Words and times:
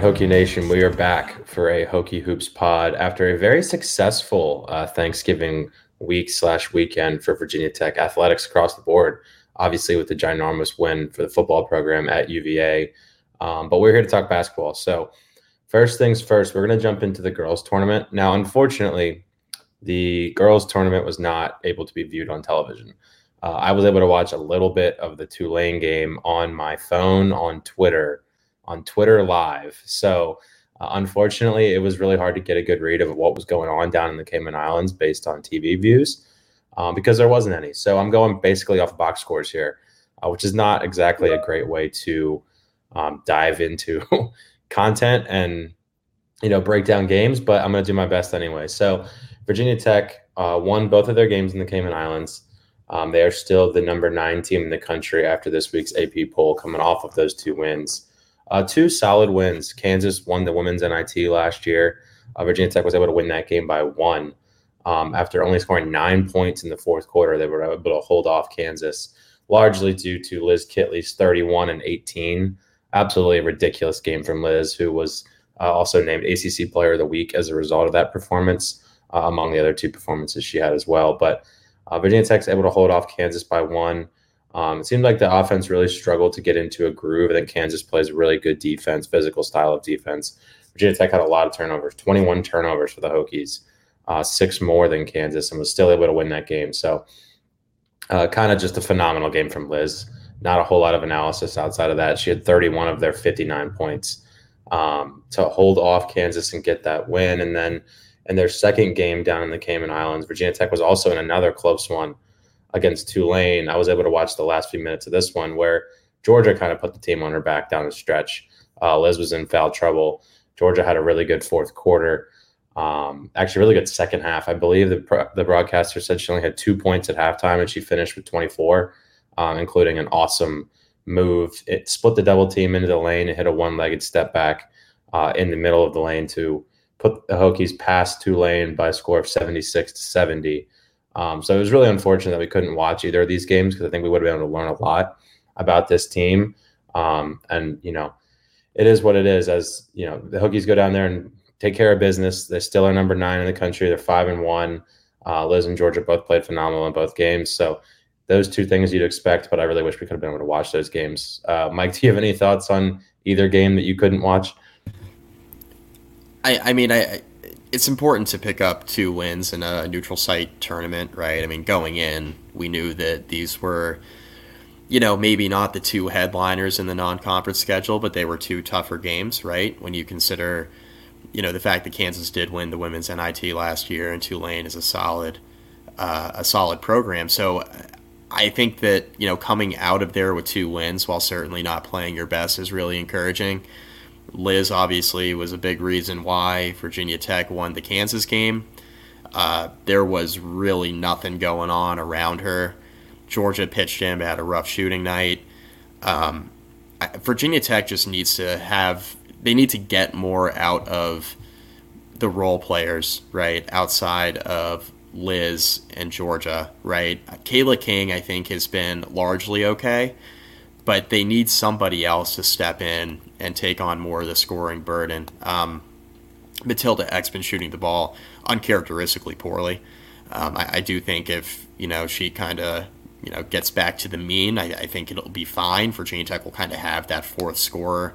Right, 0.00 0.14
Hokie 0.14 0.28
Nation, 0.28 0.68
we 0.68 0.82
are 0.82 0.90
back 0.90 1.46
for 1.46 1.68
a 1.68 1.84
Hokie 1.84 2.22
Hoops 2.22 2.48
pod 2.48 2.94
after 2.94 3.28
a 3.28 3.38
very 3.38 3.62
successful 3.62 4.64
uh, 4.68 4.86
Thanksgiving 4.86 5.70
week 5.98 6.30
slash 6.30 6.72
weekend 6.72 7.22
for 7.22 7.34
Virginia 7.34 7.68
Tech 7.68 7.98
athletics 7.98 8.46
across 8.46 8.76
the 8.76 8.82
board. 8.82 9.20
Obviously, 9.56 9.96
with 9.96 10.08
the 10.08 10.14
ginormous 10.14 10.78
win 10.78 11.10
for 11.10 11.22
the 11.22 11.28
football 11.28 11.66
program 11.66 12.08
at 12.08 12.30
UVA, 12.30 12.92
um, 13.42 13.68
but 13.68 13.80
we're 13.80 13.92
here 13.92 14.02
to 14.02 14.08
talk 14.08 14.30
basketball. 14.30 14.72
So, 14.72 15.10
first 15.66 15.98
things 15.98 16.22
first, 16.22 16.54
we're 16.54 16.66
going 16.66 16.78
to 16.78 16.82
jump 16.82 17.02
into 17.02 17.20
the 17.20 17.30
girls' 17.30 17.62
tournament. 17.62 18.10
Now, 18.10 18.34
unfortunately, 18.34 19.24
the 19.82 20.32
girls' 20.34 20.66
tournament 20.66 21.04
was 21.04 21.18
not 21.18 21.58
able 21.64 21.84
to 21.84 21.92
be 21.92 22.04
viewed 22.04 22.30
on 22.30 22.40
television. 22.42 22.94
Uh, 23.42 23.52
I 23.52 23.72
was 23.72 23.84
able 23.84 24.00
to 24.00 24.06
watch 24.06 24.32
a 24.32 24.38
little 24.38 24.70
bit 24.70 24.98
of 24.98 25.18
the 25.18 25.26
Tulane 25.26 25.78
game 25.78 26.18
on 26.24 26.54
my 26.54 26.76
phone 26.76 27.32
on 27.32 27.60
Twitter 27.62 28.24
on 28.70 28.84
Twitter 28.84 29.22
Live. 29.24 29.82
So, 29.84 30.38
uh, 30.80 30.90
unfortunately, 30.92 31.74
it 31.74 31.78
was 31.78 31.98
really 31.98 32.16
hard 32.16 32.36
to 32.36 32.40
get 32.40 32.56
a 32.56 32.62
good 32.62 32.80
read 32.80 33.00
of 33.00 33.16
what 33.16 33.34
was 33.34 33.44
going 33.44 33.68
on 33.68 33.90
down 33.90 34.10
in 34.10 34.16
the 34.16 34.24
Cayman 34.24 34.54
Islands 34.54 34.92
based 34.92 35.26
on 35.26 35.42
TV 35.42 35.80
views 35.80 36.26
um, 36.76 36.94
because 36.94 37.18
there 37.18 37.28
wasn't 37.28 37.56
any. 37.56 37.72
So, 37.72 37.98
I'm 37.98 38.10
going 38.10 38.40
basically 38.40 38.78
off 38.78 38.96
box 38.96 39.20
scores 39.20 39.50
here, 39.50 39.78
uh, 40.22 40.30
which 40.30 40.44
is 40.44 40.54
not 40.54 40.84
exactly 40.84 41.30
a 41.32 41.44
great 41.44 41.68
way 41.68 41.88
to 41.88 42.42
um, 42.92 43.22
dive 43.26 43.60
into 43.60 44.02
content 44.68 45.26
and 45.28 45.74
you 46.42 46.48
know 46.48 46.60
break 46.60 46.84
down 46.84 47.08
games. 47.08 47.40
But 47.40 47.64
I'm 47.64 47.72
going 47.72 47.82
to 47.84 47.90
do 47.90 47.94
my 47.94 48.06
best 48.06 48.34
anyway. 48.34 48.68
So, 48.68 49.04
Virginia 49.46 49.78
Tech 49.78 50.28
uh, 50.36 50.60
won 50.62 50.88
both 50.88 51.08
of 51.08 51.16
their 51.16 51.26
games 51.26 51.54
in 51.54 51.58
the 51.58 51.66
Cayman 51.66 51.92
Islands. 51.92 52.42
Um, 52.88 53.10
they 53.10 53.22
are 53.22 53.30
still 53.32 53.72
the 53.72 53.82
number 53.82 54.10
nine 54.10 54.42
team 54.42 54.62
in 54.62 54.70
the 54.70 54.78
country 54.78 55.26
after 55.26 55.50
this 55.50 55.72
week's 55.72 55.94
AP 55.96 56.30
poll, 56.32 56.54
coming 56.54 56.80
off 56.80 57.04
of 57.04 57.14
those 57.14 57.34
two 57.34 57.56
wins. 57.56 58.06
Uh, 58.50 58.62
two 58.62 58.88
solid 58.88 59.30
wins. 59.30 59.72
Kansas 59.72 60.26
won 60.26 60.44
the 60.44 60.52
women's 60.52 60.82
NIT 60.82 61.30
last 61.30 61.66
year. 61.66 61.98
Uh, 62.36 62.44
Virginia 62.44 62.70
Tech 62.70 62.84
was 62.84 62.94
able 62.94 63.06
to 63.06 63.12
win 63.12 63.28
that 63.28 63.48
game 63.48 63.66
by 63.66 63.82
one. 63.82 64.34
Um, 64.86 65.14
after 65.14 65.44
only 65.44 65.58
scoring 65.58 65.90
nine 65.90 66.28
points 66.28 66.64
in 66.64 66.70
the 66.70 66.76
fourth 66.76 67.06
quarter, 67.06 67.36
they 67.36 67.46
were 67.46 67.62
able 67.62 67.82
to 67.84 68.00
hold 68.00 68.26
off 68.26 68.54
Kansas, 68.54 69.14
largely 69.48 69.92
due 69.92 70.18
to 70.24 70.44
Liz 70.44 70.66
Kitley's 70.66 71.14
31 71.14 71.70
and 71.70 71.82
18. 71.82 72.56
Absolutely 72.92 73.40
ridiculous 73.40 74.00
game 74.00 74.22
from 74.24 74.42
Liz, 74.42 74.74
who 74.74 74.90
was 74.90 75.24
uh, 75.60 75.72
also 75.72 76.02
named 76.02 76.24
ACC 76.24 76.72
Player 76.72 76.92
of 76.92 76.98
the 76.98 77.06
Week 77.06 77.34
as 77.34 77.48
a 77.48 77.54
result 77.54 77.86
of 77.86 77.92
that 77.92 78.12
performance, 78.12 78.82
uh, 79.12 79.22
among 79.24 79.52
the 79.52 79.58
other 79.60 79.74
two 79.74 79.90
performances 79.90 80.44
she 80.44 80.58
had 80.58 80.72
as 80.72 80.86
well. 80.86 81.16
But 81.16 81.44
uh, 81.88 81.98
Virginia 82.00 82.24
Tech's 82.24 82.48
able 82.48 82.62
to 82.62 82.70
hold 82.70 82.90
off 82.90 83.14
Kansas 83.14 83.44
by 83.44 83.60
one. 83.60 84.08
Um, 84.54 84.80
it 84.80 84.86
seemed 84.86 85.04
like 85.04 85.18
the 85.18 85.32
offense 85.32 85.70
really 85.70 85.88
struggled 85.88 86.32
to 86.34 86.40
get 86.40 86.56
into 86.56 86.86
a 86.86 86.90
groove. 86.90 87.30
I 87.30 87.34
think 87.34 87.48
Kansas 87.48 87.82
plays 87.82 88.08
a 88.08 88.14
really 88.14 88.38
good 88.38 88.58
defense, 88.58 89.06
physical 89.06 89.42
style 89.42 89.72
of 89.72 89.82
defense. 89.82 90.38
Virginia 90.72 90.96
Tech 90.96 91.12
had 91.12 91.20
a 91.20 91.24
lot 91.24 91.46
of 91.46 91.56
turnovers, 91.56 91.94
21 91.94 92.42
turnovers 92.42 92.92
for 92.92 93.00
the 93.00 93.08
Hokies, 93.08 93.60
uh, 94.08 94.22
six 94.22 94.60
more 94.60 94.88
than 94.88 95.04
Kansas, 95.04 95.50
and 95.50 95.58
was 95.58 95.70
still 95.70 95.90
able 95.90 96.06
to 96.06 96.12
win 96.12 96.28
that 96.30 96.48
game. 96.48 96.72
So, 96.72 97.04
uh, 98.10 98.26
kind 98.26 98.50
of 98.50 98.58
just 98.58 98.76
a 98.76 98.80
phenomenal 98.80 99.30
game 99.30 99.48
from 99.48 99.68
Liz. 99.68 100.06
Not 100.40 100.58
a 100.58 100.64
whole 100.64 100.80
lot 100.80 100.94
of 100.94 101.02
analysis 101.02 101.56
outside 101.58 101.90
of 101.90 101.96
that. 101.98 102.18
She 102.18 102.30
had 102.30 102.44
31 102.44 102.88
of 102.88 102.98
their 102.98 103.12
59 103.12 103.70
points 103.70 104.26
um, 104.72 105.22
to 105.30 105.44
hold 105.44 105.78
off 105.78 106.12
Kansas 106.12 106.52
and 106.52 106.64
get 106.64 106.82
that 106.82 107.08
win. 107.08 107.40
And 107.40 107.54
then 107.54 107.82
in 108.26 108.36
their 108.36 108.48
second 108.48 108.94
game 108.94 109.22
down 109.22 109.42
in 109.42 109.50
the 109.50 109.58
Cayman 109.58 109.90
Islands, 109.90 110.26
Virginia 110.26 110.54
Tech 110.54 110.70
was 110.70 110.80
also 110.80 111.12
in 111.12 111.18
another 111.18 111.52
close 111.52 111.88
one 111.88 112.14
against 112.74 113.08
Tulane. 113.08 113.68
I 113.68 113.76
was 113.76 113.88
able 113.88 114.04
to 114.04 114.10
watch 114.10 114.36
the 114.36 114.44
last 114.44 114.70
few 114.70 114.80
minutes 114.80 115.06
of 115.06 115.12
this 115.12 115.34
one 115.34 115.56
where 115.56 115.84
Georgia 116.22 116.54
kind 116.54 116.72
of 116.72 116.80
put 116.80 116.94
the 116.94 117.00
team 117.00 117.22
on 117.22 117.32
her 117.32 117.40
back 117.40 117.70
down 117.70 117.86
the 117.86 117.92
stretch. 117.92 118.48
Uh, 118.82 118.98
Liz 118.98 119.18
was 119.18 119.32
in 119.32 119.46
foul 119.46 119.70
trouble. 119.70 120.24
Georgia 120.56 120.84
had 120.84 120.96
a 120.96 121.02
really 121.02 121.24
good 121.24 121.42
fourth 121.42 121.74
quarter. 121.74 122.28
Um, 122.76 123.30
actually, 123.34 123.60
really 123.60 123.74
good 123.74 123.88
second 123.88 124.20
half. 124.20 124.48
I 124.48 124.54
believe 124.54 124.90
the 124.90 125.28
the 125.34 125.44
broadcaster 125.44 126.00
said 126.00 126.20
she 126.20 126.30
only 126.30 126.42
had 126.42 126.56
two 126.56 126.76
points 126.76 127.08
at 127.08 127.16
halftime 127.16 127.60
and 127.60 127.68
she 127.68 127.80
finished 127.80 128.16
with 128.16 128.26
24, 128.26 128.94
um, 129.38 129.58
including 129.58 129.98
an 129.98 130.08
awesome 130.12 130.70
move. 131.06 131.62
It 131.66 131.88
split 131.88 132.14
the 132.14 132.22
double 132.22 132.46
team 132.46 132.74
into 132.74 132.88
the 132.88 132.96
lane 132.96 133.28
and 133.28 133.36
hit 133.36 133.46
a 133.46 133.52
one 133.52 133.76
legged 133.76 134.02
step 134.02 134.32
back 134.32 134.70
uh, 135.12 135.32
in 135.36 135.50
the 135.50 135.56
middle 135.56 135.84
of 135.84 135.92
the 135.92 136.00
lane 136.00 136.26
to 136.28 136.64
put 136.98 137.26
the 137.26 137.34
Hokies 137.34 137.78
past 137.78 138.22
Tulane 138.22 138.76
by 138.76 138.88
a 138.88 138.92
score 138.92 139.18
of 139.18 139.26
76 139.26 139.92
to 139.92 140.00
70. 140.00 140.68
Um, 141.16 141.42
so 141.42 141.56
it 141.56 141.58
was 141.58 141.72
really 141.72 141.88
unfortunate 141.88 142.32
that 142.32 142.40
we 142.40 142.46
couldn't 142.46 142.76
watch 142.76 143.04
either 143.04 143.22
of 143.22 143.28
these 143.28 143.44
games 143.44 143.74
because 143.74 143.86
I 143.86 143.90
think 143.90 144.02
we 144.02 144.08
would 144.08 144.22
have 144.22 144.26
been 144.26 144.40
able 144.40 144.48
to 144.48 144.54
learn 144.54 144.68
a 144.68 144.82
lot 144.82 145.18
about 145.56 145.88
this 145.88 146.08
team. 146.08 146.54
Um, 146.94 147.40
and 147.50 147.78
you 147.82 147.92
know, 147.92 148.14
it 148.74 148.86
is 148.86 149.02
what 149.02 149.16
it 149.16 149.26
is. 149.26 149.48
As 149.48 149.88
you 149.94 150.06
know, 150.06 150.20
the 150.20 150.38
Hokies 150.38 150.66
go 150.66 150.74
down 150.74 150.92
there 150.92 151.06
and 151.06 151.30
take 151.58 151.74
care 151.74 151.92
of 151.92 151.98
business. 151.98 152.46
They 152.46 152.60
still 152.60 152.86
are 152.86 152.92
number 152.92 153.14
nine 153.14 153.40
in 153.40 153.46
the 153.46 153.52
country. 153.52 153.88
They're 153.88 153.98
five 153.98 154.28
and 154.28 154.42
one. 154.42 154.82
Uh, 155.26 155.46
Liz 155.46 155.66
and 155.66 155.76
Georgia 155.76 156.00
both 156.00 156.26
played 156.26 156.44
phenomenal 156.44 156.86
in 156.86 156.92
both 156.92 157.14
games. 157.14 157.50
So 157.50 157.80
those 158.26 158.48
two 158.48 158.64
things 158.64 158.92
you'd 158.92 159.02
expect, 159.02 159.50
but 159.50 159.60
I 159.60 159.64
really 159.64 159.82
wish 159.82 160.00
we 160.00 160.06
could 160.06 160.12
have 160.12 160.20
been 160.20 160.30
able 160.30 160.38
to 160.38 160.44
watch 160.44 160.72
those 160.72 160.88
games. 160.88 161.40
Uh, 161.46 161.68
Mike, 161.72 161.92
do 161.98 162.06
you 162.06 162.12
have 162.12 162.18
any 162.18 162.32
thoughts 162.32 162.70
on 162.70 163.00
either 163.24 163.48
game 163.48 163.74
that 163.74 163.82
you 163.82 163.96
couldn't 163.96 164.22
watch? 164.22 164.54
I, 166.44 166.58
I 166.64 166.72
mean, 166.72 166.90
I, 166.90 167.20
it's 167.72 167.88
important 167.88 168.28
to 168.28 168.38
pick 168.38 168.60
up 168.60 168.86
two 168.86 169.12
wins 169.12 169.52
in 169.52 169.62
a 169.62 169.86
neutral 169.86 170.16
site 170.16 170.60
tournament, 170.60 171.12
right? 171.14 171.42
I 171.42 171.46
mean, 171.46 171.62
going 171.62 171.96
in, 171.96 172.34
we 172.54 172.68
knew 172.68 172.94
that 172.94 173.28
these 173.28 173.62
were, 173.62 174.00
you 174.88 175.00
know, 175.00 175.16
maybe 175.16 175.48
not 175.48 175.72
the 175.72 175.80
two 175.80 176.08
headliners 176.08 176.78
in 176.78 176.86
the 176.86 176.94
non-conference 176.94 177.58
schedule, 177.58 177.98
but 177.98 178.12
they 178.12 178.24
were 178.24 178.36
two 178.36 178.62
tougher 178.62 178.98
games, 178.98 179.44
right? 179.44 179.80
When 179.80 179.94
you 179.94 180.04
consider, 180.04 180.68
you 181.32 181.42
know, 181.42 181.52
the 181.52 181.60
fact 181.60 181.84
that 181.84 181.92
Kansas 181.92 182.30
did 182.30 182.50
win 182.50 182.70
the 182.70 182.78
women's 182.78 183.08
NIT 183.08 183.42
last 183.54 183.88
year 183.88 184.12
and 184.12 184.20
Tulane 184.20 184.66
is 184.66 184.74
a 184.74 184.82
solid, 184.82 185.38
uh, 185.96 186.32
a 186.34 186.44
solid 186.44 186.80
program. 186.80 187.28
So 187.28 187.62
I 188.30 188.48
think 188.48 188.78
that 188.80 189.06
you 189.18 189.26
know 189.26 189.36
coming 189.36 189.76
out 189.76 190.02
of 190.02 190.12
there 190.12 190.34
with 190.34 190.44
two 190.44 190.68
wins, 190.68 191.08
while 191.08 191.20
certainly 191.20 191.62
not 191.62 191.84
playing 191.84 192.14
your 192.14 192.26
best, 192.26 192.58
is 192.58 192.72
really 192.72 192.98
encouraging. 192.98 193.64
Liz 194.32 194.70
obviously 194.70 195.34
was 195.34 195.52
a 195.52 195.58
big 195.58 195.80
reason 195.80 196.22
why 196.22 196.72
Virginia 196.72 197.18
Tech 197.18 197.50
won 197.50 197.72
the 197.72 197.80
Kansas 197.80 198.26
game. 198.26 198.66
Uh, 199.32 199.68
there 199.84 200.04
was 200.04 200.38
really 200.38 200.92
nothing 200.92 201.38
going 201.38 201.70
on 201.70 201.98
around 201.98 202.40
her. 202.40 202.74
Georgia 203.26 203.66
pitched 203.66 204.02
in, 204.02 204.18
but 204.18 204.26
had 204.26 204.38
a 204.38 204.42
rough 204.42 204.66
shooting 204.66 205.02
night. 205.02 205.42
Um, 206.02 206.50
Virginia 207.18 207.60
Tech 207.60 207.86
just 207.86 208.08
needs 208.08 208.34
to 208.36 208.58
have, 208.58 209.16
they 209.42 209.54
need 209.54 209.70
to 209.70 209.78
get 209.78 210.14
more 210.14 210.56
out 210.56 210.86
of 210.88 211.36
the 212.18 212.28
role 212.28 212.58
players, 212.58 213.22
right? 213.32 213.68
Outside 213.72 214.38
of 214.38 214.90
Liz 215.14 215.80
and 215.94 216.12
Georgia, 216.12 216.70
right? 216.82 217.24
Cayla 217.44 217.80
King, 217.80 218.12
I 218.12 218.20
think, 218.20 218.48
has 218.48 218.66
been 218.66 219.04
largely 219.10 219.64
okay, 219.64 220.14
but 220.84 221.10
they 221.10 221.24
need 221.24 221.48
somebody 221.48 222.04
else 222.04 222.36
to 222.36 222.42
step 222.42 222.82
in 222.82 223.20
and 223.40 223.56
take 223.56 223.80
on 223.80 223.98
more 223.98 224.22
of 224.22 224.28
the 224.28 224.36
scoring 224.36 224.80
burden. 224.80 225.28
Um, 225.42 225.82
Matilda 226.64 227.12
Ekh's 227.12 227.30
been 227.30 227.42
shooting 227.42 227.70
the 227.70 227.78
ball 227.78 228.16
uncharacteristically 228.46 229.34
poorly. 229.34 229.80
Um, 230.30 230.56
I, 230.56 230.70
I, 230.74 230.80
do 230.80 231.00
think 231.00 231.28
if 231.28 231.66
you 231.76 231.86
know 231.86 232.06
she 232.06 232.30
kind 232.30 232.60
of 232.60 232.86
you 233.22 233.32
know 233.32 233.42
gets 233.42 233.70
back 233.70 233.98
to 233.98 234.08
the 234.08 234.18
mean, 234.18 234.58
I, 234.58 234.72
I 234.72 234.86
think 234.86 235.10
it'll 235.10 235.28
be 235.28 235.44
fine. 235.44 235.90
Virginia 235.92 236.24
Tech 236.24 236.44
will 236.44 236.52
kind 236.52 236.72
of 236.72 236.78
have 236.78 237.06
that 237.08 237.24
fourth 237.24 237.56
scorer. 237.56 238.14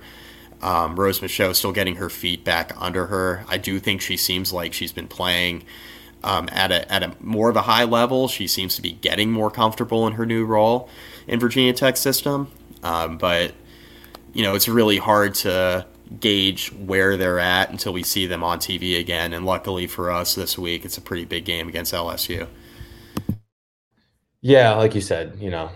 Um, 0.61 0.95
Rose 0.95 1.19
Micheaux 1.19 1.53
still 1.53 1.73
getting 1.73 1.95
her 1.95 2.09
feet 2.09 2.43
back 2.43 2.71
under 2.77 3.07
her. 3.07 3.45
I 3.49 3.57
do 3.57 3.79
think 3.79 4.01
she 4.01 4.15
seems 4.15 4.53
like 4.53 4.73
she's 4.73 4.93
been 4.93 5.07
playing 5.07 5.63
um, 6.23 6.47
at 6.51 6.71
a 6.71 6.91
at 6.91 7.03
a 7.03 7.13
more 7.19 7.49
of 7.49 7.55
a 7.55 7.63
high 7.63 7.83
level. 7.83 8.27
She 8.27 8.47
seems 8.47 8.75
to 8.75 8.81
be 8.81 8.91
getting 8.91 9.31
more 9.31 9.51
comfortable 9.51 10.07
in 10.07 10.13
her 10.13 10.25
new 10.25 10.45
role 10.45 10.89
in 11.27 11.39
Virginia 11.39 11.73
Tech 11.73 11.97
system, 11.97 12.51
um, 12.83 13.17
but 13.17 13.53
you 14.35 14.43
know 14.43 14.53
it's 14.53 14.67
really 14.67 14.97
hard 14.97 15.33
to 15.33 15.85
gauge 16.19 16.71
where 16.73 17.17
they're 17.17 17.39
at 17.39 17.71
until 17.71 17.93
we 17.93 18.03
see 18.03 18.27
them 18.27 18.43
on 18.43 18.59
TV 18.59 18.99
again. 18.99 19.33
And 19.33 19.45
luckily 19.45 19.87
for 19.87 20.11
us 20.11 20.35
this 20.35 20.57
week, 20.57 20.85
it's 20.85 20.97
a 20.97 21.01
pretty 21.01 21.25
big 21.25 21.45
game 21.45 21.67
against 21.67 21.93
LSU. 21.93 22.47
Yeah, 24.41 24.73
like 24.75 24.93
you 24.93 25.01
said, 25.01 25.37
you 25.39 25.49
know, 25.49 25.71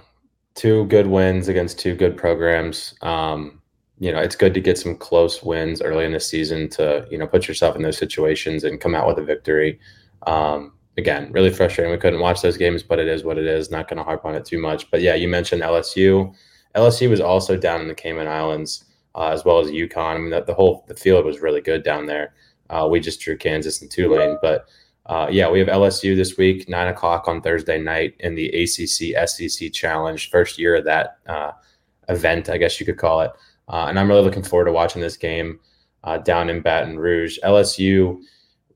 two 0.54 0.86
good 0.86 1.08
wins 1.08 1.48
against 1.48 1.80
two 1.80 1.96
good 1.96 2.16
programs. 2.16 2.94
Um, 3.02 3.62
you 3.98 4.12
know, 4.12 4.20
it's 4.20 4.36
good 4.36 4.54
to 4.54 4.62
get 4.62 4.78
some 4.78 4.96
close 4.96 5.42
wins 5.42 5.82
early 5.82 6.06
in 6.06 6.14
the 6.14 6.20
season 6.20 6.70
to, 6.70 7.08
you 7.10 7.18
know, 7.18 7.28
put 7.28 7.48
yourself 7.48 7.76
in 7.76 7.82
those 7.82 7.98
situations 7.98 8.64
and 8.64 8.80
come 8.80 8.94
out 8.94 9.08
with 9.08 9.18
a 9.18 9.24
victory. 9.24 9.80
Um, 10.28 10.74
again, 10.98 11.32
really 11.32 11.50
frustrating. 11.50 11.92
We 11.92 11.98
couldn't 11.98 12.20
watch 12.20 12.42
those 12.42 12.58
games, 12.58 12.84
but 12.84 13.00
it 13.00 13.08
is 13.08 13.24
what 13.24 13.38
it 13.38 13.48
is. 13.48 13.72
Not 13.72 13.88
going 13.88 13.98
to 13.98 14.04
harp 14.04 14.26
on 14.26 14.36
it 14.36 14.46
too 14.46 14.60
much. 14.60 14.92
But 14.92 15.02
yeah, 15.02 15.16
you 15.16 15.28
mentioned 15.28 15.64
LSU. 15.64 16.34
LSU 16.80 17.10
was 17.10 17.22
also 17.22 17.58
down 17.58 17.82
in 17.82 17.88
the 17.88 17.96
Cayman 17.96 18.28
Islands 18.28 18.86
uh, 19.16 19.30
as 19.30 19.44
well 19.44 19.60
as 19.60 19.68
UConn. 19.70 20.16
I 20.16 20.18
mean, 20.18 20.30
the, 20.30 20.42
the, 20.42 20.54
whole 20.54 20.86
the 20.88 20.96
field 20.96 21.26
was 21.26 21.42
really 21.42 21.62
good 21.62 21.84
down 21.84 22.06
there. 22.06 22.34
Uh, 22.70 22.88
we 22.90 23.00
just 23.00 23.20
drew 23.20 23.38
Kansas 23.38 23.82
and 23.82 23.90
Tulane, 23.90 24.38
but 24.42 24.68
uh, 25.08 25.28
yeah, 25.30 25.50
we 25.50 25.60
have 25.60 25.68
LSU 25.68 26.16
this 26.16 26.38
week, 26.38 26.70
nine 26.70 26.88
o'clock 26.88 27.28
on 27.28 27.42
Thursday 27.42 27.80
night 27.80 28.16
in 28.20 28.36
the 28.36 28.48
ACC 28.50 29.28
SEC 29.28 29.74
Challenge, 29.74 30.30
first 30.30 30.60
year 30.60 30.76
of 30.76 30.86
that 30.86 31.18
uh, 31.28 31.52
event, 32.10 32.50
I 32.50 32.58
guess 32.58 32.80
you 32.80 32.86
could 32.86 32.98
call 32.98 33.22
it. 33.22 33.32
Uh, 33.68 33.86
and 33.90 34.00
I'm 34.00 34.08
really 34.08 34.24
looking 34.24 34.44
forward 34.44 34.66
to 34.66 34.72
watching 34.72 35.02
this 35.02 35.18
game 35.18 35.60
uh, 36.04 36.20
down 36.20 36.50
in 36.50 36.62
Baton 36.62 37.00
Rouge. 37.00 37.40
LSU 37.44 38.20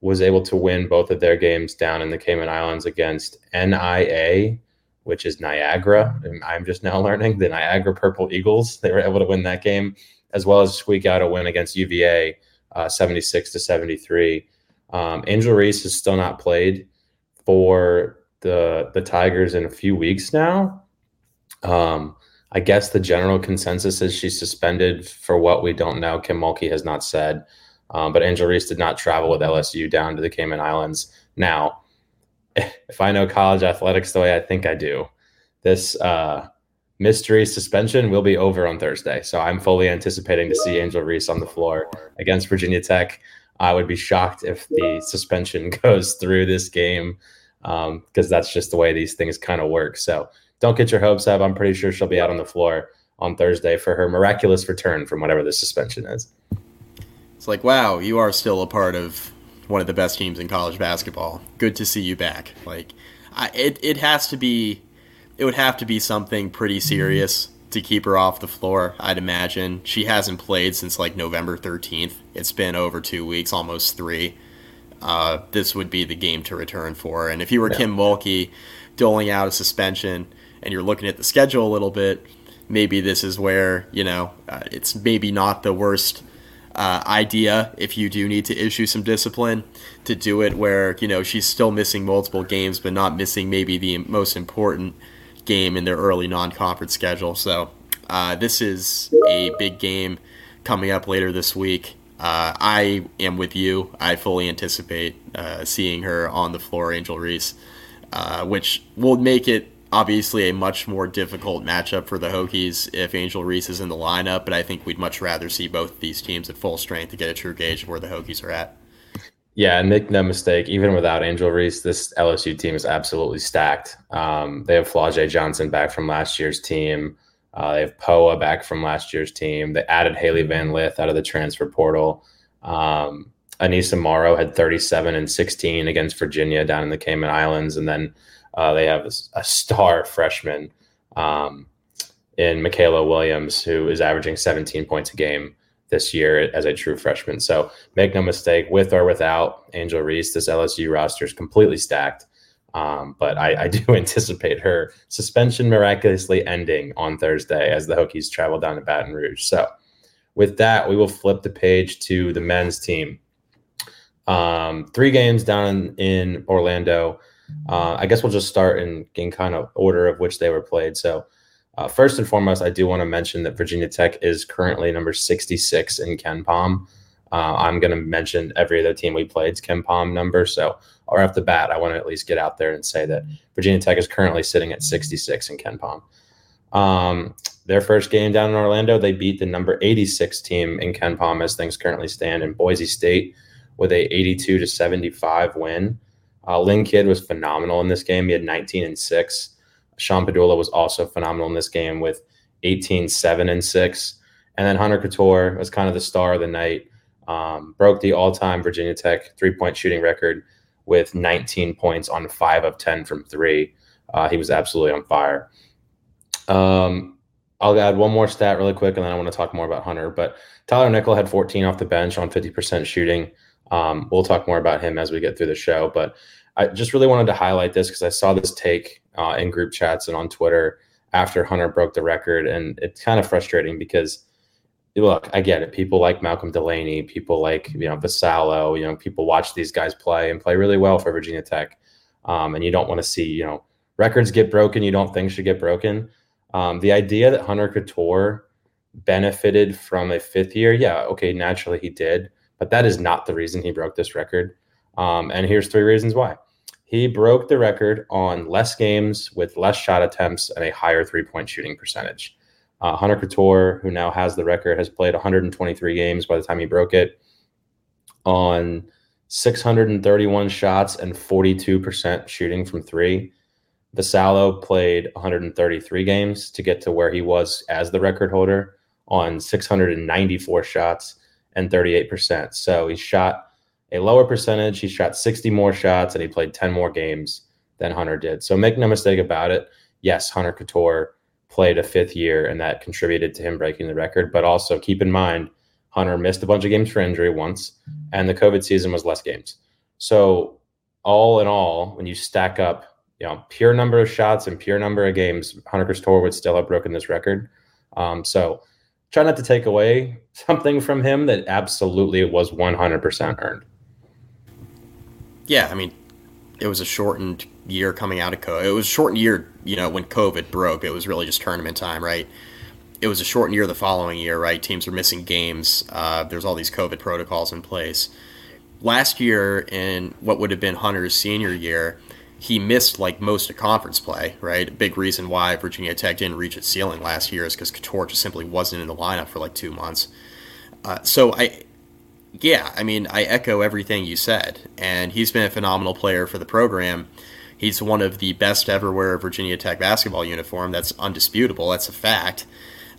was 0.01 0.21
able 0.21 0.41
to 0.41 0.55
win 0.55 0.87
both 0.87 1.11
of 1.11 1.19
their 1.19 1.37
games 1.37 1.75
down 1.75 2.01
in 2.01 2.09
the 2.09 2.17
Cayman 2.17 2.49
Islands 2.49 2.85
against 2.85 3.37
NIA, 3.53 4.57
which 5.03 5.25
is 5.25 5.39
Niagara. 5.39 6.19
And 6.23 6.43
I'm 6.43 6.65
just 6.65 6.83
now 6.83 6.99
learning 7.01 7.37
the 7.37 7.49
Niagara 7.49 7.93
Purple 7.93 8.29
Eagles. 8.31 8.79
They 8.79 8.91
were 8.91 8.99
able 8.99 9.19
to 9.19 9.25
win 9.25 9.43
that 9.43 9.63
game, 9.63 9.95
as 10.31 10.45
well 10.45 10.61
as 10.61 10.75
squeak 10.75 11.05
out 11.05 11.21
a 11.21 11.27
win 11.27 11.47
against 11.47 11.75
UVA, 11.75 12.37
uh, 12.73 12.89
76 12.89 13.51
to 13.51 13.59
73. 13.59 14.47
Um, 14.91 15.23
Angel 15.27 15.53
Reese 15.53 15.83
has 15.83 15.95
still 15.95 16.17
not 16.17 16.39
played 16.39 16.87
for 17.45 18.19
the 18.41 18.91
the 18.93 19.01
Tigers 19.01 19.55
in 19.55 19.65
a 19.65 19.69
few 19.69 19.95
weeks 19.95 20.33
now. 20.33 20.83
Um, 21.63 22.15
I 22.51 22.59
guess 22.59 22.89
the 22.89 22.99
general 22.99 23.39
consensus 23.39 24.01
is 24.01 24.13
she's 24.13 24.37
suspended 24.37 25.07
for 25.07 25.37
what 25.39 25.63
we 25.63 25.73
don't 25.73 25.99
know. 25.99 26.19
Kim 26.19 26.39
Mulkey 26.39 26.69
has 26.69 26.85
not 26.85 27.03
said, 27.03 27.45
um, 27.89 28.13
but 28.13 28.21
Angel 28.21 28.47
Reese 28.47 28.67
did 28.67 28.77
not 28.77 28.97
travel 28.97 29.31
with 29.31 29.41
LSU 29.41 29.89
down 29.89 30.15
to 30.15 30.21
the 30.21 30.29
Cayman 30.29 30.59
Islands. 30.59 31.11
Now, 31.35 31.81
if 32.55 33.01
I 33.01 33.11
know 33.11 33.27
college 33.27 33.63
athletics 33.63 34.11
the 34.11 34.19
way 34.19 34.35
I 34.35 34.39
think 34.39 34.65
I 34.65 34.75
do, 34.75 35.07
this 35.63 35.99
uh, 36.01 36.47
mystery 36.99 37.45
suspension 37.45 38.09
will 38.09 38.21
be 38.21 38.37
over 38.37 38.67
on 38.67 38.79
Thursday. 38.79 39.21
So 39.23 39.39
I'm 39.39 39.59
fully 39.59 39.89
anticipating 39.89 40.49
to 40.49 40.55
see 40.55 40.77
Angel 40.77 41.01
Reese 41.01 41.29
on 41.29 41.39
the 41.39 41.45
floor 41.45 41.89
against 42.19 42.47
Virginia 42.47 42.81
Tech. 42.81 43.19
I 43.59 43.73
would 43.73 43.87
be 43.87 43.95
shocked 43.95 44.43
if 44.43 44.67
the 44.69 45.01
suspension 45.05 45.69
goes 45.83 46.13
through 46.13 46.45
this 46.45 46.69
game 46.69 47.17
because 47.61 48.25
um, 48.25 48.29
that's 48.29 48.53
just 48.53 48.71
the 48.71 48.77
way 48.77 48.93
these 48.93 49.13
things 49.13 49.37
kind 49.37 49.61
of 49.61 49.69
work. 49.69 49.97
So 49.97 50.29
don't 50.59 50.77
get 50.77 50.91
your 50.91 51.01
hopes 51.01 51.27
up. 51.27 51.41
I'm 51.41 51.55
pretty 51.55 51.73
sure 51.73 51.91
she'll 51.91 52.07
be 52.07 52.21
out 52.21 52.29
on 52.29 52.37
the 52.37 52.45
floor 52.45 52.91
on 53.19 53.35
Thursday 53.35 53.77
for 53.77 53.95
her 53.95 54.09
miraculous 54.09 54.67
return 54.67 55.05
from 55.05 55.21
whatever 55.21 55.43
the 55.43 55.51
suspension 55.51 56.05
is. 56.05 56.33
It's 57.35 57.47
like, 57.49 57.65
wow, 57.65 57.99
you 57.99 58.17
are 58.19 58.31
still 58.31 58.61
a 58.61 58.67
part 58.67 58.95
of 58.95 59.32
one 59.67 59.81
of 59.81 59.87
the 59.87 59.93
best 59.93 60.17
teams 60.17 60.39
in 60.39 60.47
college 60.47 60.77
basketball. 60.77 61.41
Good 61.57 61.75
to 61.77 61.85
see 61.85 62.01
you 62.01 62.15
back. 62.15 62.53
Like, 62.65 62.93
I, 63.33 63.49
it, 63.53 63.79
it 63.81 63.97
has 63.97 64.27
to 64.29 64.37
be, 64.37 64.81
it 65.37 65.45
would 65.45 65.55
have 65.55 65.77
to 65.77 65.85
be 65.85 65.99
something 65.99 66.49
pretty 66.49 66.79
serious 66.79 67.49
to 67.73 67.81
keep 67.81 68.05
her 68.05 68.17
off 68.17 68.39
the 68.39 68.47
floor, 68.47 68.95
I'd 68.99 69.17
imagine. 69.17 69.81
She 69.83 70.05
hasn't 70.05 70.39
played 70.39 70.75
since 70.75 70.99
like 70.99 71.15
November 71.15 71.57
13th. 71.57 72.13
It's 72.33 72.51
been 72.51 72.75
over 72.75 73.01
two 73.01 73.25
weeks, 73.25 73.51
almost 73.51 73.97
three. 73.97 74.37
Uh, 75.01 75.39
this 75.51 75.75
would 75.75 75.89
be 75.89 76.05
the 76.05 76.15
game 76.15 76.43
to 76.43 76.55
return 76.55 76.95
for. 76.95 77.29
And 77.29 77.41
if 77.41 77.51
you 77.51 77.59
were 77.59 77.71
yeah. 77.71 77.77
Kim 77.77 77.95
Mulkey 77.95 78.51
doling 78.95 79.29
out 79.29 79.47
a 79.47 79.51
suspension 79.51 80.27
and 80.61 80.71
you're 80.71 80.83
looking 80.83 81.09
at 81.09 81.17
the 81.17 81.23
schedule 81.23 81.67
a 81.67 81.73
little 81.73 81.91
bit, 81.91 82.25
maybe 82.69 83.01
this 83.01 83.23
is 83.23 83.37
where, 83.37 83.87
you 83.91 84.03
know, 84.03 84.31
uh, 84.47 84.61
it's 84.71 84.95
maybe 84.95 85.31
not 85.31 85.63
the 85.63 85.73
worst 85.73 86.23
uh, 86.75 87.03
idea 87.05 87.73
if 87.77 87.97
you 87.97 88.09
do 88.09 88.27
need 88.27 88.45
to 88.45 88.57
issue 88.57 88.85
some 88.85 89.03
discipline 89.03 89.63
to 90.05 90.15
do 90.15 90.41
it 90.41 90.55
where, 90.55 90.95
you 90.99 91.07
know, 91.07 91.23
she's 91.23 91.45
still 91.45 91.71
missing 91.71 92.05
multiple 92.05 92.43
games, 92.43 92.79
but 92.79 92.93
not 92.93 93.15
missing 93.15 93.49
maybe 93.49 93.77
the 93.77 93.99
most 93.99 94.35
important 94.35 94.95
game 95.45 95.77
in 95.77 95.85
their 95.85 95.97
early 95.97 96.27
non-conference 96.27 96.93
schedule. 96.93 97.35
So 97.35 97.71
uh, 98.09 98.35
this 98.35 98.61
is 98.61 99.13
a 99.27 99.51
big 99.59 99.79
game 99.79 100.17
coming 100.63 100.91
up 100.91 101.07
later 101.07 101.31
this 101.31 101.55
week. 101.55 101.95
Uh, 102.19 102.53
I 102.59 103.05
am 103.19 103.37
with 103.37 103.55
you. 103.55 103.95
I 103.99 104.15
fully 104.15 104.47
anticipate 104.47 105.15
uh, 105.35 105.65
seeing 105.65 106.03
her 106.03 106.29
on 106.29 106.53
the 106.53 106.59
floor, 106.59 106.93
Angel 106.93 107.19
Reese, 107.19 107.53
uh, 108.13 108.45
which 108.45 108.83
will 108.95 109.17
make 109.17 109.47
it 109.47 109.72
obviously 109.93 110.49
a 110.49 110.53
much 110.53 110.87
more 110.87 111.07
difficult 111.07 111.63
matchup 111.63 112.07
for 112.07 112.17
the 112.17 112.29
Hokies 112.29 112.89
if 112.93 113.13
Angel 113.13 113.45
Reese 113.45 113.69
is 113.69 113.79
in 113.79 113.89
the 113.89 113.95
lineup. 113.95 114.43
But 114.43 114.53
I 114.53 114.63
think 114.63 114.85
we'd 114.85 114.97
much 114.97 115.21
rather 115.21 115.49
see 115.49 115.67
both 115.67 115.99
these 115.99 116.21
teams 116.21 116.49
at 116.49 116.57
full 116.57 116.77
strength 116.77 117.11
to 117.11 117.17
get 117.17 117.29
a 117.29 117.33
true 117.33 117.53
gauge 117.53 117.83
of 117.83 117.89
where 117.89 117.99
the 117.99 118.07
Hokies 118.07 118.43
are 118.43 118.51
at. 118.51 118.75
Yeah, 119.55 119.79
and 119.79 119.87
make 119.87 120.09
no 120.09 120.23
mistake, 120.23 120.67
even 120.67 120.95
without 120.95 121.23
Angel 121.23 121.51
Reese, 121.51 121.81
this 121.81 122.11
LSU 122.17 122.57
team 122.57 122.73
is 122.73 122.85
absolutely 122.85 123.37
stacked. 123.37 123.95
Um, 124.09 124.63
they 124.63 124.73
have 124.73 124.89
Flau'jae 124.89 125.29
Johnson 125.29 125.69
back 125.69 125.91
from 125.91 126.07
last 126.07 126.39
year's 126.39 126.59
team. 126.59 127.15
Uh, 127.53 127.73
they 127.73 127.81
have 127.81 127.97
Poa 127.99 128.35
back 128.35 128.63
from 128.63 128.81
last 128.81 129.13
year's 129.13 129.31
team. 129.31 129.73
They 129.73 129.83
added 129.83 130.15
Hailey 130.15 130.41
Van 130.41 130.71
Lith 130.71 130.99
out 130.99 131.09
of 131.09 131.13
the 131.13 131.21
transfer 131.21 131.67
portal. 131.67 132.25
Um, 132.63 133.31
Aneesah 133.59 133.99
Morrow 133.99 134.35
had 134.35 134.55
37 134.55 135.13
and 135.13 135.29
16 135.29 135.87
against 135.87 136.17
Virginia 136.17 136.65
down 136.65 136.81
in 136.81 136.89
the 136.89 136.97
Cayman 136.97 137.29
Islands. 137.29 137.77
And 137.77 137.87
then 137.87 138.15
uh, 138.55 138.73
they 138.73 138.85
have 138.85 139.05
a, 139.05 139.11
a 139.35 139.43
star 139.43 140.05
freshman 140.05 140.71
um, 141.15 141.67
in 142.37 142.59
Mikaylah 142.59 143.07
Williams, 143.07 143.63
who 143.63 143.87
is 143.89 144.01
averaging 144.01 144.35
17 144.35 144.85
points 144.85 145.13
a 145.13 145.15
game 145.15 145.55
this 145.89 146.13
year 146.13 146.49
as 146.53 146.65
a 146.65 146.73
true 146.73 146.97
freshman. 146.97 147.39
So 147.39 147.71
make 147.95 148.15
no 148.15 148.21
mistake, 148.21 148.65
with 148.69 148.93
or 148.93 149.05
without 149.05 149.65
Angel 149.73 150.01
Reese, 150.01 150.33
this 150.33 150.49
LSU 150.49 150.91
roster 150.91 151.25
is 151.25 151.33
completely 151.33 151.77
stacked. 151.77 152.25
Um, 152.73 153.15
but 153.19 153.37
I, 153.37 153.65
I, 153.65 153.67
do 153.77 153.95
anticipate 153.95 154.59
her 154.59 154.93
suspension 155.07 155.69
miraculously 155.69 156.45
ending 156.47 156.91
on 156.97 157.19
Thursday 157.19 157.71
as 157.71 157.85
the 157.85 157.95
Hokies 157.95 158.31
travel 158.31 158.59
down 158.59 158.75
to 158.75 158.81
Baton 158.81 159.13
Rouge. 159.13 159.43
So 159.43 159.67
with 160.33 160.57
that, 160.57 160.89
we 160.89 160.95
will 160.95 161.07
flip 161.07 161.43
the 161.43 161.51
page 161.51 161.99
to 162.07 162.33
the 162.33 162.41
men's 162.41 162.79
team. 162.79 163.19
Um, 164.25 164.87
three 164.95 165.11
games 165.11 165.43
down 165.43 165.93
in 165.97 166.43
Orlando. 166.47 167.19
Uh, 167.69 167.95
I 167.95 168.05
guess 168.05 168.23
we'll 168.23 168.31
just 168.31 168.47
start 168.47 168.79
in, 168.79 169.05
in 169.15 169.31
kind 169.31 169.55
of 169.55 169.69
order 169.75 170.07
of 170.07 170.19
which 170.19 170.39
they 170.39 170.49
were 170.49 170.61
played. 170.61 170.97
So 170.97 171.25
uh, 171.77 171.87
first 171.87 172.19
and 172.19 172.27
foremost, 172.27 172.61
I 172.61 172.69
do 172.69 172.85
want 172.87 173.01
to 173.01 173.05
mention 173.05 173.43
that 173.43 173.57
Virginia 173.57 173.87
Tech 173.87 174.21
is 174.21 174.45
currently 174.45 174.91
number 174.91 175.13
66 175.13 175.99
in 175.99 176.17
KenPom. 176.17 176.87
Uh, 177.31 177.55
I'm 177.55 177.79
going 177.79 177.91
to 177.91 177.97
mention 177.97 178.53
every 178.55 178.79
other 178.79 178.93
team 178.93 179.15
we 179.15 179.25
played's 179.25 179.59
KenPom 179.59 180.13
number. 180.13 180.45
So, 180.45 180.77
right 181.11 181.27
off 181.27 181.33
the 181.33 181.41
bat, 181.41 181.71
I 181.71 181.77
want 181.77 181.95
to 181.95 181.97
at 181.97 182.05
least 182.05 182.27
get 182.27 182.37
out 182.37 182.57
there 182.57 182.73
and 182.73 182.85
say 182.85 183.07
that 183.07 183.23
Virginia 183.55 183.79
Tech 183.79 183.97
is 183.97 184.07
currently 184.07 184.43
sitting 184.43 184.71
at 184.71 184.83
66 184.83 185.49
in 185.49 185.57
KenPom. 185.57 186.03
Um, 186.73 187.33
their 187.65 187.81
first 187.81 188.11
game 188.11 188.31
down 188.31 188.51
in 188.51 188.55
Orlando, 188.55 188.99
they 188.99 189.13
beat 189.13 189.39
the 189.39 189.45
number 189.45 189.79
86 189.81 190.41
team 190.41 190.79
in 190.79 190.93
KenPom 190.93 191.43
as 191.43 191.55
things 191.55 191.77
currently 191.77 192.07
stand 192.07 192.43
in 192.43 192.53
Boise 192.53 192.85
State 192.85 193.35
with 193.77 193.91
a 193.91 194.13
82 194.13 194.59
to 194.59 194.67
75 194.67 195.55
win. 195.55 195.99
Uh, 196.47 196.61
Lynn 196.61 196.83
Kidd 196.83 197.07
was 197.07 197.25
phenomenal 197.25 197.81
in 197.81 197.87
this 197.87 198.03
game. 198.03 198.27
He 198.27 198.33
had 198.33 198.43
19 198.43 198.83
and 198.83 198.99
6. 198.99 199.49
Sean 199.97 200.25
Pedulla 200.25 200.57
was 200.57 200.69
also 200.69 201.05
phenomenal 201.05 201.47
in 201.47 201.53
this 201.53 201.69
game 201.69 201.99
with 201.99 202.21
18, 202.63 203.07
7, 203.07 203.49
and 203.49 203.63
6. 203.63 204.19
And 204.57 204.67
then 204.67 204.75
Hunter 204.75 204.99
Cattoor 204.99 205.57
was 205.57 205.69
kind 205.69 205.87
of 205.87 205.93
the 205.93 206.01
star 206.01 206.33
of 206.33 206.41
the 206.41 206.47
night. 206.47 206.87
Um, 207.27 207.73
broke 207.77 208.01
the 208.01 208.13
all 208.13 208.31
time 208.31 208.61
Virginia 208.61 208.93
Tech 208.93 209.37
three 209.37 209.55
point 209.55 209.77
shooting 209.77 210.01
record 210.01 210.43
with 210.85 211.15
19 211.15 211.75
points 211.75 212.09
on 212.09 212.27
five 212.27 212.65
of 212.65 212.77
10 212.77 213.05
from 213.05 213.23
three. 213.23 213.73
Uh, 214.13 214.27
he 214.27 214.37
was 214.37 214.51
absolutely 214.51 214.91
on 214.91 215.05
fire. 215.05 215.49
Um, 216.49 217.17
I'll 217.61 217.79
add 217.79 217.97
one 217.97 218.11
more 218.11 218.27
stat 218.27 218.57
really 218.57 218.73
quick, 218.73 218.97
and 218.97 219.05
then 219.05 219.11
I 219.11 219.15
want 219.15 219.31
to 219.31 219.35
talk 219.35 219.53
more 219.53 219.65
about 219.65 219.83
Hunter. 219.83 220.09
But 220.09 220.35
Tyler 220.67 220.89
Nickel 220.89 221.15
had 221.15 221.29
14 221.29 221.63
off 221.63 221.77
the 221.77 221.85
bench 221.85 222.17
on 222.17 222.29
50% 222.29 222.85
shooting. 222.85 223.31
Um, 223.71 224.07
we'll 224.11 224.23
talk 224.23 224.47
more 224.47 224.57
about 224.57 224.81
him 224.81 224.97
as 224.97 225.11
we 225.11 225.19
get 225.19 225.37
through 225.37 225.47
the 225.47 225.55
show. 225.55 225.91
But 225.93 226.15
I 226.55 226.67
just 226.67 226.93
really 226.93 227.07
wanted 227.07 227.25
to 227.27 227.33
highlight 227.33 227.73
this 227.73 227.87
because 227.87 228.03
I 228.03 228.09
saw 228.09 228.33
this 228.33 228.53
take 228.53 229.01
uh, 229.17 229.35
in 229.37 229.49
group 229.49 229.71
chats 229.71 230.07
and 230.07 230.17
on 230.17 230.29
Twitter 230.29 230.79
after 231.13 231.43
Hunter 231.43 231.69
broke 231.69 231.93
the 231.93 232.01
record, 232.01 232.47
and 232.47 232.77
it's 232.81 233.03
kind 233.03 233.19
of 233.19 233.27
frustrating 233.27 233.77
because 233.77 234.25
look, 234.95 235.29
I 235.33 235.41
get 235.41 235.63
it. 235.63 235.71
People 235.71 235.99
like 235.99 236.21
Malcolm 236.21 236.51
Delaney, 236.51 237.03
people 237.03 237.41
like 237.41 237.71
you 237.73 237.89
know 237.89 237.97
Vassallo, 237.97 238.77
you 238.77 238.85
know, 238.85 238.95
people 238.95 239.25
watch 239.25 239.53
these 239.53 239.71
guys 239.71 239.95
play 239.95 240.29
and 240.29 240.39
play 240.39 240.55
really 240.55 240.77
well 240.77 240.99
for 240.99 241.11
Virginia 241.11 241.41
Tech, 241.41 241.79
um, 242.25 242.55
and 242.55 242.63
you 242.63 242.71
don't 242.71 242.87
want 242.87 242.99
to 242.99 243.07
see 243.07 243.25
you 243.25 243.43
know 243.43 243.63
records 243.97 244.31
get 244.31 244.51
broken. 244.51 244.83
You 244.83 244.91
don't 244.91 245.13
think 245.13 245.31
should 245.31 245.45
get 245.45 245.59
broken. 245.59 246.09
Um, 246.53 246.79
the 246.79 246.91
idea 246.91 247.31
that 247.31 247.41
Hunter 247.41 247.67
Cattoor 247.67 248.41
benefited 248.93 249.77
from 249.77 250.11
a 250.11 250.19
fifth 250.19 250.55
year, 250.55 250.73
yeah, 250.73 251.01
okay, 251.05 251.33
naturally 251.33 251.79
he 251.79 251.89
did, 251.89 252.29
but 252.59 252.69
that 252.69 252.85
is 252.85 252.99
not 252.99 253.25
the 253.25 253.33
reason 253.33 253.61
he 253.61 253.71
broke 253.71 253.95
this 253.95 254.15
record. 254.15 254.55
Um, 254.97 255.31
and 255.31 255.45
here's 255.45 255.67
three 255.67 255.81
reasons 255.81 256.15
why. 256.15 256.37
He 256.85 257.07
broke 257.07 257.47
the 257.47 257.57
record 257.57 258.05
on 258.09 258.47
less 258.47 258.75
games 258.75 259.31
with 259.31 259.57
less 259.57 259.75
shot 259.75 260.03
attempts 260.03 260.51
and 260.51 260.63
a 260.63 260.71
higher 260.71 261.03
three 261.03 261.23
point 261.23 261.49
shooting 261.49 261.75
percentage. 261.75 262.37
Uh, 262.81 262.95
Hunter 262.95 263.15
Cattoor, 263.15 263.81
who 263.81 263.89
now 263.89 264.11
has 264.11 264.35
the 264.35 264.43
record, 264.43 264.77
has 264.77 264.89
played 264.89 265.13
123 265.13 265.95
games 265.95 266.25
by 266.25 266.37
the 266.37 266.43
time 266.43 266.59
he 266.59 266.65
broke 266.65 266.93
it 266.93 267.19
on 268.25 268.83
631 269.29 270.49
shots 270.49 270.97
and 270.97 271.13
42% 271.13 272.27
shooting 272.27 272.65
from 272.65 272.83
three. 272.83 273.31
Vasallo 273.95 274.61
played 274.61 275.09
133 275.13 276.03
games 276.03 276.51
to 276.51 276.61
get 276.61 276.81
to 276.81 276.91
where 276.91 277.11
he 277.11 277.21
was 277.21 277.63
as 277.69 277.91
the 277.91 277.99
record 277.99 278.31
holder 278.31 278.75
on 279.07 279.39
694 279.39 280.63
shots 280.63 281.15
and 281.55 281.69
38%. 281.69 282.53
So 282.53 282.87
he 282.87 282.95
shot 282.95 283.51
a 283.91 283.99
lower 283.99 284.25
percentage. 284.25 284.79
He 284.79 284.87
shot 284.87 285.15
60 285.15 285.49
more 285.49 285.73
shots 285.73 286.15
and 286.15 286.21
he 286.21 286.27
played 286.27 286.53
10 286.53 286.71
more 286.71 286.91
games 286.91 287.47
than 287.77 287.91
Hunter 287.91 288.17
did. 288.17 288.43
So 288.43 288.57
make 288.57 288.77
no 288.77 288.87
mistake 288.87 289.19
about 289.19 289.51
it. 289.51 289.69
Yes, 290.01 290.29
Hunter 290.29 290.53
Cattoor 290.53 291.07
played 291.49 291.77
a 291.77 291.83
fifth 291.83 292.15
year, 292.15 292.47
and 292.47 292.59
that 292.59 292.81
contributed 292.81 293.35
to 293.35 293.43
him 293.43 293.59
breaking 293.59 293.87
the 293.87 293.93
record. 293.93 294.31
But 294.31 294.43
also 294.43 294.79
keep 294.79 295.01
in 295.01 295.11
mind, 295.11 295.49
Hunter 295.89 296.17
missed 296.17 296.41
a 296.41 296.47
bunch 296.47 296.65
of 296.65 296.71
games 296.71 296.91
for 296.91 296.99
injury 296.99 297.29
once, 297.29 297.73
and 298.11 298.27
the 298.27 298.33
COVID 298.33 298.63
season 298.63 298.91
was 298.91 299.05
less 299.05 299.21
games. 299.21 299.57
So 299.99 300.59
all 301.03 301.39
in 301.39 301.47
all, 301.47 301.95
when 301.95 302.07
you 302.07 302.15
stack 302.15 302.59
up, 302.59 302.85
you 303.19 303.27
know, 303.27 303.43
pure 303.49 303.73
number 303.73 303.99
of 303.99 304.09
shots 304.09 304.47
and 304.47 304.59
pure 304.59 304.79
number 304.79 305.07
of 305.07 305.13
games, 305.13 305.55
Hunter 305.67 305.85
Cattoor 305.85 306.21
would 306.23 306.33
still 306.33 306.55
have 306.55 306.67
broken 306.67 306.91
this 306.91 307.09
record. 307.09 307.49
Um, 307.95 308.25
so 308.25 308.63
try 309.13 309.23
not 309.23 309.37
to 309.37 309.43
take 309.43 309.65
away 309.65 310.19
something 310.33 310.81
from 310.81 311.01
him 311.03 311.27
that 311.27 311.45
absolutely 311.47 312.25
was 312.25 312.51
100% 312.51 313.41
earned. 313.41 313.63
Yeah, 315.45 315.69
I 315.71 315.75
mean, 315.75 315.93
it 316.59 316.67
was 316.67 316.79
a 316.79 316.85
shortened 316.85 317.45
year 317.67 317.93
coming 317.93 318.19
out 318.19 318.33
of 318.33 318.41
COVID. 318.41 318.65
It 318.65 318.71
was 318.71 318.87
a 318.87 318.89
shortened 318.89 319.19
year, 319.19 319.51
you 319.63 319.75
know, 319.75 319.89
when 319.89 320.05
COVID 320.05 320.51
broke. 320.51 320.83
It 320.83 320.91
was 320.91 321.07
really 321.07 321.25
just 321.25 321.41
tournament 321.41 321.77
time, 321.77 322.03
right? 322.03 322.27
It 323.01 323.07
was 323.07 323.19
a 323.19 323.25
shortened 323.25 323.53
year 323.53 323.67
the 323.67 323.75
following 323.75 324.17
year, 324.17 324.39
right? 324.39 324.61
Teams 324.61 324.87
were 324.87 324.93
missing 324.93 325.23
games. 325.23 325.83
Uh, 325.89 326.23
there's 326.23 326.45
all 326.45 326.55
these 326.55 326.71
COVID 326.71 326.99
protocols 326.99 327.51
in 327.51 327.61
place. 327.61 328.09
Last 328.81 329.19
year, 329.19 329.65
in 329.71 330.13
what 330.21 330.39
would 330.39 330.51
have 330.51 330.59
been 330.59 330.75
Hunter's 330.75 331.13
senior 331.13 331.53
year, 331.53 331.99
he 332.43 332.59
missed 332.59 332.99
like 332.99 333.21
most 333.21 333.49
of 333.49 333.55
conference 333.55 334.01
play, 334.01 334.35
right? 334.41 334.67
A 334.67 334.71
big 334.71 334.97
reason 334.97 335.29
why 335.29 335.55
Virginia 335.55 335.95
Tech 335.95 336.17
didn't 336.17 336.35
reach 336.35 336.57
its 336.57 336.67
ceiling 336.67 337.01
last 337.01 337.31
year 337.31 337.45
is 337.45 337.55
because 337.55 337.71
Cattoor 337.71 338.05
just 338.05 338.21
simply 338.21 338.43
wasn't 338.43 338.81
in 338.81 338.89
the 338.89 338.95
lineup 338.95 339.29
for 339.29 339.39
like 339.39 339.53
two 339.53 339.71
months. 339.71 340.09
Uh, 340.83 341.01
so 341.03 341.33
I, 341.35 341.63
yeah, 342.41 342.73
I 342.75 342.83
mean, 342.83 343.07
I 343.07 343.23
echo 343.23 343.61
everything 343.61 344.03
you 344.03 344.17
said, 344.17 344.59
and 344.77 345.13
he's 345.13 345.31
been 345.31 345.45
a 345.45 345.49
phenomenal 345.49 345.95
player 345.95 346.27
for 346.27 346.37
the 346.37 346.45
program. 346.45 347.07
He's 347.57 347.81
one 347.81 348.01
of 348.01 348.17
the 348.17 348.33
best 348.33 348.67
ever 348.67 348.91
wear 348.91 349.13
a 349.13 349.19
Virginia 349.19 349.55
Tech 349.55 349.79
basketball 349.79 350.25
uniform. 350.25 350.73
That's 350.73 350.91
undisputable. 350.99 351.69
That's 351.69 351.87
a 351.87 351.93
fact. 351.93 352.45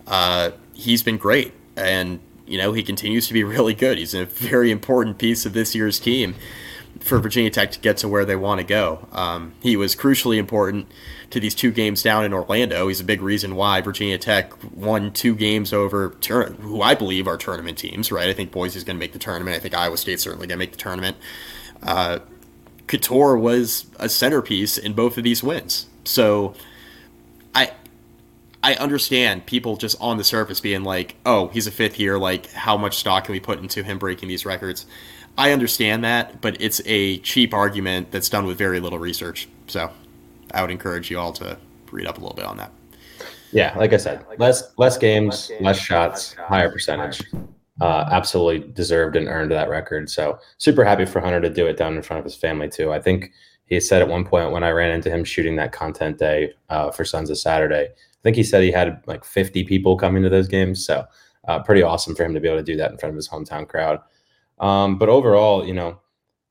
Uh, 0.06 0.52
he's 0.72 1.02
been 1.02 1.18
great, 1.18 1.52
and 1.76 2.18
you 2.46 2.56
know 2.56 2.72
he 2.72 2.82
continues 2.82 3.26
to 3.28 3.34
be 3.34 3.44
really 3.44 3.74
good. 3.74 3.98
He's 3.98 4.14
a 4.14 4.24
very 4.24 4.70
important 4.70 5.18
piece 5.18 5.44
of 5.44 5.52
this 5.52 5.74
year's 5.74 6.00
team 6.00 6.34
for 7.00 7.18
Virginia 7.18 7.50
Tech 7.50 7.70
to 7.72 7.80
get 7.80 7.96
to 7.98 8.08
where 8.08 8.24
they 8.24 8.36
want 8.36 8.60
to 8.60 8.64
go. 8.64 9.06
Um, 9.12 9.54
he 9.60 9.76
was 9.76 9.94
crucially 9.94 10.36
important 10.36 10.86
to 11.30 11.40
these 11.40 11.54
two 11.54 11.70
games 11.70 12.02
down 12.02 12.24
in 12.24 12.32
Orlando. 12.32 12.88
He's 12.88 13.00
a 13.00 13.04
big 13.04 13.20
reason 13.20 13.56
why 13.56 13.80
Virginia 13.80 14.18
Tech 14.18 14.52
won 14.74 15.12
two 15.12 15.34
games 15.34 15.72
over 15.72 16.10
tur- 16.20 16.52
who 16.52 16.80
I 16.82 16.94
believe 16.94 17.26
are 17.26 17.36
tournament 17.36 17.78
teams. 17.78 18.12
Right? 18.12 18.28
I 18.28 18.32
think 18.32 18.52
Boise's 18.52 18.84
going 18.84 18.96
to 18.96 19.00
make 19.00 19.12
the 19.12 19.18
tournament. 19.18 19.56
I 19.56 19.60
think 19.60 19.74
Iowa 19.74 19.96
State's 19.96 20.22
certainly 20.22 20.46
going 20.46 20.58
to 20.58 20.62
make 20.62 20.72
the 20.72 20.78
tournament. 20.78 21.16
Uh, 21.82 22.20
Cattoor 22.86 23.40
was 23.40 23.86
a 23.98 24.08
centerpiece 24.08 24.76
in 24.78 24.92
both 24.92 25.16
of 25.16 25.24
these 25.24 25.42
wins. 25.42 25.86
So 26.04 26.54
I 27.54 27.72
I 28.62 28.74
understand 28.76 29.46
people 29.46 29.76
just 29.76 29.96
on 30.00 30.16
the 30.16 30.24
surface 30.24 30.60
being 30.60 30.84
like, 30.84 31.16
"Oh, 31.26 31.48
he's 31.48 31.66
a 31.66 31.70
fifth 31.70 31.98
year. 31.98 32.18
Like, 32.18 32.50
how 32.52 32.76
much 32.76 32.96
stock 32.96 33.24
can 33.24 33.32
we 33.32 33.40
put 33.40 33.58
into 33.58 33.82
him 33.82 33.98
breaking 33.98 34.28
these 34.28 34.46
records?" 34.46 34.86
I 35.36 35.52
understand 35.52 36.04
that, 36.04 36.40
but 36.40 36.60
it's 36.60 36.80
a 36.84 37.18
cheap 37.18 37.52
argument 37.52 38.10
that's 38.10 38.28
done 38.28 38.46
with 38.46 38.56
very 38.56 38.80
little 38.80 38.98
research. 38.98 39.48
So 39.66 39.90
I 40.52 40.60
would 40.62 40.70
encourage 40.70 41.10
you 41.10 41.18
all 41.18 41.32
to 41.34 41.58
read 41.90 42.06
up 42.06 42.18
a 42.18 42.20
little 42.20 42.36
bit 42.36 42.44
on 42.44 42.56
that. 42.58 42.70
Yeah, 43.52 43.76
like 43.78 43.92
I 43.92 43.98
said, 43.98 44.24
less 44.38 44.72
less 44.78 44.98
games, 44.98 45.50
less 45.60 45.78
shots, 45.78 46.34
higher 46.34 46.70
percentage 46.70 47.22
uh, 47.80 48.08
absolutely 48.10 48.70
deserved 48.72 49.16
and 49.16 49.28
earned 49.28 49.50
that 49.50 49.68
record. 49.68 50.08
So 50.08 50.38
super 50.58 50.84
happy 50.84 51.04
for 51.04 51.20
Hunter 51.20 51.40
to 51.40 51.50
do 51.50 51.66
it 51.66 51.76
down 51.76 51.94
in 51.94 52.02
front 52.02 52.18
of 52.18 52.24
his 52.24 52.36
family 52.36 52.68
too. 52.68 52.92
I 52.92 53.00
think 53.00 53.32
he 53.66 53.80
said 53.80 54.02
at 54.02 54.08
one 54.08 54.24
point 54.24 54.52
when 54.52 54.62
I 54.62 54.70
ran 54.70 54.90
into 54.90 55.10
him 55.10 55.24
shooting 55.24 55.56
that 55.56 55.72
content 55.72 56.18
day 56.18 56.52
uh, 56.68 56.90
for 56.90 57.04
Sons 57.04 57.30
of 57.30 57.38
Saturday, 57.38 57.88
I 57.88 58.22
think 58.22 58.36
he 58.36 58.42
said 58.42 58.62
he 58.62 58.70
had 58.70 59.02
like 59.06 59.24
50 59.24 59.64
people 59.64 59.96
coming 59.96 60.22
to 60.22 60.28
those 60.28 60.48
games. 60.48 60.84
So 60.84 61.04
uh, 61.48 61.62
pretty 61.62 61.82
awesome 61.82 62.14
for 62.14 62.24
him 62.24 62.34
to 62.34 62.40
be 62.40 62.48
able 62.48 62.58
to 62.58 62.64
do 62.64 62.76
that 62.76 62.92
in 62.92 62.98
front 62.98 63.10
of 63.10 63.16
his 63.16 63.28
hometown 63.28 63.66
crowd. 63.66 64.00
Um, 64.58 64.98
but 64.98 65.08
overall, 65.08 65.66
you 65.66 65.74
know, 65.74 66.00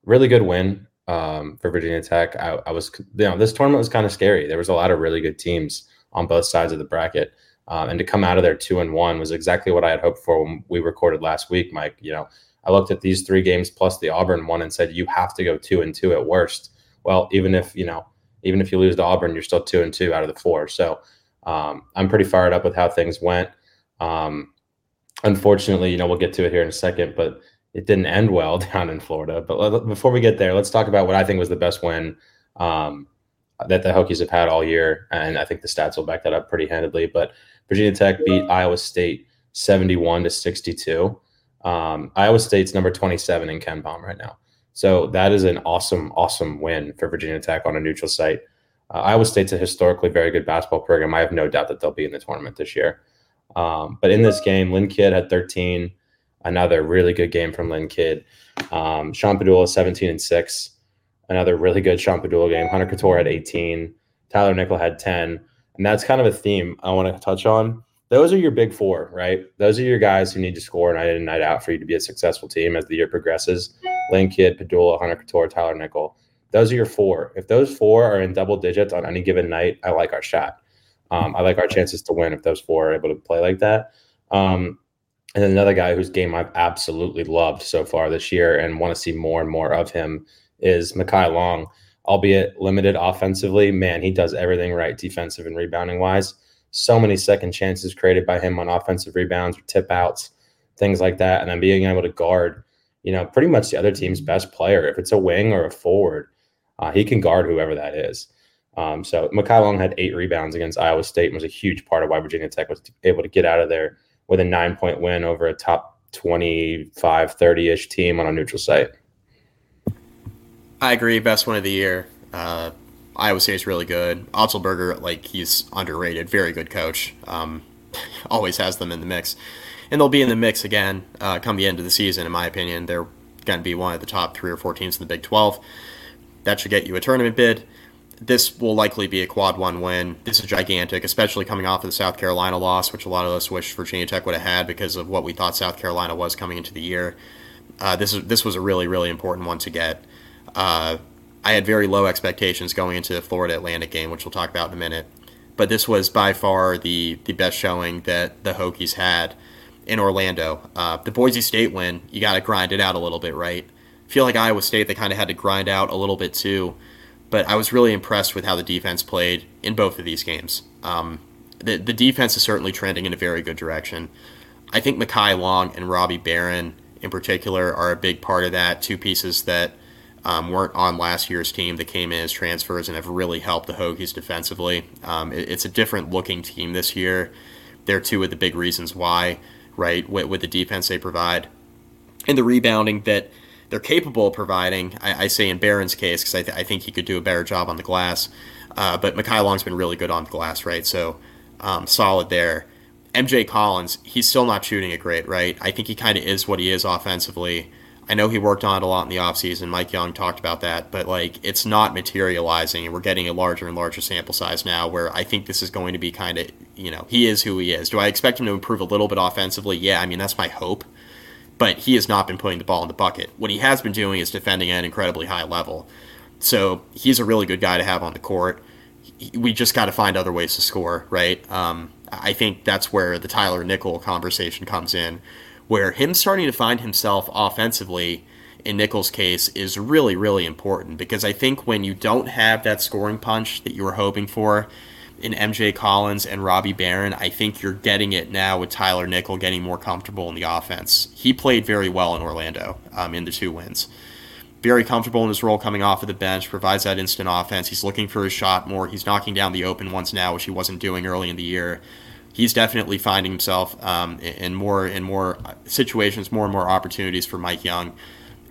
really 0.06 0.28
good 0.28 0.42
win 0.42 0.88
um, 1.08 1.58
for 1.58 1.70
Virginia 1.72 2.02
Tech. 2.02 2.36
I, 2.36 2.60
I 2.66 2.72
was, 2.72 2.92
you 2.98 3.26
know, 3.26 3.38
this 3.38 3.54
tournament 3.54 3.80
was 3.80 3.90
kind 3.90 4.06
of 4.06 4.12
scary. 4.12 4.48
There 4.48 4.58
was 4.58 4.70
a 4.70 4.74
lot 4.74 4.92
of 4.92 5.00
really 5.00 5.22
good 5.22 5.40
teams 5.40 5.88
on 6.12 6.28
both 6.28 6.46
sides 6.46 6.72
of 6.72 6.80
the 6.80 6.86
bracket. 6.86 7.34
Um, 7.68 7.90
and 7.90 8.00
to 8.00 8.06
come 8.06 8.24
out 8.24 8.38
of 8.38 8.44
there 8.44 8.56
two 8.56 8.82
and 8.82 8.94
one 8.94 9.20
was 9.20 9.32
exactly 9.32 9.72
what 9.72 9.84
I 9.84 9.90
had 9.90 10.02
hoped 10.02 10.20
for 10.20 10.44
when 10.44 10.64
we 10.68 10.80
recorded 10.80 11.22
last 11.22 11.50
week, 11.50 11.72
Mike. 11.72 11.96
You 12.02 12.12
know, 12.12 12.28
I 12.66 12.72
looked 12.72 12.92
at 12.92 13.02
these 13.02 13.24
three 13.24 13.42
games 13.42 13.70
plus 13.70 14.00
the 14.00 14.10
Auburn 14.10 14.48
one 14.48 14.62
and 14.62 14.74
said 14.74 14.94
you 14.94 15.06
have 15.08 15.34
to 15.36 15.44
go 15.44 15.58
two 15.58 15.82
and 15.82 15.96
two 15.96 16.14
at 16.14 16.26
worst. 16.26 16.72
Well, 17.04 17.30
even 17.32 17.56
if 17.56 17.76
you 17.76 17.86
know, 17.86 18.06
even 18.44 18.60
if 18.60 18.72
you 18.72 18.80
lose 18.80 18.96
to 18.98 19.04
Auburn, 19.04 19.34
you're 19.34 19.44
still 19.44 19.64
two 19.64 19.82
and 19.82 19.94
two 19.94 20.14
out 20.14 20.24
of 20.24 20.34
the 20.34 20.40
four. 20.40 20.68
So 20.68 21.00
um, 21.44 21.84
I'm 21.96 22.10
pretty 22.10 22.26
fired 22.26 22.54
up 22.54 22.64
with 22.64 22.76
how 22.76 22.90
things 22.90 23.22
went. 23.22 23.50
Um, 24.00 24.54
unfortunately, 25.24 25.92
you 25.92 25.98
know, 25.98 26.08
we'll 26.08 26.18
get 26.18 26.34
to 26.34 26.46
it 26.46 26.52
here 26.52 26.62
in 26.62 26.68
a 26.68 26.74
second, 26.74 27.16
but 27.16 27.42
it 27.74 27.86
didn't 27.86 28.06
end 28.06 28.32
well 28.32 28.58
down 28.74 28.90
in 28.90 29.00
Florida. 29.00 29.42
But 29.42 29.82
before 29.82 30.12
we 30.12 30.22
get 30.22 30.38
there, 30.38 30.54
let's 30.54 30.70
talk 30.70 30.88
about 30.88 31.08
what 31.08 31.16
I 31.16 31.24
think 31.24 31.40
was 31.40 31.50
the 31.50 31.56
best 31.56 31.84
win. 31.84 32.18
Um, 32.58 33.08
that 33.68 33.84
the 33.84 33.90
Hokies 33.90 34.20
have 34.20 34.30
had 34.30 34.50
all 34.50 34.64
year, 34.64 35.08
and 35.12 35.38
I 35.38 35.46
think 35.46 35.62
the 35.62 35.68
stats 35.68 35.96
will 35.96 36.06
back 36.06 36.24
that 36.24 36.34
up 36.34 36.50
pretty 36.50 36.68
handedly. 36.68 37.06
But 37.06 37.34
Virginia 37.70 37.94
Tech 37.94 38.20
beat 38.26 38.44
Iowa 38.50 38.78
State 38.78 39.28
71 39.54 40.24
to 40.24 40.30
62. 40.30 41.20
Um, 41.64 42.12
Iowa 42.16 42.40
State's 42.40 42.74
number 42.74 42.92
27 42.92 43.50
in 43.50 43.60
KenPom 43.60 44.02
right 44.02 44.18
now. 44.18 44.38
So 44.74 45.08
that 45.08 45.32
is 45.32 45.44
an 45.44 45.60
awesome, 45.60 46.12
awesome 46.14 46.60
win 46.60 46.94
for 46.98 47.08
Virginia 47.08 47.40
Tech 47.40 47.66
on 47.66 47.76
a 47.76 47.80
neutral 47.80 48.10
site. 48.10 48.42
Uh, 48.94 49.02
Iowa 49.02 49.26
State's 49.26 49.54
a 49.54 49.58
historically 49.58 50.10
very 50.10 50.32
good 50.32 50.46
basketball 50.46 50.82
program. 50.82 51.14
I 51.14 51.20
have 51.20 51.32
no 51.32 51.48
doubt 51.48 51.68
that 51.70 51.80
they'll 51.80 51.92
be 51.92 52.06
in 52.06 52.12
the 52.12 52.20
tournament 52.20 52.58
this 52.58 52.76
year. 52.76 53.02
Um, 53.56 54.00
but 54.02 54.12
in 54.12 54.24
this 54.24 54.42
game, 54.42 54.72
Lynn 54.72 54.88
Kidd 54.88 55.14
had 55.14 55.30
13. 55.30 55.92
Another 56.46 56.84
really 56.84 57.14
good 57.14 57.32
game 57.32 57.54
from 57.54 57.70
Lynn 57.70 57.88
Kidd. 57.88 58.26
Um, 58.72 59.14
Sean 59.14 59.38
Pedulla 59.38 59.68
17 59.68 60.10
and 60.10 60.22
6 60.22 60.70
another 61.30 61.58
really 61.58 61.82
good 61.82 62.00
Sean 62.00 62.22
Pedulla 62.22 62.50
game. 62.50 62.68
Hunter 62.68 62.86
Cattoor 62.86 63.18
had 63.18 63.28
18. 63.28 63.94
Tyler 64.30 64.54
Nickel 64.54 64.78
had 64.78 65.00
10. 65.00 65.40
And 65.76 65.86
that's 65.86 66.04
kind 66.04 66.22
of 66.22 66.28
a 66.28 66.32
theme 66.32 66.78
I 66.84 66.92
want 66.92 67.14
to 67.14 67.20
touch 67.20 67.46
on. 67.46 67.84
Those 68.10 68.32
are 68.32 68.38
your 68.38 68.52
big 68.52 68.74
four, 68.74 69.10
right? 69.12 69.46
Those 69.58 69.80
are 69.80 69.84
your 69.84 69.98
guys 69.98 70.32
who 70.32 70.40
need 70.40 70.54
to 70.56 70.62
score 70.62 70.94
night 70.94 71.08
in 71.10 71.16
and 71.18 71.26
night 71.26 71.42
out 71.42 71.64
for 71.64 71.72
you 71.72 71.80
to 71.80 71.86
be 71.86 71.96
a 71.96 72.00
successful 72.00 72.48
team 72.48 72.76
as 72.76 72.86
the 72.86 72.96
year 72.96 73.08
progresses. 73.08 73.74
Lynn 74.12 74.30
Kidd, 74.30 74.60
Pedulla, 74.60 75.00
Hunter 75.00 75.16
Cattoor, 75.16 75.50
Tyler 75.50 75.74
Nickel. 75.74 76.16
Those 76.52 76.72
are 76.72 76.76
your 76.76 76.86
four. 76.86 77.34
If 77.36 77.48
those 77.48 77.76
four 77.76 78.04
are 78.04 78.22
in 78.22 78.34
double 78.34 78.58
digits 78.58 78.94
on 78.94 79.06
any 79.06 79.24
given 79.24 79.50
night, 79.50 79.80
I 79.84 79.90
like 79.90 80.14
our 80.14 80.22
shot. 80.22 80.60
Um, 81.10 81.36
I 81.36 81.42
like 81.42 81.58
our 81.58 81.68
chances 81.68 82.04
to 82.04 82.14
win 82.14 82.34
if 82.34 82.44
those 82.44 82.62
four 82.62 82.90
are 82.90 82.94
able 82.94 83.10
to 83.10 83.16
play 83.16 83.40
like 83.40 83.58
that. 83.60 83.94
Um, 84.30 84.78
and 85.36 85.44
another 85.44 85.74
guy 85.74 85.96
whose 85.96 86.10
game 86.10 86.36
I've 86.36 86.52
absolutely 86.56 87.24
loved 87.24 87.64
so 87.64 87.86
far 87.86 88.10
this 88.10 88.32
year 88.32 88.58
and 88.58 88.80
want 88.80 88.96
to 88.96 89.02
see 89.02 89.12
more 89.12 89.42
and 89.42 89.50
more 89.50 89.74
of 89.74 89.90
him 89.90 90.26
is 90.60 90.94
Mekhi 90.94 91.34
Long, 91.34 91.68
albeit 92.06 92.60
limited 92.62 92.96
offensively. 92.96 93.72
Man, 93.72 94.04
he 94.04 94.12
does 94.12 94.34
everything 94.34 94.74
right, 94.74 94.98
defensive 94.98 95.48
and 95.48 95.58
rebounding 95.58 96.00
wise. 96.00 96.36
So 96.70 97.00
many 97.00 97.18
second 97.18 97.52
chances 97.52 97.96
created 97.96 98.26
by 98.26 98.40
him 98.40 98.60
on 98.60 98.70
offensive 98.70 99.16
rebounds 99.16 99.58
or 99.58 99.62
tip 99.62 99.92
outs, 99.92 100.32
things 100.78 101.02
like 101.02 101.18
that. 101.18 101.42
And 101.42 101.50
then 101.50 101.60
being 101.60 101.86
able 101.86 102.04
to 102.04 102.10
guard, 102.10 102.64
you 103.02 103.12
know, 103.12 103.26
pretty 103.26 103.48
much 103.48 103.72
the 103.72 103.78
other 103.78 103.92
team's 103.92 104.22
best 104.22 104.52
player. 104.52 104.88
If 104.88 105.00
it's 105.00 105.12
a 105.12 105.18
wing 105.18 105.52
or 105.52 105.66
a 105.66 105.72
forward, 105.72 106.30
uh, 106.78 106.92
he 106.92 107.04
can 107.04 107.22
guard 107.22 107.48
whoever 107.48 107.74
that 107.74 107.96
is. 107.96 108.28
Um, 108.78 109.04
so 109.04 109.30
Mekhi 109.30 109.62
Long 109.62 109.80
had 109.80 109.94
eight 109.98 110.16
rebounds 110.16 110.56
against 110.56 110.80
Iowa 110.80 111.04
State 111.04 111.28
and 111.28 111.36
was 111.36 111.44
a 111.44 111.48
huge 111.48 111.86
part 111.86 112.04
of 112.04 112.10
why 112.10 112.20
Virginia 112.20 112.50
Tech 112.50 112.70
was 112.70 112.82
able 113.04 113.22
to 113.24 113.30
get 113.30 113.46
out 113.46 113.60
of 113.60 113.70
there 113.70 113.98
with 114.28 114.40
a 114.40 114.44
nine 114.44 114.76
point 114.76 115.02
win 115.02 115.24
over 115.24 115.48
a 115.48 115.54
top 115.54 116.00
25, 116.14 117.34
30 117.34 117.70
ish 117.70 117.90
team 117.90 118.20
on 118.20 118.28
a 118.28 118.32
neutral 118.32 118.60
site. 118.60 118.92
I 120.82 120.94
agree. 120.94 121.20
Best 121.20 121.48
one 121.48 121.56
of 121.56 121.64
the 121.64 121.72
year. 121.72 122.08
Uh, 122.34 122.72
Iowa 123.16 123.40
State's 123.40 123.68
really 123.68 123.86
good. 123.86 124.32
Otzelberger, 124.32 125.00
like 125.00 125.26
he's 125.26 125.66
underrated. 125.74 126.30
Very 126.30 126.52
good 126.52 126.70
coach. 126.70 127.14
Um, 127.28 127.64
always 128.30 128.58
has 128.58 128.78
them 128.78 128.92
in 128.92 129.00
the 129.00 129.06
mix, 129.06 129.36
and 129.92 130.00
they'll 130.02 130.10
be 130.10 130.22
in 130.22 130.30
the 130.30 130.36
mix 130.36 130.66
again 130.66 131.06
uh, 131.22 131.40
come 131.40 131.56
the 131.56 131.68
end 131.68 131.80
of 131.80 131.86
the 131.86 131.92
season. 131.92 132.26
In 132.26 132.32
my 132.32 132.46
opinion, 132.46 132.86
they're 132.86 133.08
going 133.46 133.60
to 133.60 133.64
be 133.64 133.76
one 133.76 133.94
of 133.94 134.00
the 134.00 134.06
top 134.06 134.36
three 134.36 134.52
or 134.52 134.58
four 134.58 134.74
teams 134.74 134.98
in 134.98 135.08
the 135.08 135.14
Big 135.14 135.22
Twelve. 135.22 135.64
That 136.44 136.60
should 136.60 136.72
get 136.72 136.88
you 136.88 136.96
a 136.96 137.00
tournament 137.00 137.36
bid. 137.36 137.64
This 138.26 138.58
will 138.60 138.76
likely 138.76 139.08
be 139.08 139.22
a 139.22 139.28
quad 139.28 139.58
one 139.58 139.82
win. 139.82 140.18
This 140.24 140.40
is 140.40 140.46
gigantic, 140.46 141.04
especially 141.04 141.46
coming 141.46 141.66
off 141.66 141.84
of 141.84 141.90
the 141.90 141.92
South 141.92 142.18
Carolina 142.18 142.58
loss, 142.58 142.94
which 142.94 143.06
a 143.06 143.10
lot 143.10 143.26
of 143.26 143.32
us 143.32 143.52
wish 143.52 143.74
Virginia 143.74 144.06
Tech 144.06 144.26
would 144.26 144.36
have 144.36 144.44
had 144.44 144.68
because 144.68 144.96
of 144.96 145.10
what 145.10 145.24
we 145.24 145.34
thought 145.34 145.56
South 145.56 145.78
Carolina 145.78 146.16
was 146.16 146.36
coming 146.36 146.58
into 146.58 146.74
the 146.74 146.82
year. 146.82 147.16
Uh, 147.80 147.96
this 147.96 148.14
is 148.14 148.26
this 148.26 148.46
was 148.46 148.56
a 148.56 148.62
really 148.62 148.88
really 148.88 149.10
important 149.10 149.48
one 149.48 149.58
to 149.60 149.70
get. 149.70 150.04
Uh, 150.56 150.98
I 151.44 151.54
had 151.54 151.66
very 151.66 151.88
low 151.88 152.06
expectations 152.06 152.74
going 152.74 152.96
into 152.96 153.14
the 153.14 153.22
Florida 153.22 153.56
Atlantic 153.56 153.92
game, 153.92 154.10
which 154.10 154.24
we'll 154.24 154.32
talk 154.32 154.50
about 154.50 154.70
in 154.70 154.74
a 154.74 154.78
minute. 154.78 155.08
But 155.58 155.70
this 155.70 155.88
was 155.88 156.10
by 156.10 156.34
far 156.34 156.78
the 156.78 157.20
the 157.26 157.34
best 157.34 157.58
showing 157.58 158.02
that 158.02 158.44
the 158.44 158.54
Hokies 158.54 158.94
had 158.94 159.36
in 159.86 160.00
Orlando. 160.00 160.70
Uh, 160.76 160.98
the 160.98 161.12
Boise 161.12 161.42
State 161.42 161.74
win, 161.74 162.02
you 162.10 162.22
got 162.22 162.36
to 162.36 162.42
grind 162.42 162.72
it 162.72 162.80
out 162.80 162.96
a 162.96 163.00
little 163.00 163.20
bit, 163.20 163.36
right? 163.36 163.68
feel 164.14 164.26
like 164.26 164.36
Iowa 164.36 164.62
State, 164.62 164.88
they 164.88 164.94
kind 164.94 165.12
of 165.12 165.18
had 165.18 165.28
to 165.30 165.34
grind 165.34 165.68
out 165.68 165.90
a 165.90 165.96
little 165.96 166.16
bit 166.16 166.34
too. 166.34 166.76
But 167.34 167.50
I 167.50 167.56
was 167.56 167.74
really 167.74 167.94
impressed 167.94 168.36
with 168.36 168.46
how 168.46 168.56
the 168.56 168.62
defense 168.62 169.02
played 169.02 169.46
in 169.64 169.74
both 169.74 169.98
of 169.98 170.06
these 170.06 170.22
games. 170.22 170.62
Um, 170.84 171.20
the, 171.58 171.78
the 171.78 171.92
defense 171.92 172.38
is 172.38 172.44
certainly 172.44 172.72
trending 172.72 173.08
in 173.08 173.14
a 173.14 173.16
very 173.16 173.42
good 173.42 173.58
direction. 173.58 174.10
I 174.72 174.80
think 174.80 175.02
Mekhi 175.02 175.36
Long 175.40 175.76
and 175.76 175.90
Robbie 175.90 176.20
Beran, 176.20 176.76
in 177.02 177.10
particular, 177.10 177.74
are 177.74 177.92
a 177.92 177.96
big 177.96 178.22
part 178.22 178.44
of 178.44 178.52
that. 178.52 178.84
Two 178.84 179.00
pieces 179.00 179.46
that 179.46 179.72
um, 180.24 180.52
weren't 180.52 180.76
on 180.76 181.00
last 181.00 181.32
year's 181.32 181.52
team 181.52 181.78
that 181.78 181.86
came 181.86 182.12
in 182.12 182.24
as 182.24 182.32
transfers 182.32 182.88
and 182.88 182.96
have 182.96 183.08
really 183.08 183.40
helped 183.40 183.66
the 183.66 183.74
Hokies 183.74 184.14
defensively. 184.14 184.86
Um, 185.04 185.34
it, 185.34 185.50
it's 185.50 185.66
a 185.66 185.70
different 185.70 186.12
looking 186.12 186.44
team 186.44 186.74
this 186.74 186.96
year. 186.96 187.34
They're 187.86 188.00
two 188.00 188.22
of 188.22 188.30
the 188.30 188.36
big 188.36 188.54
reasons 188.54 188.96
why, 188.96 189.40
right, 189.76 190.08
with, 190.08 190.28
with 190.28 190.42
the 190.42 190.48
defense 190.48 190.88
they 190.88 191.00
provide. 191.00 191.48
And 192.28 192.38
the 192.38 192.44
rebounding 192.44 193.02
that 193.06 193.32
they're 193.74 193.80
capable 193.80 194.28
of 194.28 194.34
providing. 194.34 194.96
I, 195.02 195.24
I 195.24 195.28
say 195.28 195.50
in 195.50 195.58
Beran's 195.58 195.96
case 195.96 196.22
because 196.22 196.36
I, 196.36 196.44
th- 196.44 196.56
I, 196.56 196.62
think 196.62 196.84
he 196.84 196.92
could 196.92 197.06
do 197.06 197.18
a 197.18 197.22
better 197.22 197.44
job 197.44 197.70
on 197.70 197.76
the 197.76 197.82
glass. 197.82 198.30
Uh, 198.78 198.98
but 198.98 199.16
Mekhi 199.16 199.44
Long's 199.44 199.64
been 199.64 199.74
really 199.74 199.96
good 199.96 200.12
on 200.12 200.26
the 200.26 200.30
glass, 200.30 200.64
right? 200.64 200.86
So 200.86 201.18
um, 201.60 201.88
solid 201.88 202.30
there. 202.30 202.68
MJ 203.16 203.48
Collins, 203.48 203.98
he's 204.04 204.30
still 204.30 204.46
not 204.46 204.64
shooting 204.64 204.92
it 204.92 205.00
great, 205.00 205.28
right? 205.28 205.58
I 205.60 205.72
think 205.72 205.88
he 205.88 205.96
kind 205.96 206.20
of 206.20 206.24
is 206.24 206.48
what 206.48 206.60
he 206.60 206.70
is 206.70 206.86
offensively. 206.86 207.72
I 208.08 208.14
know 208.14 208.30
he 208.30 208.38
worked 208.38 208.64
on 208.64 208.84
it 208.84 208.86
a 208.86 208.88
lot 208.88 209.04
in 209.04 209.10
the 209.10 209.18
offseason. 209.18 209.70
Mike 209.70 209.92
Young 209.92 210.14
talked 210.14 210.38
about 210.38 210.62
that, 210.62 210.92
but 210.92 211.08
like 211.08 211.40
it's 211.42 211.66
not 211.66 211.96
materializing, 211.96 212.86
and 212.86 212.94
we're 212.94 213.00
getting 213.00 213.28
a 213.28 213.34
larger 213.34 213.66
and 213.66 213.76
larger 213.76 214.02
sample 214.02 214.36
size 214.36 214.66
now. 214.66 214.88
Where 214.88 215.12
I 215.16 215.24
think 215.24 215.48
this 215.48 215.64
is 215.64 215.72
going 215.72 215.94
to 215.94 216.00
be 216.00 216.12
kind 216.12 216.38
of, 216.38 216.52
you 216.76 216.92
know, 216.92 217.08
he 217.10 217.26
is 217.26 217.42
who 217.42 217.58
he 217.58 217.74
is. 217.74 217.90
Do 217.90 217.98
I 217.98 218.06
expect 218.06 218.40
him 218.40 218.46
to 218.46 218.52
improve 218.52 218.82
a 218.82 218.86
little 218.86 219.08
bit 219.08 219.18
offensively? 219.20 219.78
Yeah, 219.78 220.00
I 220.00 220.06
mean 220.06 220.20
that's 220.20 220.38
my 220.38 220.48
hope 220.48 220.84
but 221.64 221.78
he 221.78 221.96
has 221.96 222.10
not 222.10 222.28
been 222.28 222.38
putting 222.38 222.60
the 222.60 222.66
ball 222.66 222.82
in 222.82 222.90
the 222.90 222.94
bucket. 222.94 223.30
What 223.38 223.50
he 223.50 223.60
has 223.60 223.82
been 223.82 223.94
doing 223.94 224.20
is 224.20 224.30
defending 224.30 224.70
at 224.70 224.80
an 224.80 224.84
incredibly 224.84 225.28
high 225.28 225.46
level. 225.46 225.88
So 226.38 226.82
he's 226.94 227.20
a 227.20 227.24
really 227.24 227.46
good 227.46 227.62
guy 227.62 227.78
to 227.78 227.86
have 227.86 228.04
on 228.04 228.12
the 228.12 228.20
court. 228.20 228.62
We 229.34 229.54
just 229.54 229.74
got 229.74 229.86
to 229.86 229.94
find 229.94 230.18
other 230.18 230.34
ways 230.34 230.56
to 230.56 230.62
score, 230.62 231.06
right? 231.10 231.50
Um, 231.50 231.94
I 232.12 232.34
think 232.34 232.66
that's 232.66 232.92
where 232.92 233.18
the 233.18 233.30
Tyler 233.30 233.64
Nickel 233.64 234.00
conversation 234.00 234.66
comes 234.66 234.94
in, 234.94 235.22
where 235.70 235.94
him 235.94 236.14
starting 236.14 236.48
to 236.48 236.52
find 236.52 236.82
himself 236.82 237.30
offensively 237.34 238.26
in 238.66 238.76
Nickel's 238.76 239.10
case 239.10 239.48
is 239.48 239.78
really, 239.78 240.18
really 240.18 240.46
important 240.46 240.98
because 240.98 241.24
I 241.24 241.32
think 241.32 241.66
when 241.66 241.86
you 241.86 241.96
don't 241.96 242.28
have 242.28 242.64
that 242.64 242.82
scoring 242.82 243.20
punch 243.20 243.64
that 243.64 243.74
you 243.74 243.86
were 243.86 243.94
hoping 243.94 244.28
for, 244.28 244.68
in 245.24 245.32
MJ 245.32 245.74
Collins 245.74 246.26
and 246.26 246.44
Robbie 246.44 246.74
Beran, 246.74 247.14
I 247.14 247.30
think 247.30 247.62
you're 247.62 247.72
getting 247.72 248.12
it 248.12 248.30
now 248.30 248.60
with 248.60 248.70
Tyler 248.70 249.08
Nickel 249.08 249.38
getting 249.38 249.64
more 249.64 249.78
comfortable 249.78 250.28
in 250.28 250.36
the 250.36 250.44
offense. 250.44 251.08
He 251.16 251.32
played 251.32 251.66
very 251.66 251.88
well 251.88 252.14
in 252.16 252.22
Orlando 252.22 252.78
um, 252.92 253.16
in 253.16 253.24
the 253.24 253.32
two 253.32 253.50
wins. 253.50 253.88
Very 254.62 254.84
comfortable 254.84 255.24
in 255.24 255.30
his 255.30 255.42
role 255.42 255.58
coming 255.58 255.82
off 255.82 256.04
of 256.04 256.08
the 256.08 256.14
bench, 256.14 256.50
provides 256.50 256.84
that 256.84 257.00
instant 257.00 257.30
offense. 257.32 257.70
He's 257.70 257.86
looking 257.86 258.10
for 258.10 258.26
his 258.26 258.34
shot 258.34 258.68
more. 258.68 258.88
He's 258.88 259.06
knocking 259.06 259.34
down 259.34 259.54
the 259.54 259.64
open 259.64 259.92
ones 259.92 260.14
now, 260.14 260.34
which 260.34 260.44
he 260.44 260.52
wasn't 260.52 260.80
doing 260.80 261.08
early 261.08 261.30
in 261.30 261.38
the 261.38 261.44
year. 261.44 261.82
He's 262.34 262.52
definitely 262.52 262.98
finding 262.98 263.32
himself 263.32 263.82
um, 263.84 264.20
in 264.20 264.56
more 264.56 264.86
and 264.86 265.06
more 265.06 265.38
situations, 265.66 266.32
more 266.32 266.44
and 266.46 266.52
more 266.52 266.70
opportunities 266.70 267.26
for 267.26 267.38
Mike 267.38 267.64
Young 267.64 267.94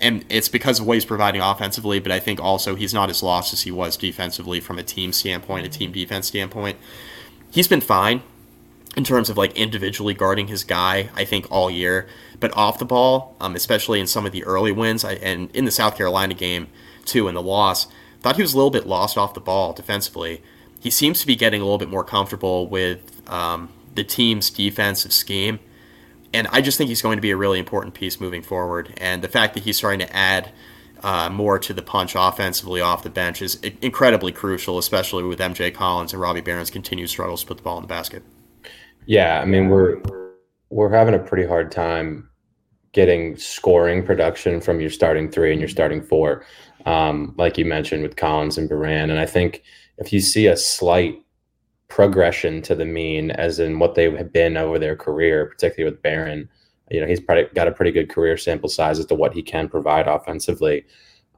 and 0.02 0.24
it's 0.28 0.48
because 0.48 0.80
of 0.80 0.86
what 0.86 0.94
he's 0.94 1.04
providing 1.04 1.40
offensively, 1.40 2.00
but 2.00 2.10
I 2.10 2.18
think 2.18 2.40
also 2.40 2.74
he's 2.74 2.92
not 2.92 3.08
as 3.08 3.22
lost 3.22 3.52
as 3.52 3.62
he 3.62 3.70
was 3.70 3.96
defensively 3.96 4.58
from 4.60 4.78
a 4.78 4.82
team 4.82 5.12
standpoint, 5.12 5.64
a 5.64 5.68
team 5.68 5.92
defense 5.92 6.26
standpoint. 6.26 6.76
He's 7.52 7.68
been 7.68 7.80
fine 7.80 8.22
in 8.96 9.04
terms 9.04 9.30
of 9.30 9.38
like 9.38 9.56
individually 9.56 10.12
guarding 10.12 10.48
his 10.48 10.64
guy, 10.64 11.08
I 11.14 11.24
think 11.24 11.46
all 11.50 11.70
year, 11.70 12.08
but 12.40 12.54
off 12.56 12.80
the 12.80 12.84
ball, 12.84 13.36
um, 13.40 13.54
especially 13.54 14.00
in 14.00 14.08
some 14.08 14.26
of 14.26 14.32
the 14.32 14.44
early 14.44 14.72
wins, 14.72 15.04
I, 15.04 15.14
and 15.14 15.54
in 15.54 15.64
the 15.64 15.70
South 15.70 15.96
Carolina 15.96 16.34
game 16.34 16.66
too, 17.04 17.28
in 17.28 17.36
the 17.36 17.42
loss, 17.42 17.86
thought 18.20 18.36
he 18.36 18.42
was 18.42 18.54
a 18.54 18.56
little 18.56 18.70
bit 18.70 18.86
lost 18.86 19.16
off 19.16 19.34
the 19.34 19.40
ball 19.40 19.72
defensively. 19.72 20.42
He 20.80 20.90
seems 20.90 21.20
to 21.20 21.28
be 21.28 21.36
getting 21.36 21.60
a 21.60 21.64
little 21.64 21.78
bit 21.78 21.88
more 21.88 22.04
comfortable 22.04 22.66
with 22.66 23.22
um, 23.30 23.68
the 23.94 24.02
team's 24.02 24.50
defensive 24.50 25.12
scheme 25.12 25.60
and 26.34 26.48
I 26.50 26.60
just 26.60 26.78
think 26.78 26.88
he's 26.88 27.02
going 27.02 27.16
to 27.16 27.22
be 27.22 27.30
a 27.30 27.36
really 27.36 27.58
important 27.58 27.94
piece 27.94 28.20
moving 28.20 28.42
forward. 28.42 28.94
And 28.98 29.22
the 29.22 29.28
fact 29.28 29.54
that 29.54 29.62
he's 29.62 29.76
starting 29.76 30.00
to 30.00 30.16
add 30.16 30.52
uh, 31.02 31.28
more 31.30 31.58
to 31.58 31.72
the 31.72 31.82
punch 31.82 32.14
offensively 32.16 32.80
off 32.80 33.02
the 33.02 33.10
bench 33.10 33.42
is 33.42 33.56
incredibly 33.80 34.32
crucial, 34.32 34.78
especially 34.78 35.24
with 35.24 35.38
MJ 35.38 35.74
Collins 35.74 36.12
and 36.12 36.20
Robbie 36.20 36.40
Beran's 36.40 36.70
continued 36.70 37.10
struggles 37.10 37.42
to 37.42 37.46
put 37.46 37.56
the 37.56 37.62
ball 37.62 37.76
in 37.76 37.82
the 37.82 37.88
basket. 37.88 38.22
Yeah, 39.06 39.40
I 39.40 39.44
mean 39.44 39.68
we're 39.68 40.00
we're 40.70 40.90
having 40.90 41.14
a 41.14 41.18
pretty 41.18 41.46
hard 41.46 41.72
time 41.72 42.28
getting 42.92 43.36
scoring 43.36 44.04
production 44.04 44.60
from 44.60 44.80
your 44.80 44.90
starting 44.90 45.30
three 45.30 45.50
and 45.50 45.60
your 45.60 45.68
starting 45.68 46.02
four, 46.02 46.44
um, 46.86 47.34
like 47.36 47.58
you 47.58 47.64
mentioned 47.64 48.02
with 48.02 48.16
Collins 48.16 48.58
and 48.58 48.68
Beran. 48.68 49.10
And 49.10 49.18
I 49.18 49.26
think 49.26 49.62
if 49.98 50.12
you 50.12 50.20
see 50.20 50.46
a 50.46 50.56
slight 50.56 51.18
progression 51.92 52.62
to 52.62 52.74
the 52.74 52.86
mean, 52.86 53.30
as 53.32 53.58
in 53.58 53.78
what 53.78 53.94
they 53.94 54.10
have 54.10 54.32
been 54.32 54.56
over 54.56 54.78
their 54.78 54.96
career, 54.96 55.44
particularly 55.44 55.92
with 55.92 56.00
Beran. 56.00 56.48
You 56.90 57.02
know, 57.02 57.06
he's 57.06 57.20
probably 57.20 57.44
got 57.54 57.68
a 57.68 57.72
pretty 57.72 57.90
good 57.90 58.08
career 58.08 58.38
sample 58.38 58.70
size 58.70 58.98
as 58.98 59.04
to 59.06 59.14
what 59.14 59.34
he 59.34 59.42
can 59.42 59.68
provide 59.68 60.08
offensively. 60.08 60.86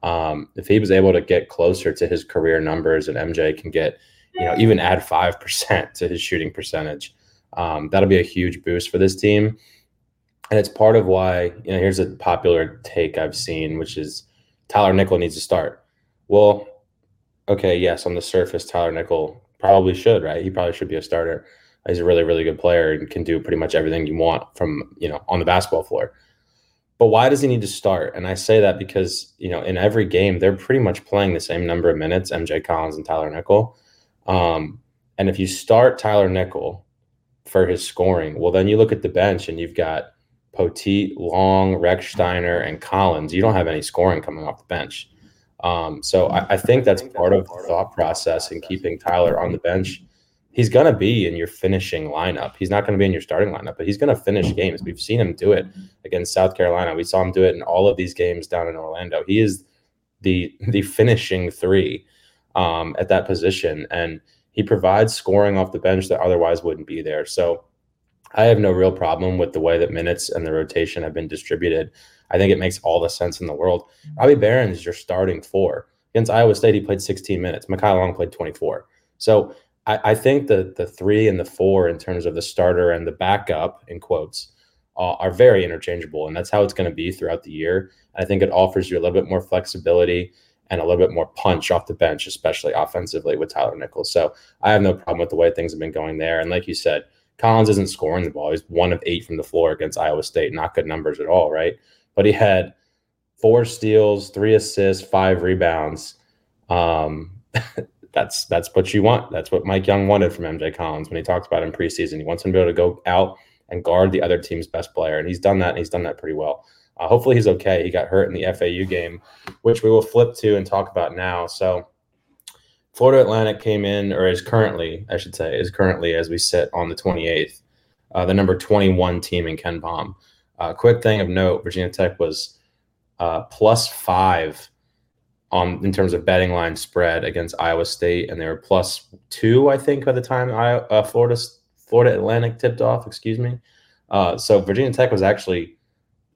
Um, 0.01 0.47
if 0.55 0.65
he 0.65 0.79
was 0.79 0.91
able 0.91 1.11
to 1.11 1.19
get 1.19 1.49
closer 1.49 1.91
to 1.91 2.07
his 2.07 2.23
career 2.23 2.61
numbers, 2.61 3.09
and 3.09 3.17
MJ 3.17 3.59
can 3.59 3.69
get, 3.69 3.97
you 4.33 4.45
know, 4.45 4.55
even 4.57 4.79
add 4.79 5.05
five 5.05 5.41
percent 5.41 5.93
to 5.95 6.07
his 6.07 6.21
shooting 6.21 6.53
percentage, 6.53 7.13
um, 7.57 7.89
that'll 7.89 8.07
be 8.07 8.19
a 8.19 8.23
huge 8.23 8.63
boost 8.63 8.89
for 8.89 8.97
this 8.97 9.17
team. 9.17 9.57
And 10.51 10.57
it's 10.57 10.69
part 10.69 10.95
of 10.95 11.05
why, 11.05 11.51
you 11.65 11.73
know, 11.73 11.79
here's 11.79 11.99
a 11.99 12.11
popular 12.11 12.79
take 12.85 13.17
I've 13.17 13.35
seen, 13.35 13.77
which 13.77 13.97
is 13.97 14.23
Tyler 14.69 14.93
Nickel 14.93 15.17
needs 15.17 15.35
to 15.35 15.41
start. 15.41 15.83
Well, 16.29 16.65
okay, 17.49 17.77
yes, 17.77 18.05
on 18.05 18.15
the 18.15 18.21
surface, 18.21 18.65
Tyler 18.65 18.93
Nickel 18.93 19.44
probably 19.65 19.95
should, 19.95 20.23
right? 20.23 20.43
He 20.43 20.49
probably 20.49 20.73
should 20.73 20.87
be 20.87 20.95
a 20.95 21.01
starter. 21.01 21.45
He's 21.87 21.99
a 21.99 22.05
really, 22.05 22.23
really 22.23 22.43
good 22.43 22.59
player 22.59 22.93
and 22.93 23.09
can 23.09 23.23
do 23.23 23.39
pretty 23.39 23.57
much 23.57 23.75
everything 23.75 24.05
you 24.07 24.15
want 24.15 24.43
from, 24.55 24.95
you 24.97 25.09
know, 25.09 25.23
on 25.27 25.39
the 25.39 25.45
basketball 25.45 25.83
floor. 25.83 26.13
But 26.97 27.07
why 27.07 27.29
does 27.29 27.41
he 27.41 27.47
need 27.47 27.61
to 27.61 27.67
start? 27.67 28.15
And 28.15 28.27
I 28.27 28.35
say 28.35 28.59
that 28.61 28.79
because, 28.79 29.33
you 29.37 29.49
know, 29.49 29.61
in 29.61 29.75
every 29.75 30.05
game, 30.05 30.39
they're 30.39 30.55
pretty 30.55 30.79
much 30.79 31.03
playing 31.05 31.33
the 31.33 31.39
same 31.39 31.65
number 31.65 31.89
of 31.89 31.97
minutes, 31.97 32.31
MJ 32.31 32.63
Collins 32.63 32.95
and 32.95 33.05
Tyler 33.05 33.29
Nickel. 33.29 33.77
Um, 34.27 34.79
and 35.17 35.29
if 35.29 35.39
you 35.39 35.47
start 35.47 35.97
Tyler 35.97 36.29
Nickel 36.29 36.85
for 37.45 37.67
his 37.67 37.85
scoring, 37.85 38.39
well, 38.39 38.51
then 38.51 38.67
you 38.67 38.77
look 38.77 38.91
at 38.91 39.01
the 39.01 39.09
bench 39.09 39.49
and 39.49 39.59
you've 39.59 39.75
got 39.75 40.11
Poteat, 40.55 41.13
Long, 41.17 41.73
Rechsteiner, 41.73 42.65
and 42.65 42.79
Collins. 42.79 43.33
You 43.33 43.41
don't 43.41 43.55
have 43.55 43.67
any 43.67 43.81
scoring 43.81 44.21
coming 44.21 44.47
off 44.47 44.59
the 44.59 44.65
bench. 44.65 45.09
Um, 45.61 46.03
so 46.03 46.27
I, 46.27 46.53
I, 46.53 46.57
think 46.57 46.83
that's 46.83 47.01
part 47.01 47.33
of 47.33 47.47
the 47.47 47.63
thought 47.67 47.93
process 47.93 48.51
in 48.51 48.59
keeping 48.61 48.99
Tyler 48.99 49.39
on 49.39 49.51
the 49.51 49.57
bench. 49.57 50.03
He's 50.51 50.69
going 50.69 50.85
to 50.85 50.97
be 50.97 51.27
in 51.27 51.35
your 51.35 51.47
finishing 51.47 52.09
lineup. 52.09 52.55
He's 52.57 52.69
not 52.69 52.81
going 52.81 52.93
to 52.93 53.01
be 53.01 53.05
in 53.05 53.11
your 53.11 53.21
starting 53.21 53.53
lineup, 53.53 53.77
but 53.77 53.85
he's 53.85 53.97
going 53.97 54.13
to 54.13 54.21
finish 54.21 54.53
games. 54.53 54.83
We've 54.83 54.99
seen 54.99 55.19
him 55.19 55.33
do 55.33 55.53
it 55.53 55.65
against 56.03 56.33
South 56.33 56.55
Carolina. 56.55 56.93
We 56.93 57.03
saw 57.03 57.21
him 57.21 57.31
do 57.31 57.43
it 57.43 57.55
in 57.55 57.61
all 57.61 57.87
of 57.87 57.97
these 57.97 58.13
games 58.13 58.47
down 58.47 58.67
in 58.67 58.75
Orlando. 58.75 59.23
He 59.27 59.39
is 59.39 59.63
the 60.21 60.53
the 60.69 60.81
finishing 60.81 61.51
three 61.51 62.05
um, 62.55 62.95
at 62.99 63.09
that 63.09 63.25
position, 63.25 63.87
and 63.91 64.21
he 64.51 64.63
provides 64.63 65.13
scoring 65.13 65.57
off 65.57 65.71
the 65.71 65.79
bench 65.79 66.07
that 66.07 66.21
otherwise 66.21 66.63
wouldn't 66.63 66.87
be 66.87 67.01
there. 67.01 67.25
So 67.25 67.65
I 68.33 68.43
have 68.45 68.59
no 68.59 68.71
real 68.71 68.91
problem 68.91 69.37
with 69.37 69.53
the 69.53 69.59
way 69.59 69.77
that 69.77 69.91
minutes 69.91 70.29
and 70.29 70.45
the 70.45 70.53
rotation 70.53 71.03
have 71.03 71.13
been 71.13 71.27
distributed. 71.27 71.91
I 72.31 72.37
think 72.37 72.51
it 72.51 72.59
makes 72.59 72.79
all 72.79 72.99
the 72.99 73.09
sense 73.09 73.41
in 73.41 73.47
the 73.47 73.53
world. 73.53 73.89
Robbie 74.17 74.35
Beran 74.35 74.69
is 74.69 74.83
your 74.83 74.93
starting 74.93 75.41
four. 75.41 75.87
Against 76.13 76.31
Iowa 76.31 76.55
State, 76.55 76.75
he 76.75 76.81
played 76.81 77.01
16 77.01 77.41
minutes. 77.41 77.65
Mekhi 77.65 77.83
Long 77.83 78.15
played 78.15 78.31
24. 78.31 78.85
So 79.17 79.53
I, 79.85 79.99
I 80.03 80.15
think 80.15 80.47
the 80.47 80.73
the 80.75 80.85
three 80.85 81.27
and 81.27 81.39
the 81.39 81.45
four 81.45 81.89
in 81.89 81.97
terms 81.97 82.25
of 82.25 82.35
the 82.35 82.41
starter 82.41 82.91
and 82.91 83.05
the 83.05 83.11
backup 83.11 83.83
in 83.87 83.99
quotes 83.99 84.51
uh, 84.97 85.13
are 85.13 85.31
very 85.31 85.63
interchangeable, 85.63 86.27
and 86.27 86.35
that's 86.35 86.49
how 86.49 86.63
it's 86.63 86.73
going 86.73 86.89
to 86.89 86.95
be 86.95 87.11
throughout 87.11 87.43
the 87.43 87.51
year. 87.51 87.91
I 88.15 88.25
think 88.25 88.41
it 88.41 88.51
offers 88.51 88.89
you 88.89 88.97
a 88.97 89.01
little 89.01 89.19
bit 89.19 89.29
more 89.29 89.41
flexibility 89.41 90.31
and 90.71 90.81
a 90.81 90.85
little 90.85 91.05
bit 91.05 91.13
more 91.13 91.27
punch 91.27 91.69
off 91.69 91.85
the 91.85 91.93
bench, 91.93 92.25
especially 92.27 92.73
offensively 92.73 93.37
with 93.37 93.49
Tyler 93.53 93.77
Nickel. 93.77 94.03
So 94.03 94.33
I 94.63 94.71
have 94.71 94.81
no 94.81 94.93
problem 94.93 95.19
with 95.19 95.29
the 95.29 95.35
way 95.35 95.51
things 95.51 95.73
have 95.73 95.79
been 95.79 95.91
going 95.91 96.17
there. 96.17 96.39
And 96.39 96.49
like 96.49 96.67
you 96.67 96.73
said, 96.73 97.03
Collins 97.37 97.69
isn't 97.69 97.89
scoring 97.89 98.23
the 98.23 98.31
ball. 98.31 98.51
He's 98.51 98.63
one 98.69 98.93
of 98.93 99.03
eight 99.05 99.25
from 99.25 99.37
the 99.37 99.43
floor 99.43 99.71
against 99.71 99.99
Iowa 99.99 100.23
State. 100.23 100.53
Not 100.53 100.73
good 100.73 100.87
numbers 100.87 101.19
at 101.19 101.27
all, 101.27 101.51
right? 101.51 101.75
But 102.15 102.25
he 102.25 102.31
had 102.31 102.73
four 103.41 103.65
steals, 103.65 104.29
three 104.29 104.55
assists, 104.55 105.07
five 105.07 105.41
rebounds. 105.41 106.15
Um, 106.69 107.31
that's 108.13 108.45
that's 108.45 108.73
what 108.73 108.93
you 108.93 109.03
want. 109.03 109.31
That's 109.31 109.51
what 109.51 109.65
Mike 109.65 109.85
Young 109.85 110.07
wanted 110.07 110.33
from 110.33 110.45
MJ 110.45 110.75
Collins 110.75 111.09
when 111.09 111.17
he 111.17 111.23
talked 111.23 111.45
about 111.45 111.63
him 111.63 111.71
preseason. 111.71 112.17
He 112.17 112.23
wants 112.23 112.43
him 112.43 112.51
to 112.51 112.57
be 112.57 112.61
able 112.61 112.71
to 112.71 112.75
go 112.75 113.01
out 113.05 113.37
and 113.69 113.83
guard 113.83 114.11
the 114.11 114.21
other 114.21 114.37
team's 114.37 114.67
best 114.67 114.93
player, 114.93 115.19
and 115.19 115.27
he's 115.27 115.39
done 115.39 115.59
that. 115.59 115.69
And 115.69 115.77
he's 115.77 115.89
done 115.89 116.03
that 116.03 116.17
pretty 116.17 116.35
well. 116.35 116.65
Uh, 116.97 117.07
hopefully, 117.07 117.35
he's 117.35 117.47
okay. 117.47 117.83
He 117.83 117.91
got 117.91 118.07
hurt 118.07 118.27
in 118.27 118.33
the 118.33 118.51
FAU 118.53 118.89
game, 118.89 119.21
which 119.61 119.83
we 119.83 119.89
will 119.89 120.01
flip 120.01 120.33
to 120.37 120.55
and 120.55 120.65
talk 120.65 120.89
about 120.89 121.15
now. 121.15 121.45
So, 121.45 121.87
Florida 122.93 123.21
Atlantic 123.21 123.59
came 123.59 123.83
in, 123.83 124.13
or 124.13 124.27
is 124.27 124.41
currently, 124.41 125.05
I 125.09 125.17
should 125.17 125.35
say, 125.35 125.59
is 125.59 125.69
currently 125.69 126.15
as 126.15 126.29
we 126.29 126.37
sit 126.37 126.69
on 126.73 126.87
the 126.87 126.95
28th, 126.95 127.61
uh, 128.13 128.25
the 128.25 128.33
number 128.33 128.57
21 128.57 129.19
team 129.19 129.45
in 129.45 129.57
KenPom. 130.59 130.69
Uh, 130.69 130.73
quick 130.73 131.01
thing 131.01 131.21
of 131.21 131.29
note: 131.29 131.63
Virginia 131.63 131.89
Tech 131.89 132.19
was 132.19 132.59
uh, 133.19 133.41
plus 133.43 133.87
five 133.87 134.69
on 135.51 135.83
in 135.85 135.91
terms 135.91 136.13
of 136.13 136.25
betting 136.25 136.51
line 136.51 136.75
spread 136.75 137.23
against 137.23 137.55
Iowa 137.59 137.85
State, 137.85 138.29
and 138.29 138.39
they 138.39 138.47
were 138.47 138.57
plus 138.57 139.07
two, 139.29 139.69
I 139.69 139.77
think, 139.77 140.05
by 140.05 140.11
the 140.11 140.21
time 140.21 140.51
I, 140.51 140.75
uh, 140.75 141.03
Florida 141.03 141.39
Florida 141.77 142.15
Atlantic 142.15 142.59
tipped 142.59 142.81
off. 142.81 143.07
Excuse 143.07 143.39
me. 143.39 143.59
Uh, 144.09 144.37
so 144.37 144.61
Virginia 144.61 144.93
Tech 144.93 145.11
was 145.11 145.21
actually 145.21 145.75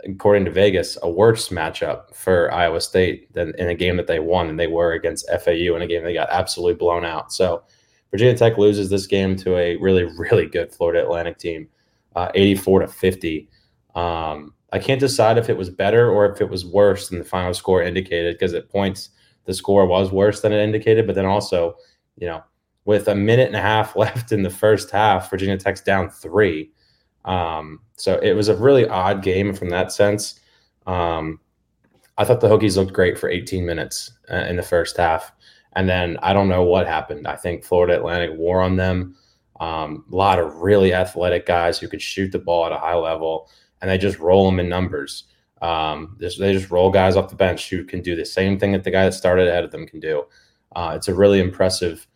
according 0.05 0.45
to 0.45 0.51
Vegas, 0.51 0.97
a 1.03 1.09
worse 1.09 1.49
matchup 1.49 2.15
for 2.15 2.53
Iowa 2.53 2.79
State 2.81 3.33
than 3.33 3.53
in 3.57 3.69
a 3.69 3.75
game 3.75 3.97
that 3.97 4.07
they 4.07 4.19
won, 4.19 4.49
and 4.49 4.59
they 4.59 4.67
were 4.67 4.93
against 4.93 5.29
FAU 5.29 5.75
in 5.75 5.81
a 5.81 5.87
game 5.87 6.03
they 6.03 6.13
got 6.13 6.29
absolutely 6.31 6.75
blown 6.75 7.05
out. 7.05 7.33
So 7.33 7.63
Virginia 8.11 8.37
Tech 8.37 8.57
loses 8.57 8.89
this 8.89 9.07
game 9.07 9.35
to 9.37 9.57
a 9.57 9.75
really, 9.77 10.03
really 10.17 10.45
good 10.45 10.71
Florida 10.71 11.03
Atlantic 11.03 11.37
team, 11.37 11.67
uh, 12.15 12.31
84 12.33 12.81
to 12.81 12.87
50. 12.87 13.49
Um, 13.95 14.53
I 14.71 14.79
can't 14.79 14.99
decide 14.99 15.37
if 15.37 15.49
it 15.49 15.57
was 15.57 15.69
better 15.69 16.09
or 16.09 16.31
if 16.31 16.41
it 16.41 16.49
was 16.49 16.65
worse 16.65 17.09
than 17.09 17.19
the 17.19 17.25
final 17.25 17.53
score 17.53 17.81
indicated 17.81 18.35
because 18.35 18.53
at 18.53 18.69
points 18.69 19.09
the 19.45 19.53
score 19.53 19.85
was 19.85 20.11
worse 20.11 20.41
than 20.41 20.53
it 20.53 20.63
indicated, 20.63 21.07
but 21.07 21.15
then 21.15 21.25
also, 21.25 21.75
you 22.17 22.27
know, 22.27 22.43
with 22.85 23.07
a 23.07 23.15
minute 23.15 23.47
and 23.47 23.55
a 23.55 23.61
half 23.61 23.95
left 23.95 24.31
in 24.31 24.43
the 24.43 24.49
first 24.49 24.91
half, 24.91 25.29
Virginia 25.29 25.57
Tech's 25.57 25.81
down 25.81 26.09
three. 26.09 26.71
Um, 27.25 27.79
so 27.95 28.19
it 28.19 28.33
was 28.33 28.47
a 28.47 28.55
really 28.55 28.87
odd 28.87 29.23
game 29.23 29.53
from 29.53 29.69
that 29.69 29.91
sense. 29.91 30.39
Um, 30.87 31.39
I 32.17 32.25
thought 32.25 32.41
the 32.41 32.49
Hokies 32.49 32.77
looked 32.77 32.93
great 32.93 33.17
for 33.17 33.29
18 33.29 33.65
minutes 33.65 34.11
uh, 34.31 34.45
in 34.49 34.55
the 34.55 34.63
first 34.63 34.97
half. 34.97 35.31
And 35.73 35.87
then 35.87 36.17
I 36.21 36.33
don't 36.33 36.49
know 36.49 36.63
what 36.63 36.87
happened. 36.87 37.27
I 37.27 37.35
think 37.35 37.63
Florida 37.63 37.95
Atlantic 37.95 38.31
wore 38.37 38.61
on 38.61 38.75
them. 38.75 39.15
Um, 39.59 40.05
a 40.11 40.15
lot 40.15 40.39
of 40.39 40.55
really 40.55 40.93
athletic 40.93 41.45
guys 41.45 41.79
who 41.79 41.87
could 41.87 42.01
shoot 42.01 42.31
the 42.31 42.39
ball 42.39 42.65
at 42.65 42.71
a 42.71 42.77
high 42.77 42.95
level, 42.95 43.49
and 43.81 43.89
they 43.89 43.97
just 43.97 44.19
roll 44.19 44.45
them 44.45 44.59
in 44.59 44.69
numbers. 44.69 45.25
Um, 45.61 46.15
they 46.19 46.53
just 46.53 46.71
roll 46.71 46.89
guys 46.89 47.15
off 47.15 47.29
the 47.29 47.35
bench 47.35 47.69
who 47.69 47.83
can 47.83 48.01
do 48.01 48.15
the 48.15 48.25
same 48.25 48.57
thing 48.57 48.71
that 48.71 48.83
the 48.83 48.91
guy 48.91 49.03
that 49.05 49.13
started 49.13 49.47
ahead 49.47 49.65
of 49.65 49.71
them 49.71 49.85
can 49.85 49.99
do. 49.99 50.23
Uh, 50.75 50.93
it's 50.95 51.07
a 51.07 51.13
really 51.13 51.39
impressive 51.39 52.07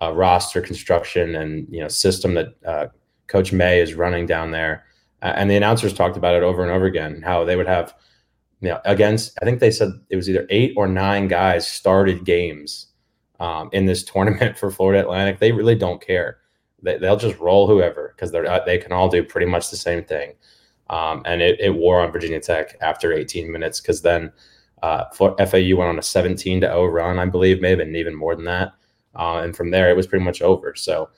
uh, 0.00 0.12
roster 0.12 0.60
construction 0.60 1.34
and 1.36 1.66
you 1.70 1.80
know 1.80 1.88
system 1.88 2.34
that 2.34 2.54
uh, 2.64 2.86
Coach 3.26 3.52
May 3.52 3.80
is 3.80 3.94
running 3.94 4.26
down 4.26 4.50
there. 4.50 4.84
And 5.22 5.50
the 5.50 5.56
announcers 5.56 5.92
talked 5.92 6.16
about 6.16 6.34
it 6.34 6.42
over 6.42 6.62
and 6.62 6.70
over 6.70 6.84
again 6.84 7.22
how 7.22 7.44
they 7.44 7.56
would 7.56 7.66
have, 7.66 7.94
you 8.60 8.68
know, 8.68 8.80
against, 8.84 9.36
I 9.40 9.44
think 9.44 9.60
they 9.60 9.70
said 9.70 9.88
it 10.10 10.16
was 10.16 10.28
either 10.28 10.46
eight 10.50 10.74
or 10.76 10.86
nine 10.86 11.26
guys 11.26 11.66
started 11.66 12.24
games 12.24 12.88
um, 13.40 13.70
in 13.72 13.86
this 13.86 14.04
tournament 14.12 14.56
for 14.56 14.70
Florida 14.70 15.00
Atlantic. 15.00 15.38
They 15.38 15.52
really 15.52 15.74
don't 15.74 16.04
care. 16.04 16.38
They, 16.82 16.98
they'll 16.98 17.16
just 17.16 17.38
roll 17.40 17.66
whoever 17.66 18.12
because 18.14 18.30
they're 18.30 18.48
uh, 18.48 18.64
they 18.64 18.78
can 18.78 18.92
all 18.92 19.08
do 19.08 19.24
pretty 19.24 19.46
much 19.46 19.70
the 19.70 19.76
same 19.76 20.04
thing. 20.04 20.34
Um, 20.88 21.22
and 21.24 21.42
it, 21.42 21.60
it 21.60 21.74
wore 21.74 22.00
on 22.00 22.12
Virginia 22.12 22.40
Tech 22.40 22.76
after 22.80 23.12
18 23.12 23.50
minutes 23.50 23.80
because 23.80 24.02
then 24.02 24.32
uh, 24.82 25.04
FAU 25.10 25.76
went 25.76 25.90
on 25.90 25.98
a 25.98 26.02
17 26.02 26.60
to 26.60 26.66
0 26.66 26.86
run, 26.86 27.18
I 27.18 27.26
believe, 27.26 27.60
maybe 27.60 27.84
even 27.98 28.14
more 28.14 28.36
than 28.36 28.44
that. 28.44 28.72
Uh, 29.14 29.38
and 29.38 29.56
from 29.56 29.70
there, 29.70 29.90
it 29.90 29.96
was 29.96 30.06
pretty 30.06 30.24
much 30.24 30.42
over. 30.42 30.74
So 30.74 31.08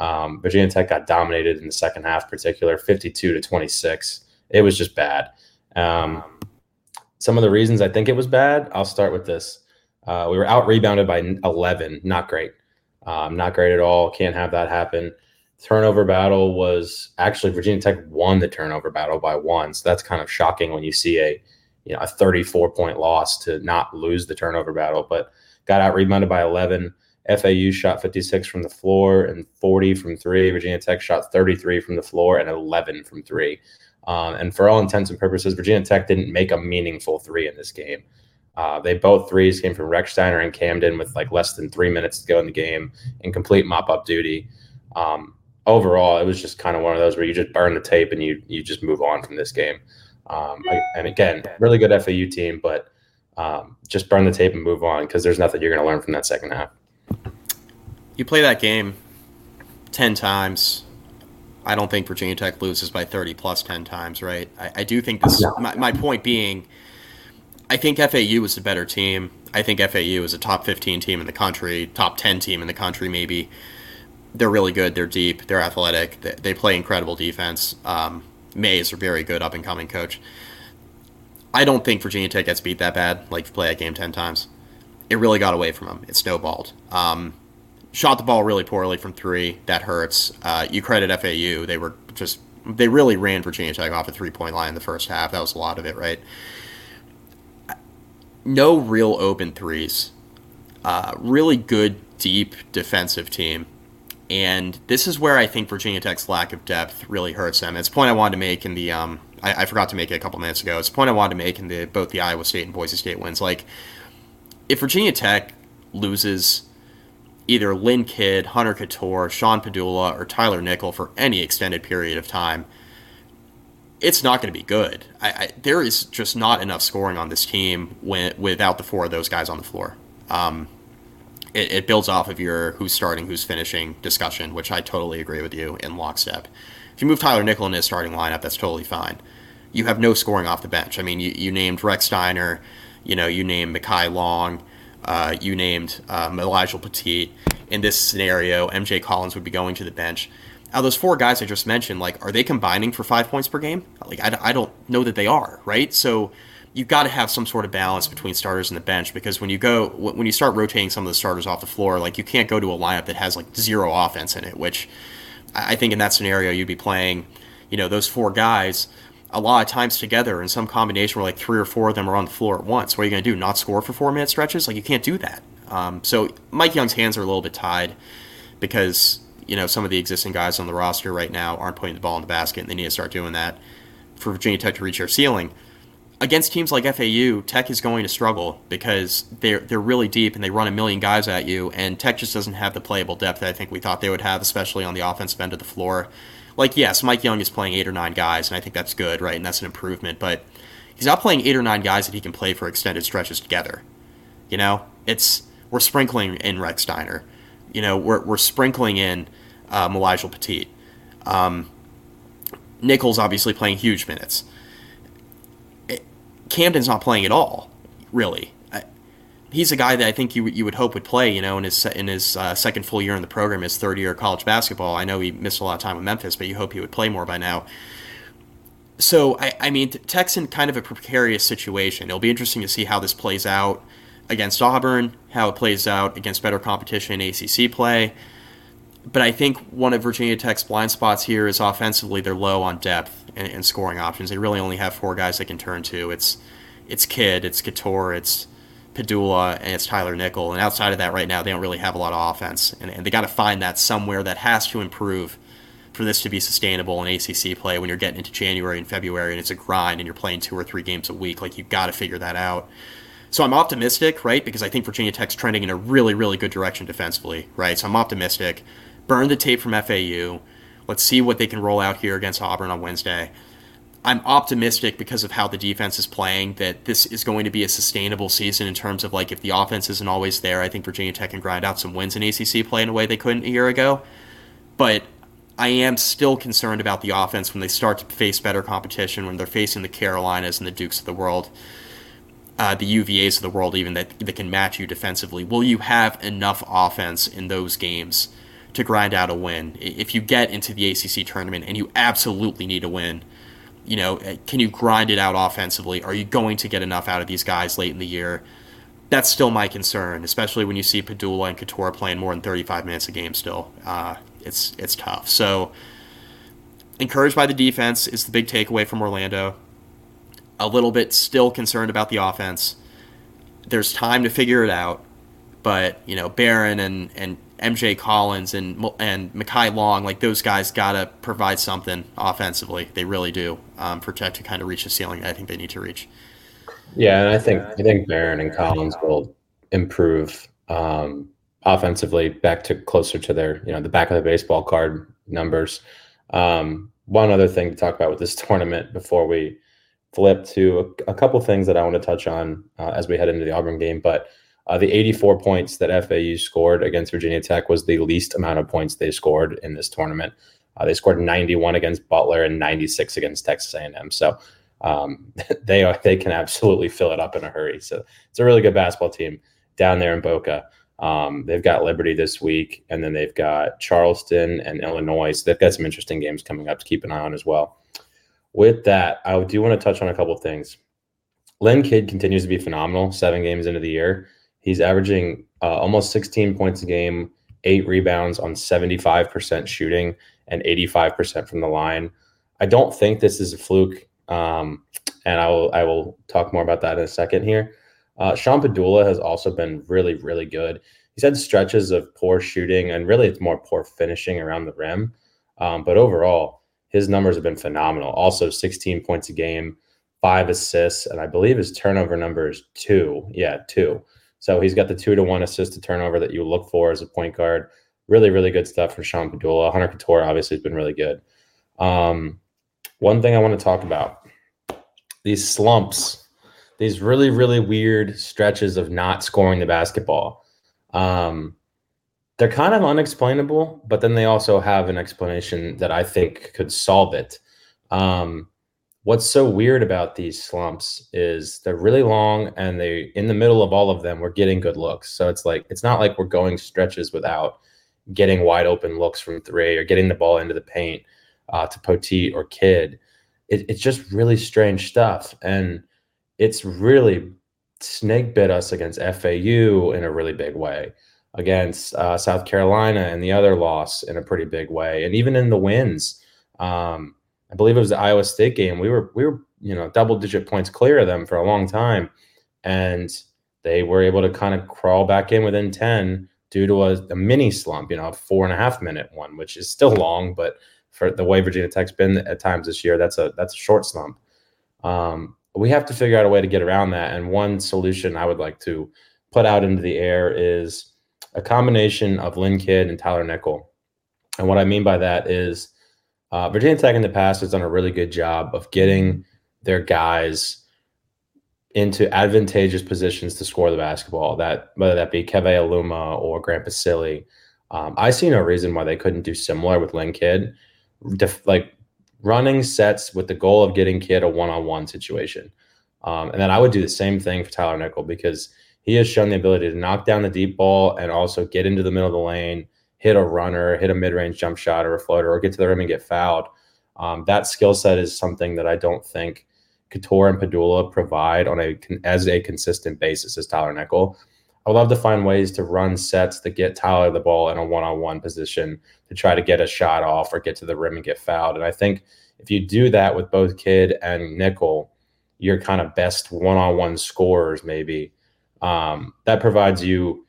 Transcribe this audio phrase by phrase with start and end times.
[0.00, 4.20] um, Virginia Tech got dominated in the second half, particular 52 to 26.
[4.50, 5.30] It was just bad.
[5.74, 6.22] Um,
[7.18, 9.60] some of the reasons I think it was bad, I'll start with this.
[10.06, 12.00] Uh, we were out rebounded by 11.
[12.04, 12.52] Not great.
[13.06, 14.10] Um, not great at all.
[14.10, 15.12] Can't have that happen.
[15.62, 19.74] Turnover battle was actually Virginia Tech won the turnover battle by one.
[19.74, 21.42] So that's kind of shocking when you see a
[21.84, 25.32] you know a 34 point loss to not lose the turnover battle, but
[25.66, 26.94] got out rebounded by 11.
[27.28, 30.50] FAU shot 56 from the floor and 40 from three.
[30.50, 33.60] Virginia Tech shot 33 from the floor and 11 from three.
[34.06, 37.54] Um, and for all intents and purposes, Virginia Tech didn't make a meaningful three in
[37.54, 38.02] this game.
[38.56, 42.20] Uh, they both threes came from Rechsteiner and Camden with like less than three minutes
[42.20, 42.90] to go in the game
[43.20, 44.48] in complete mop up duty.
[44.96, 45.34] Um,
[45.68, 48.10] overall, it was just kind of one of those where you just burn the tape
[48.10, 49.78] and you you just move on from this game.
[50.26, 50.62] Um,
[50.96, 52.88] and again, really good FAU team, but
[53.36, 56.02] um, just burn the tape and move on because there's nothing you're going to learn
[56.02, 56.70] from that second half
[58.18, 58.94] you play that game
[59.92, 60.84] 10 times.
[61.64, 64.50] I don't think Virginia Tech loses by 30 plus 10 times, right?
[64.58, 66.66] I, I do think this, my, my point being,
[67.70, 69.30] I think FAU is a better team.
[69.54, 72.66] I think FAU is a top 15 team in the country, top 10 team in
[72.66, 73.48] the country, maybe.
[74.34, 74.94] They're really good.
[74.94, 75.46] They're deep.
[75.46, 76.20] They're athletic.
[76.20, 77.76] They, they play incredible defense.
[77.84, 80.20] Um, May is a very good up and coming coach.
[81.54, 83.30] I don't think Virginia Tech gets beat that bad.
[83.30, 84.48] Like, play that game 10 times.
[85.08, 86.04] It really got away from them.
[86.06, 86.72] It snowballed.
[86.90, 87.32] Um,
[87.92, 89.58] shot the ball really poorly from three.
[89.66, 90.32] That hurts.
[90.42, 91.66] Uh, you credit FAU.
[91.66, 94.80] They were just they really ran Virginia Tech off a three point line in the
[94.80, 95.32] first half.
[95.32, 96.20] That was a lot of it, right?
[98.44, 100.12] No real open threes.
[100.84, 103.66] Uh, really good deep defensive team.
[104.30, 107.76] And this is where I think Virginia Tech's lack of depth really hurts them.
[107.76, 110.10] It's a point I wanted to make in the um, I, I forgot to make
[110.10, 110.78] it a couple minutes ago.
[110.78, 112.96] It's a point I wanted to make in the both the Iowa State and Boise
[112.96, 113.40] State wins.
[113.40, 113.64] Like,
[114.68, 115.54] if Virginia Tech
[115.92, 116.68] loses
[117.46, 122.28] either Lynn Kidd, Hunter Cattoor, Sean Pedulla, or Tyler Nickel for any extended period of
[122.28, 122.66] time,
[124.00, 125.06] it's not going to be good.
[125.20, 129.06] I, I, there is just not enough scoring on this team when, without the four
[129.06, 129.96] of those guys on the floor.
[130.28, 130.68] Um,
[131.58, 135.42] it, it, builds off of your who's starting, who's finishing discussion, which I totally agree
[135.42, 136.48] with you in lockstep.
[136.94, 139.20] If you move Tyler Nickel in his starting lineup, that's totally fine.
[139.72, 140.98] You have no scoring off the bench.
[140.98, 142.60] I mean, you, you named Rechsteiner,
[143.04, 144.62] you know, you named Mekhi Long,
[145.04, 147.32] Uh, you named um, Elijah Petit.
[147.70, 150.30] In this scenario, MJ Collins would be going to the bench.
[150.74, 153.58] Of those four guys I just mentioned, like, are they combining for five points per
[153.58, 153.84] game?
[154.04, 155.94] Like, I, I don't know that they are, right?
[155.94, 156.30] So
[156.72, 159.50] you've got to have some sort of balance between starters and the bench because when
[159.50, 162.24] you go when you start rotating some of the starters off the floor, like you
[162.24, 164.56] can't go to a lineup that has like zero offense in it.
[164.56, 164.88] Which
[165.54, 167.26] I think in that scenario you'd be playing,
[167.70, 168.88] you know, those four guys
[169.30, 172.08] a lot of times together in some combination where like three or four of them
[172.08, 172.96] are on the floor at once.
[172.96, 173.36] What are you going to do?
[173.36, 174.66] Not score for four minute stretches?
[174.66, 175.42] Like you can't do that.
[175.68, 177.94] Um, so Mike Young's hands are a little bit tied
[178.60, 181.94] because you know some of the existing guys on the roster right now aren't putting
[181.94, 183.58] the ball in the basket, and they need to start doing that
[184.16, 185.52] for Virginia Tech to reach their ceiling.
[186.20, 190.42] Against teams like FAU, Tech is going to struggle because they're they're really deep and
[190.42, 193.40] they run a million guys at you, and Tech just doesn't have the playable depth
[193.40, 195.64] that I think we thought they would have, especially on the offensive end of the
[195.64, 196.08] floor
[196.58, 199.20] like yes, Mike Young is playing eight or nine guys, and I think that's good,
[199.22, 199.36] right?
[199.36, 200.18] And that's an improvement.
[200.18, 200.44] But
[200.94, 203.82] he's not playing eight or nine guys that he can play for extended stretches together.
[204.50, 207.22] You know, it's we're sprinkling in Rechsteiner.
[207.72, 209.28] You know, we're we're sprinkling in
[209.70, 210.68] um, Elijah Petit.
[211.24, 211.70] Um,
[212.82, 214.42] Nickel obviously playing huge minutes.
[216.48, 217.70] Camden's not playing at all,
[218.12, 218.52] really
[219.50, 221.34] he's a guy that I think you you would hope would play.
[221.34, 223.98] You know, in his in his uh, second full year in the program, his third
[223.98, 224.96] year of college basketball.
[224.96, 226.90] I know he missed a lot of time with Memphis, but you hope he would
[226.90, 227.66] play more by now.
[228.98, 232.08] So I, I mean, Tech's in kind of a precarious situation.
[232.08, 233.84] It'll be interesting to see how this plays out
[234.28, 238.12] against Auburn, how it plays out against better competition in ACC play.
[239.10, 242.78] But I think one of Virginia Tech's blind spots here is offensively they're low on
[242.78, 244.28] depth and, and scoring options.
[244.28, 246.10] They really only have four guys they can turn to.
[246.10, 246.36] It's
[246.88, 248.46] it's Kidd, it's Cattoor, it's
[248.94, 250.52] Pedulla, and it's Tyler Nickel.
[250.52, 252.74] And outside of that, right now, they don't really have a lot of offense.
[252.80, 255.38] And, and they got to find that somewhere that has to improve
[255.92, 259.32] for this to be sustainable in ACC play when you're getting into January and February
[259.32, 261.40] and it's a grind and you're playing two or three games a week.
[261.42, 262.68] Like, you've got to figure that out.
[263.30, 264.44] So I'm optimistic, right?
[264.44, 267.78] Because I think Virginia Tech's trending in a really, really good direction defensively, right?
[267.78, 268.64] So I'm optimistic.
[269.08, 270.40] Burn the tape from FAU.
[270.86, 273.32] Let's see what they can roll out here against Auburn on Wednesday.
[274.04, 277.64] I'm optimistic because of how the defense is playing that this is going to be
[277.64, 280.84] a sustainable season in terms of like if the offense isn't always there, I think
[280.84, 283.44] Virginia Tech can grind out some wins in ACC play in a way they couldn't
[283.44, 284.02] a year ago.
[284.76, 285.02] But
[285.58, 289.38] I am still concerned about the offense when they start to face better competition, when
[289.38, 291.50] they're facing the Carolinas and the Dukes of the world,
[292.58, 295.44] uh, the UVAs of the world, even that, that can match you defensively.
[295.44, 298.28] Will you have enough offense in those games
[298.78, 299.76] to grind out a win?
[299.80, 303.22] If you get into the ACC tournament and you absolutely need a win,
[303.84, 306.02] you know, eh, can you grind it out offensively?
[306.02, 308.42] Are you going to get enough out of these guys late in the year?
[309.10, 312.84] That's still my concern, especially when you see Pedulla and Cattoor playing more than 35
[312.84, 313.72] minutes a game still.
[313.84, 315.28] Uh, it's it's tough.
[315.28, 315.72] So
[316.98, 319.56] encouraged by the defense is the big takeaway from Orlando.
[320.60, 322.76] A little bit still concerned about the offense.
[323.66, 325.04] There's time to figure it out,
[325.62, 330.70] but you know Beran and and MJ Collins and and Mekhi Long, like those guys,
[330.70, 332.88] gotta provide something offensively.
[332.94, 335.24] They really do um, for Tech to kind of reach the ceiling.
[335.24, 336.08] I think they need to reach.
[336.96, 339.34] Yeah, and I think I think Beran and Collins will
[339.72, 341.28] improve um,
[341.64, 345.80] offensively back to closer to their you know the back of the baseball card numbers.
[346.30, 349.58] Um, one other thing to talk about with this tournament before we
[350.14, 353.18] flip to a, a couple things that I want to touch on uh, as we
[353.18, 354.28] head into the Auburn game, but
[354.68, 358.68] uh, the 84 points that FAU scored against Virginia Tech was the least amount of
[358.68, 360.32] points they scored in this tournament.
[360.76, 364.10] Uh, they scored 91 against Butler and 96 against Texas A&M.
[364.10, 364.38] So
[364.82, 365.32] um,
[365.64, 367.80] they are, they can absolutely fill it up in a hurry.
[367.80, 369.40] So it's a really good basketball team
[369.76, 370.66] down there in Boca.
[370.98, 375.32] Um, they've got Liberty this week, and then they've got Charleston and Illinois.
[375.32, 377.78] So they've got some interesting games coming up to keep an eye on as well.
[378.52, 380.76] With that, I do want to touch on a couple things.
[381.60, 384.28] Lynn Kidd continues to be phenomenal seven games into the year.
[384.60, 387.30] He's averaging uh, almost 16 points a game,
[387.64, 390.14] eight rebounds on 75% shooting
[390.48, 392.10] and 85% from the line.
[392.60, 394.82] I don't think this is a fluke, um,
[395.24, 397.72] and I will I will talk more about that in a second here.
[398.18, 400.80] Uh, Sean Pedulla has also been really really good.
[401.14, 405.14] He's had stretches of poor shooting, and really it's more poor finishing around the rim.
[405.58, 408.10] Um, but overall, his numbers have been phenomenal.
[408.10, 409.76] Also, 16 points a game,
[410.20, 413.28] five assists, and I believe his turnover number is two.
[413.32, 414.02] Yeah, two.
[414.40, 417.02] So he's got the two to one assist to turnover that you look for as
[417.02, 417.68] a point guard.
[418.06, 419.72] Really, really good stuff from Sean Pedulla.
[419.72, 421.20] Hunter Cattoor obviously has been really good.
[421.78, 422.40] Um,
[423.00, 424.26] one thing I want to talk about
[425.24, 426.28] these slumps,
[426.78, 430.44] these really, really weird stretches of not scoring the basketball.
[430.94, 431.56] Um,
[432.38, 436.72] they're kind of unexplainable, but then they also have an explanation that I think could
[436.72, 437.40] solve it.
[437.90, 438.48] Um,
[439.04, 443.62] what's so weird about these slumps is they're really long and they in the middle
[443.62, 446.24] of all of them we're getting good looks so it's like it's not like we're
[446.24, 447.60] going stretches without
[448.14, 451.02] getting wide open looks from three or getting the ball into the paint
[451.50, 452.98] uh, to Poteat or Kidd
[453.48, 455.34] It, it's just really strange stuff.
[455.42, 455.82] And
[456.38, 457.32] it's really
[457.80, 460.92] snake bit us against FAU in a really big way,
[461.34, 465.04] against uh, South Carolina and the other loss in a pretty big way.
[465.04, 466.22] And even in the wins,
[466.60, 467.14] um,
[467.50, 468.78] I believe it was the Iowa State game.
[468.78, 471.66] We were, we were, you know, double digit points clear of them for a long
[471.66, 472.10] time.
[472.64, 473.10] And
[473.62, 477.16] they were able to kind of crawl back in within 10 due to a, a,
[477.16, 480.34] mini slump, you know, a four and a half minute one, which is still long,
[480.34, 480.56] but
[480.90, 483.84] for the way Virginia Tech's been at times this year, that's a that's a short
[483.84, 484.18] slump.
[484.84, 487.14] Um, we have to figure out a way to get around that.
[487.14, 488.90] And one solution I would like to
[489.32, 490.92] put out into the air is
[491.34, 493.70] a combination of Lynn Kidd and Tyler Nickel.
[494.38, 495.68] And what I mean by that is
[496.30, 499.24] uh, Virginia Tech in the past has done a really good job of getting
[499.62, 500.64] their guys
[501.74, 504.36] into advantageous positions to score the basketball.
[504.36, 507.22] That whether that be Keve Aluma or Grant Basile.
[507.70, 510.54] Um, I see no reason why they couldn't do similar with Lynn Kidd,
[511.16, 511.74] def, like
[512.22, 515.52] running sets with the goal of getting Kidd a one-on-one situation.
[516.02, 518.48] Um, and then I would do the same thing for Tyler Nickel because
[518.82, 521.82] he has shown the ability to knock down the deep ball and also get into
[521.82, 522.66] the middle of the lane,
[522.98, 525.68] hit a runner, hit a mid-range jump shot or a floater, or get to the
[525.68, 526.46] rim and get fouled.
[526.96, 529.46] Um, that skill set is something that I don't think
[529.90, 534.16] Cattoor and Pedulla provide on a as a consistent basis as Tyler Nickel.
[534.66, 537.56] I would love to find ways to run sets to get Tyler the ball in
[537.56, 540.96] a one-on-one position to try to get a shot off or get to the rim
[540.96, 541.56] and get fouled.
[541.56, 542.02] And I think
[542.38, 544.90] if you do that with both Kidd and Nickel,
[545.38, 548.12] your kind of best one-on-one scorers maybe.
[548.60, 550.26] Um, that provides you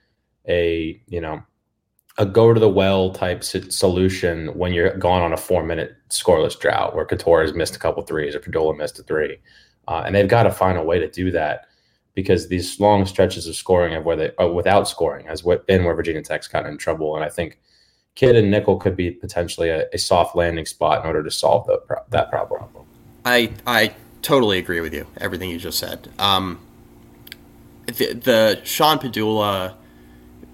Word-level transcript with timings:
a 0.47 1.01
you 1.07 1.19
know 1.19 1.43
a 2.17 2.25
go 2.25 2.53
to 2.53 2.59
the 2.59 2.69
well 2.69 3.11
type 3.11 3.43
solution 3.43 4.47
when 4.57 4.73
you're 4.73 4.95
gone 4.97 5.21
on 5.21 5.33
a 5.33 5.37
four 5.37 5.63
minute 5.63 5.95
scoreless 6.09 6.59
drought 6.59 6.95
where 6.95 7.05
Cattoor 7.05 7.41
has 7.41 7.53
missed 7.53 7.75
a 7.75 7.79
couple 7.79 8.03
threes 8.03 8.35
or 8.35 8.39
Pedulla 8.39 8.77
missed 8.77 8.99
a 8.99 9.03
three. 9.03 9.37
Uh, 9.87 10.03
and 10.05 10.13
they've 10.13 10.27
got 10.27 10.43
to 10.43 10.51
find 10.51 10.77
a 10.77 10.83
way 10.83 10.99
to 10.99 11.09
do 11.09 11.31
that 11.31 11.67
because 12.13 12.47
these 12.49 12.79
long 12.79 13.05
stretches 13.05 13.47
of 13.47 13.55
scoring 13.55 13.95
of 13.95 14.03
where 14.03 14.15
they 14.15 14.35
uh, 14.35 14.47
without 14.47 14.87
scoring 14.87 15.25
has 15.25 15.41
been 15.41 15.83
where 15.83 15.95
Virginia 15.95 16.21
Tech's 16.21 16.47
gotten 16.47 16.71
in 16.71 16.77
trouble. 16.77 17.15
And 17.15 17.23
I 17.23 17.29
think 17.29 17.59
Kidd 18.15 18.35
and 18.35 18.51
Nickel 18.51 18.77
could 18.77 18.95
be 18.95 19.11
potentially 19.11 19.69
a, 19.69 19.87
a 19.93 19.97
soft 19.97 20.35
landing 20.35 20.65
spot 20.65 21.01
in 21.01 21.07
order 21.07 21.23
to 21.23 21.31
solve 21.31 21.65
the, 21.67 21.81
that 22.09 22.29
problem. 22.29 22.65
I 23.25 23.51
I 23.65 23.93
totally 24.21 24.57
agree 24.57 24.81
with 24.81 24.93
you. 24.93 25.07
Everything 25.17 25.49
you 25.49 25.57
just 25.57 25.79
said. 25.79 26.09
Um, 26.19 26.59
the, 27.85 28.13
the 28.13 28.61
Sean 28.63 28.99
Pedulla 28.99 29.75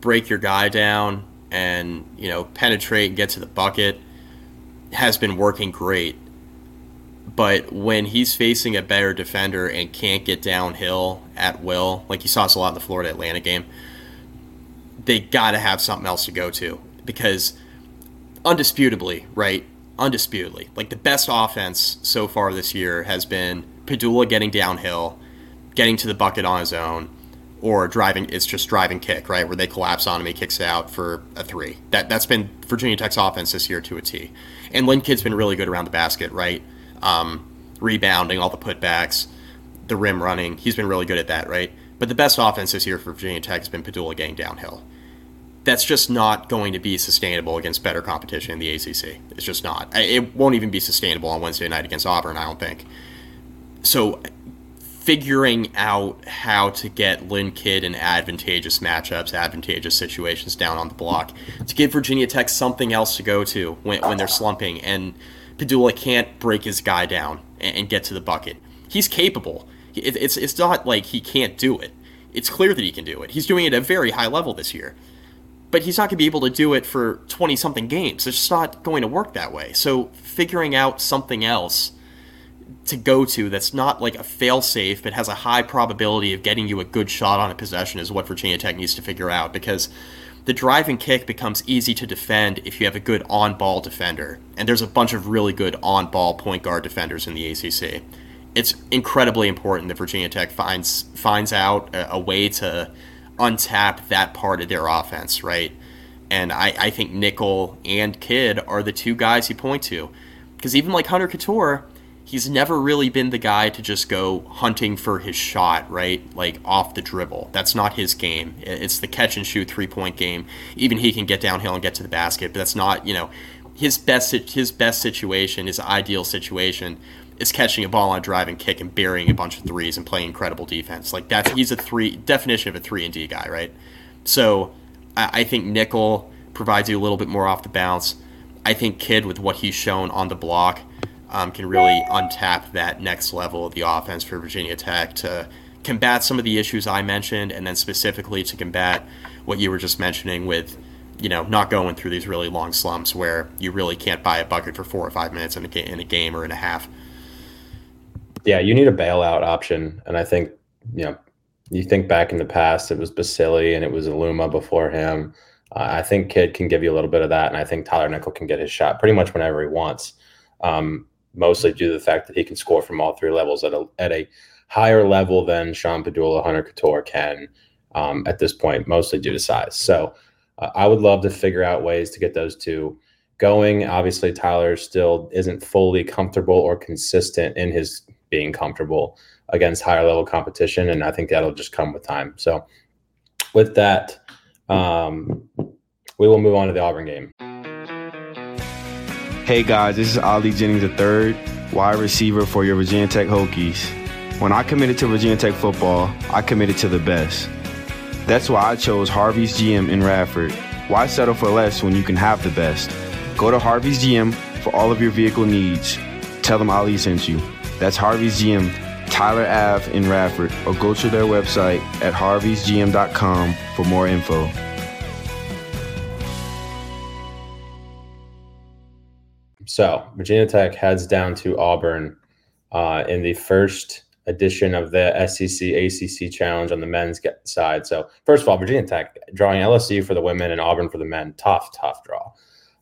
break 0.02 0.30
your 0.30 0.40
guy 0.40 0.70
down 0.70 1.26
and 1.52 2.06
you 2.18 2.30
know 2.30 2.46
penetrate 2.46 3.10
and 3.10 3.18
get 3.18 3.30
to 3.30 3.40
the 3.40 3.46
bucket 3.46 4.00
has 4.92 5.18
been 5.18 5.38
working 5.38 5.72
great. 5.72 6.16
But 7.36 7.74
when 7.74 8.06
he's 8.06 8.36
facing 8.36 8.76
a 8.76 8.82
better 8.82 9.14
defender 9.14 9.70
and 9.70 9.92
can't 9.92 10.24
get 10.24 10.42
downhill 10.42 11.22
at 11.36 11.62
will, 11.62 12.06
like 12.08 12.24
you 12.24 12.30
saw 12.30 12.46
us 12.46 12.56
a 12.56 12.60
lot 12.60 12.70
in 12.70 12.74
the 12.76 12.80
Florida 12.80 13.10
Atlantic 13.10 13.44
game, 13.44 13.66
they 15.04 15.20
got 15.20 15.52
to 15.52 15.60
have 15.60 15.82
something 15.82 16.06
else 16.06 16.26
to 16.26 16.32
go 16.32 16.50
to 16.52 16.80
because 17.04 17.54
undisputably, 18.44 19.26
right? 19.34 19.66
Undisputably, 19.98 20.70
like 20.76 20.90
the 20.90 20.96
best 20.96 21.28
offense 21.32 21.98
so 22.04 22.28
far 22.28 22.54
this 22.54 22.76
year 22.76 23.04
has 23.04 23.26
been 23.26 23.66
Pedulla 23.86 24.28
getting 24.28 24.50
downhill, 24.50 25.18
getting 25.74 25.98
to 25.98 26.08
the 26.08 26.14
bucket 26.14 26.46
on 26.46 26.60
his 26.60 26.74
own, 26.74 27.10
or 27.62 27.88
driving 27.88 28.28
it's 28.30 28.46
just 28.46 28.68
driving 28.70 29.00
kick, 29.00 29.30
right? 29.30 29.48
Where 29.48 29.56
they 29.56 29.68
collapse 29.68 30.08
on 30.08 30.22
him, 30.22 30.28
he 30.28 30.34
kicks 30.34 30.62
out 30.62 30.90
for 30.90 31.24
a 31.36 31.44
three. 31.44 31.78
That 31.92 32.10
that's 32.10 32.26
been 32.26 32.50
Virginia 32.68 32.98
Tech's 32.98 33.18
offense 33.18 33.52
this 33.52 33.70
year 33.70 33.82
to 33.82 33.98
a 33.98 34.02
T. 34.02 34.32
And 34.72 34.86
Lynn 34.86 35.02
Kidd's 35.02 35.24
been 35.24 35.34
really 35.34 35.56
good 35.56 35.68
around 35.68 35.86
the 35.86 35.92
basket, 35.92 36.32
right? 36.32 36.62
Um, 37.02 37.50
rebounding, 37.80 38.40
all 38.40 38.50
the 38.50 38.58
putbacks, 38.58 39.28
the 39.88 39.96
rim 39.96 40.22
running. 40.22 40.58
He's 40.58 40.76
been 40.76 40.88
really 40.88 41.06
good 41.06 41.18
at 41.18 41.28
that, 41.28 41.50
right? 41.50 41.72
But 41.98 42.10
the 42.10 42.16
best 42.16 42.38
offense 42.40 42.72
this 42.72 42.86
year 42.86 42.98
for 42.98 43.14
Virginia 43.14 43.42
Tech 43.42 43.62
has 43.62 43.70
been 43.70 43.84
Pedulla 43.84 44.16
getting 44.16 44.36
downhill. 44.36 44.84
That's 45.64 45.84
just 45.84 46.10
not 46.10 46.50
going 46.50 46.74
to 46.74 46.80
be 46.80 46.98
sustainable 46.98 47.58
against 47.58 47.82
better 47.82 48.02
competition 48.02 48.52
in 48.52 48.60
the 48.60 48.70
ACC. 48.76 49.20
It's 49.32 49.44
just 49.44 49.64
not. 49.64 49.96
It 49.96 50.36
won't 50.36 50.56
even 50.56 50.70
be 50.70 50.80
sustainable 50.80 51.30
on 51.30 51.42
Wednesday 51.42 51.68
night 51.68 51.86
against 51.86 52.06
Auburn, 52.06 52.38
I 52.38 52.44
don't 52.44 52.60
think. 52.60 52.86
So 53.82 54.22
figuring 55.06 55.72
out 55.76 56.26
how 56.26 56.72
to 56.72 56.90
get 56.90 57.28
Lynn 57.28 57.52
Kidd 57.52 57.84
in 57.84 57.94
advantageous 57.94 58.80
matchups, 58.80 59.36
advantageous 59.36 59.94
situations 59.94 60.56
down 60.56 60.80
on 60.80 60.88
the 60.88 60.96
block 60.96 61.32
to 61.68 61.76
give 61.76 61.92
Virginia 61.92 62.26
Tech 62.26 62.50
something 62.50 62.92
else 62.92 63.16
to 63.18 63.22
go 63.22 63.44
to 63.44 63.74
when, 63.84 64.02
when 64.02 64.18
they're 64.18 64.28
slumping 64.28 64.82
and 64.82 65.14
Pedulla 65.58 65.96
can't 65.96 66.40
break 66.40 66.64
his 66.64 66.82
guy 66.82 67.06
down 67.06 67.40
and, 67.60 67.78
and 67.78 67.90
get 67.90 68.04
to 68.06 68.16
the 68.16 68.20
bucket. 68.20 68.58
He's 68.90 69.08
capable. 69.08 69.70
It, 69.94 70.16
it's, 70.16 70.38
it's 70.38 70.58
not 70.58 70.88
like 70.88 71.06
he 71.06 71.22
can't 71.22 71.56
do 71.56 71.78
it. 71.78 71.92
It's 72.34 72.50
clear 72.50 72.74
that 72.74 72.82
he 72.82 72.92
can 72.92 73.06
do 73.06 73.22
it. 73.22 73.30
He's 73.30 73.46
doing 73.46 73.66
it 73.66 73.76
at 73.76 73.84
a 73.84 73.86
very 73.86 74.10
high 74.10 74.28
level 74.28 74.56
this 74.56 74.74
year. 74.74 74.96
But 75.70 75.84
he's 75.84 76.00
not 76.00 76.10
going 76.10 76.18
to 76.18 76.18
be 76.18 76.26
able 76.26 76.42
to 76.42 76.50
do 76.50 76.74
it 76.74 76.84
for 76.84 77.18
20 77.28 77.56
something 77.56 77.88
games. 77.88 78.26
It's 78.26 78.38
just 78.38 78.50
not 78.50 78.82
going 78.82 79.04
to 79.04 79.08
work 79.08 79.34
that 79.34 79.54
way. 79.54 79.72
So 79.74 80.06
figuring 80.14 80.74
out 80.74 81.00
something 81.00 81.46
else 81.46 81.92
to 82.86 82.96
go 82.96 83.26
to 83.26 83.50
that's 83.50 83.74
not 83.74 84.02
like 84.02 84.16
a 84.16 84.24
fail 84.24 84.62
safe 84.62 85.02
but 85.02 85.14
has 85.14 85.28
a 85.28 85.34
high 85.34 85.62
probability 85.62 86.34
of 86.34 86.44
getting 86.44 86.68
you 86.68 86.80
a 86.80 86.86
good 86.86 87.10
shot 87.10 87.40
on 87.40 87.50
a 87.50 87.56
possession 87.56 88.00
is 88.00 88.12
what 88.12 88.28
Virginia 88.28 88.58
Tech 88.58 88.78
needs 88.78 88.94
to 88.96 89.02
figure 89.02 89.30
out 89.30 89.52
because 89.52 89.90
the 90.46 90.54
driving 90.54 90.98
kick 90.98 91.26
becomes 91.26 91.64
easy 91.66 91.96
to 91.96 92.06
defend 92.06 92.60
if 92.60 92.80
you 92.80 92.86
have 92.86 92.96
a 92.96 93.00
good 93.00 93.24
on 93.30 93.58
ball 93.58 93.82
defender. 93.82 94.40
And 94.56 94.70
there's 94.70 94.82
a 94.82 94.88
bunch 94.88 95.14
of 95.14 95.28
really 95.28 95.54
good 95.54 95.76
on 95.82 96.12
ball 96.12 96.36
point 96.36 96.62
guard 96.62 96.84
defenders 96.84 97.26
in 97.28 97.34
the 97.34 97.48
ACC. 97.48 98.04
It's 98.54 98.76
incredibly 98.92 99.48
important 99.48 99.88
that 99.90 99.98
Virginia 99.98 100.30
Tech 100.30 100.52
finds 100.52 101.04
finds 101.16 101.52
out 101.52 101.94
a, 101.94 102.14
a 102.14 102.20
way 102.20 102.48
to 102.50 102.92
untap 103.38 104.08
that 104.08 104.34
part 104.34 104.62
of 104.62 104.70
their 104.70 104.88
offense, 104.88 105.44
right? 105.44 105.72
And 106.30 106.54
I, 106.54 106.74
I 106.78 106.90
think 106.90 107.12
Nickel 107.12 107.78
and 107.84 108.20
Kidd 108.20 108.60
are 108.68 108.82
the 108.82 108.94
two 108.94 109.16
guys 109.16 109.50
you 109.50 109.56
point 109.56 109.84
to. 109.84 110.10
Because 110.56 110.76
even 110.76 110.92
like 110.92 111.08
Hunter 111.08 111.28
Cattoor, 111.28 111.84
he's 112.26 112.50
never 112.50 112.82
really 112.82 113.08
been 113.08 113.30
the 113.30 113.38
guy 113.38 113.70
to 113.70 113.82
just 113.82 114.10
go 114.10 114.40
hunting 114.50 114.98
for 114.98 115.20
his 115.20 115.36
shot, 115.36 115.90
right? 115.90 116.36
Like 116.36 116.60
off 116.66 116.96
the 116.96 117.02
dribble. 117.02 117.50
That's 117.52 117.76
not 117.76 117.94
his 117.94 118.16
game. 118.16 118.56
It's 118.62 119.00
the 119.00 119.08
catch 119.08 119.38
and 119.38 119.46
shoot 119.46 119.70
three 119.70 119.88
point 119.88 120.18
game. 120.18 120.48
Even 120.76 120.98
he 120.98 121.14
can 121.14 121.26
get 121.26 121.40
downhill 121.40 121.74
and 121.74 121.84
get 121.84 121.94
to 121.96 122.04
the 122.04 122.10
basket, 122.10 122.52
but 122.52 122.58
that's 122.58 122.76
not, 122.76 123.06
you 123.06 123.14
know, 123.14 123.30
his 123.76 123.98
best 123.98 124.32
his 124.32 124.72
best 124.72 125.02
situation, 125.02 125.68
his 125.68 125.80
ideal 125.80 126.24
situation 126.24 126.98
is 127.38 127.52
catching 127.52 127.84
a 127.84 127.90
ball 127.90 128.12
on 128.12 128.20
a 128.20 128.22
drive 128.22 128.48
and 128.48 128.58
kick 128.58 128.80
and 128.80 128.96
burying 128.96 129.30
a 129.30 129.34
bunch 129.34 129.58
of 129.58 129.66
threes 129.66 129.98
and 129.98 130.06
playing 130.06 130.28
incredible 130.28 130.66
defense. 130.66 131.14
Like 131.14 131.28
that's 131.28 131.52
he's 131.52 131.72
a 131.72 131.76
three 131.76 132.16
definition 132.16 132.70
of 132.70 132.76
a 132.76 132.80
three 132.80 133.06
and 133.06 133.14
D 133.14 133.28
guy, 133.28 133.48
right? 133.50 133.72
So 134.24 134.74
I, 135.16 135.42
I 135.42 135.44
think 135.44 135.66
Nickel 135.66 136.32
provides 136.54 136.90
you 136.90 136.98
a 136.98 137.02
little 137.02 137.18
bit 137.18 137.28
more 137.28 137.46
off 137.46 137.62
the 137.62 137.70
bounce. 137.70 138.16
I 138.66 138.74
think 138.74 138.98
Kidd 138.98 139.26
with 139.28 139.38
what 139.38 139.58
he's 139.58 139.76
shown 139.76 140.10
on 140.10 140.30
the 140.30 140.36
block 140.36 140.80
um, 141.30 141.52
can 141.52 141.66
really 141.66 142.04
untap 142.10 142.72
that 142.74 143.02
next 143.02 143.34
level 143.34 143.66
of 143.66 143.74
the 143.74 143.82
offense 143.82 144.24
for 144.24 144.40
Virginia 144.40 144.76
Tech 144.76 145.14
to 145.16 145.48
combat 145.84 146.24
some 146.24 146.40
of 146.40 146.46
the 146.46 146.58
issues 146.58 146.88
I 146.88 147.02
mentioned, 147.02 147.52
and 147.52 147.66
then 147.66 147.76
specifically 147.76 148.44
to 148.44 148.58
combat 148.58 149.08
what 149.46 149.60
you 149.60 149.70
were 149.70 149.78
just 149.78 150.00
mentioning 150.00 150.46
with, 150.46 150.78
you 151.20 151.30
know, 151.30 151.44
not 151.44 151.70
going 151.70 151.96
through 151.96 152.12
these 152.12 152.28
really 152.28 152.50
long 152.50 152.74
slumps 152.74 153.14
where 153.14 153.50
you 153.60 153.72
really 153.72 153.96
can't 153.96 154.24
buy 154.24 154.40
a 154.40 154.46
bucket 154.46 154.76
for 154.76 154.84
four 154.84 155.06
or 155.06 155.12
five 155.12 155.34
minutes 155.34 155.56
in 155.56 155.66
a, 155.66 155.80
in 155.80 156.00
a 156.00 156.04
game 156.04 156.36
or 156.36 156.44
in 156.44 156.52
a 156.52 156.56
half. 156.56 156.88
yeah, 158.46 158.60
you 158.60 158.74
need 158.74 158.88
a 158.88 158.92
bailout 158.92 159.44
option, 159.44 160.02
and 160.06 160.18
I 160.18 160.24
think 160.24 160.52
you 160.94 161.06
know 161.06 161.18
you 161.72 161.84
think 161.84 162.08
back 162.08 162.32
in 162.32 162.38
the 162.38 162.46
past, 162.46 162.92
it 162.92 162.98
was 162.98 163.12
Basile 163.12 163.76
and 163.76 163.84
it 163.84 163.92
was 163.92 164.08
Aluma 164.08 164.50
before 164.50 164.90
him. 164.90 165.34
Uh, 165.76 165.88
I 165.92 166.02
think 166.04 166.30
Kidd 166.30 166.54
can 166.54 166.68
give 166.68 166.84
you 166.84 166.92
a 166.92 166.96
little 166.96 167.10
bit 167.10 167.22
of 167.22 167.30
that, 167.30 167.48
and 167.48 167.58
I 167.58 167.64
think 167.64 167.86
Tyler 167.86 168.08
Nickel 168.08 168.32
can 168.32 168.48
get 168.48 168.60
his 168.60 168.72
shot 168.72 169.00
pretty 169.00 169.14
much 169.14 169.34
whenever 169.34 169.62
he 169.62 169.68
wants. 169.68 170.14
Um, 170.62 171.08
mostly 171.36 171.74
due 171.74 171.88
to 171.88 171.94
the 171.94 172.00
fact 172.00 172.28
that 172.28 172.38
he 172.38 172.44
can 172.44 172.56
score 172.56 172.82
from 172.82 173.02
all 173.02 173.16
three 173.16 173.32
levels 173.32 173.64
at 173.64 173.74
a 173.74 173.88
at 174.00 174.12
a 174.12 174.28
higher 174.68 175.08
level 175.08 175.46
than 175.46 175.74
Sean 175.74 176.04
Pedulla, 176.04 176.44
Hunter 176.44 176.64
Cattoor 176.64 177.06
can 177.06 177.48
um, 177.94 178.24
at 178.28 178.40
this 178.40 178.54
point, 178.54 178.88
mostly 178.88 179.20
due 179.20 179.32
to 179.32 179.40
size. 179.40 179.76
So 179.76 180.14
uh, 180.60 180.70
I 180.76 180.88
would 180.88 181.02
love 181.02 181.22
to 181.24 181.30
figure 181.30 181.64
out 181.64 181.84
ways 181.84 182.10
to 182.12 182.20
get 182.20 182.34
those 182.34 182.56
two 182.56 182.98
going. 183.38 183.86
Obviously, 183.86 184.34
Tyler 184.34 184.76
still 184.76 185.30
isn't 185.32 185.64
fully 185.64 186.04
comfortable 186.04 186.56
or 186.56 186.76
consistent 186.76 187.58
in 187.58 187.72
his 187.72 188.02
being 188.30 188.52
comfortable 188.52 189.18
against 189.50 189.84
higher 189.84 190.06
level 190.06 190.26
competition, 190.26 190.90
and 190.90 191.04
I 191.04 191.12
think 191.12 191.30
that'll 191.30 191.54
just 191.54 191.72
come 191.72 191.94
with 191.94 192.04
time. 192.04 192.34
So 192.38 192.66
with 193.54 193.76
that, 193.76 194.20
um, 194.70 195.48
we 196.18 196.28
will 196.28 196.40
move 196.40 196.56
on 196.56 196.68
to 196.68 196.74
the 196.74 196.80
Auburn 196.80 197.06
game. 197.06 197.32
Hey 199.46 199.62
guys, 199.62 199.96
this 199.96 200.10
is 200.10 200.18
Ali 200.18 200.52
Jennings 200.52 200.82
III, 200.82 201.38
wide 201.72 202.00
receiver 202.00 202.48
for 202.48 202.66
your 202.66 202.78
Virginia 202.78 203.08
Tech 203.08 203.28
Hokies. 203.28 203.86
When 204.40 204.52
I 204.52 204.64
committed 204.64 204.98
to 204.98 205.08
Virginia 205.08 205.38
Tech 205.38 205.54
football, 205.54 206.12
I 206.32 206.42
committed 206.42 206.78
to 206.78 206.90
the 206.90 206.98
best. 206.98 207.48
That's 208.26 208.50
why 208.50 208.72
I 208.72 208.76
chose 208.76 209.08
Harvey's 209.08 209.56
GM 209.56 209.88
in 209.90 210.04
Radford. 210.04 210.52
Why 210.88 211.06
settle 211.06 211.36
for 211.36 211.50
less 211.50 211.84
when 211.84 211.96
you 211.96 212.02
can 212.02 212.16
have 212.16 212.42
the 212.42 212.50
best? 212.50 212.90
Go 213.38 213.52
to 213.52 213.60
Harvey's 213.60 214.04
GM 214.04 214.34
for 214.64 214.76
all 214.76 214.92
of 214.92 215.00
your 215.00 215.12
vehicle 215.12 215.46
needs. 215.46 216.00
Tell 216.42 216.58
them 216.58 216.72
Ali 216.72 216.98
sent 216.98 217.28
you. 217.28 217.40
That's 217.78 217.98
Harvey's 217.98 218.42
GM, 218.42 218.74
Tyler 219.12 219.46
Ave 219.46 219.94
in 219.94 220.10
Radford, 220.10 220.52
or 220.66 220.74
go 220.74 220.96
to 220.96 221.08
their 221.08 221.26
website 221.26 221.82
at 222.02 222.16
harveysgm.com 222.16 223.54
for 223.76 223.86
more 223.86 224.08
info. 224.08 224.50
So 229.76 230.10
Virginia 230.16 230.46
Tech 230.46 230.74
heads 230.74 231.06
down 231.06 231.36
to 231.36 231.58
Auburn 231.58 232.16
uh, 232.72 233.04
in 233.10 233.24
the 233.24 233.34
first 233.34 234.06
edition 234.26 234.74
of 234.74 234.92
the 234.92 235.28
SEC 235.28 235.68
ACC 235.68 236.32
Challenge 236.32 236.72
on 236.72 236.80
the 236.80 236.88
men's 236.88 237.20
side. 237.44 237.86
So 237.86 238.08
first 238.26 238.44
of 238.44 238.48
all, 238.48 238.58
Virginia 238.58 238.88
Tech 238.88 239.18
drawing 239.34 239.60
LSU 239.60 240.02
for 240.02 240.14
the 240.14 240.22
women 240.22 240.52
and 240.52 240.62
Auburn 240.62 240.88
for 240.88 240.98
the 240.98 241.04
men. 241.04 241.34
Tough, 241.36 241.78
tough 241.78 242.06
draw. 242.06 242.32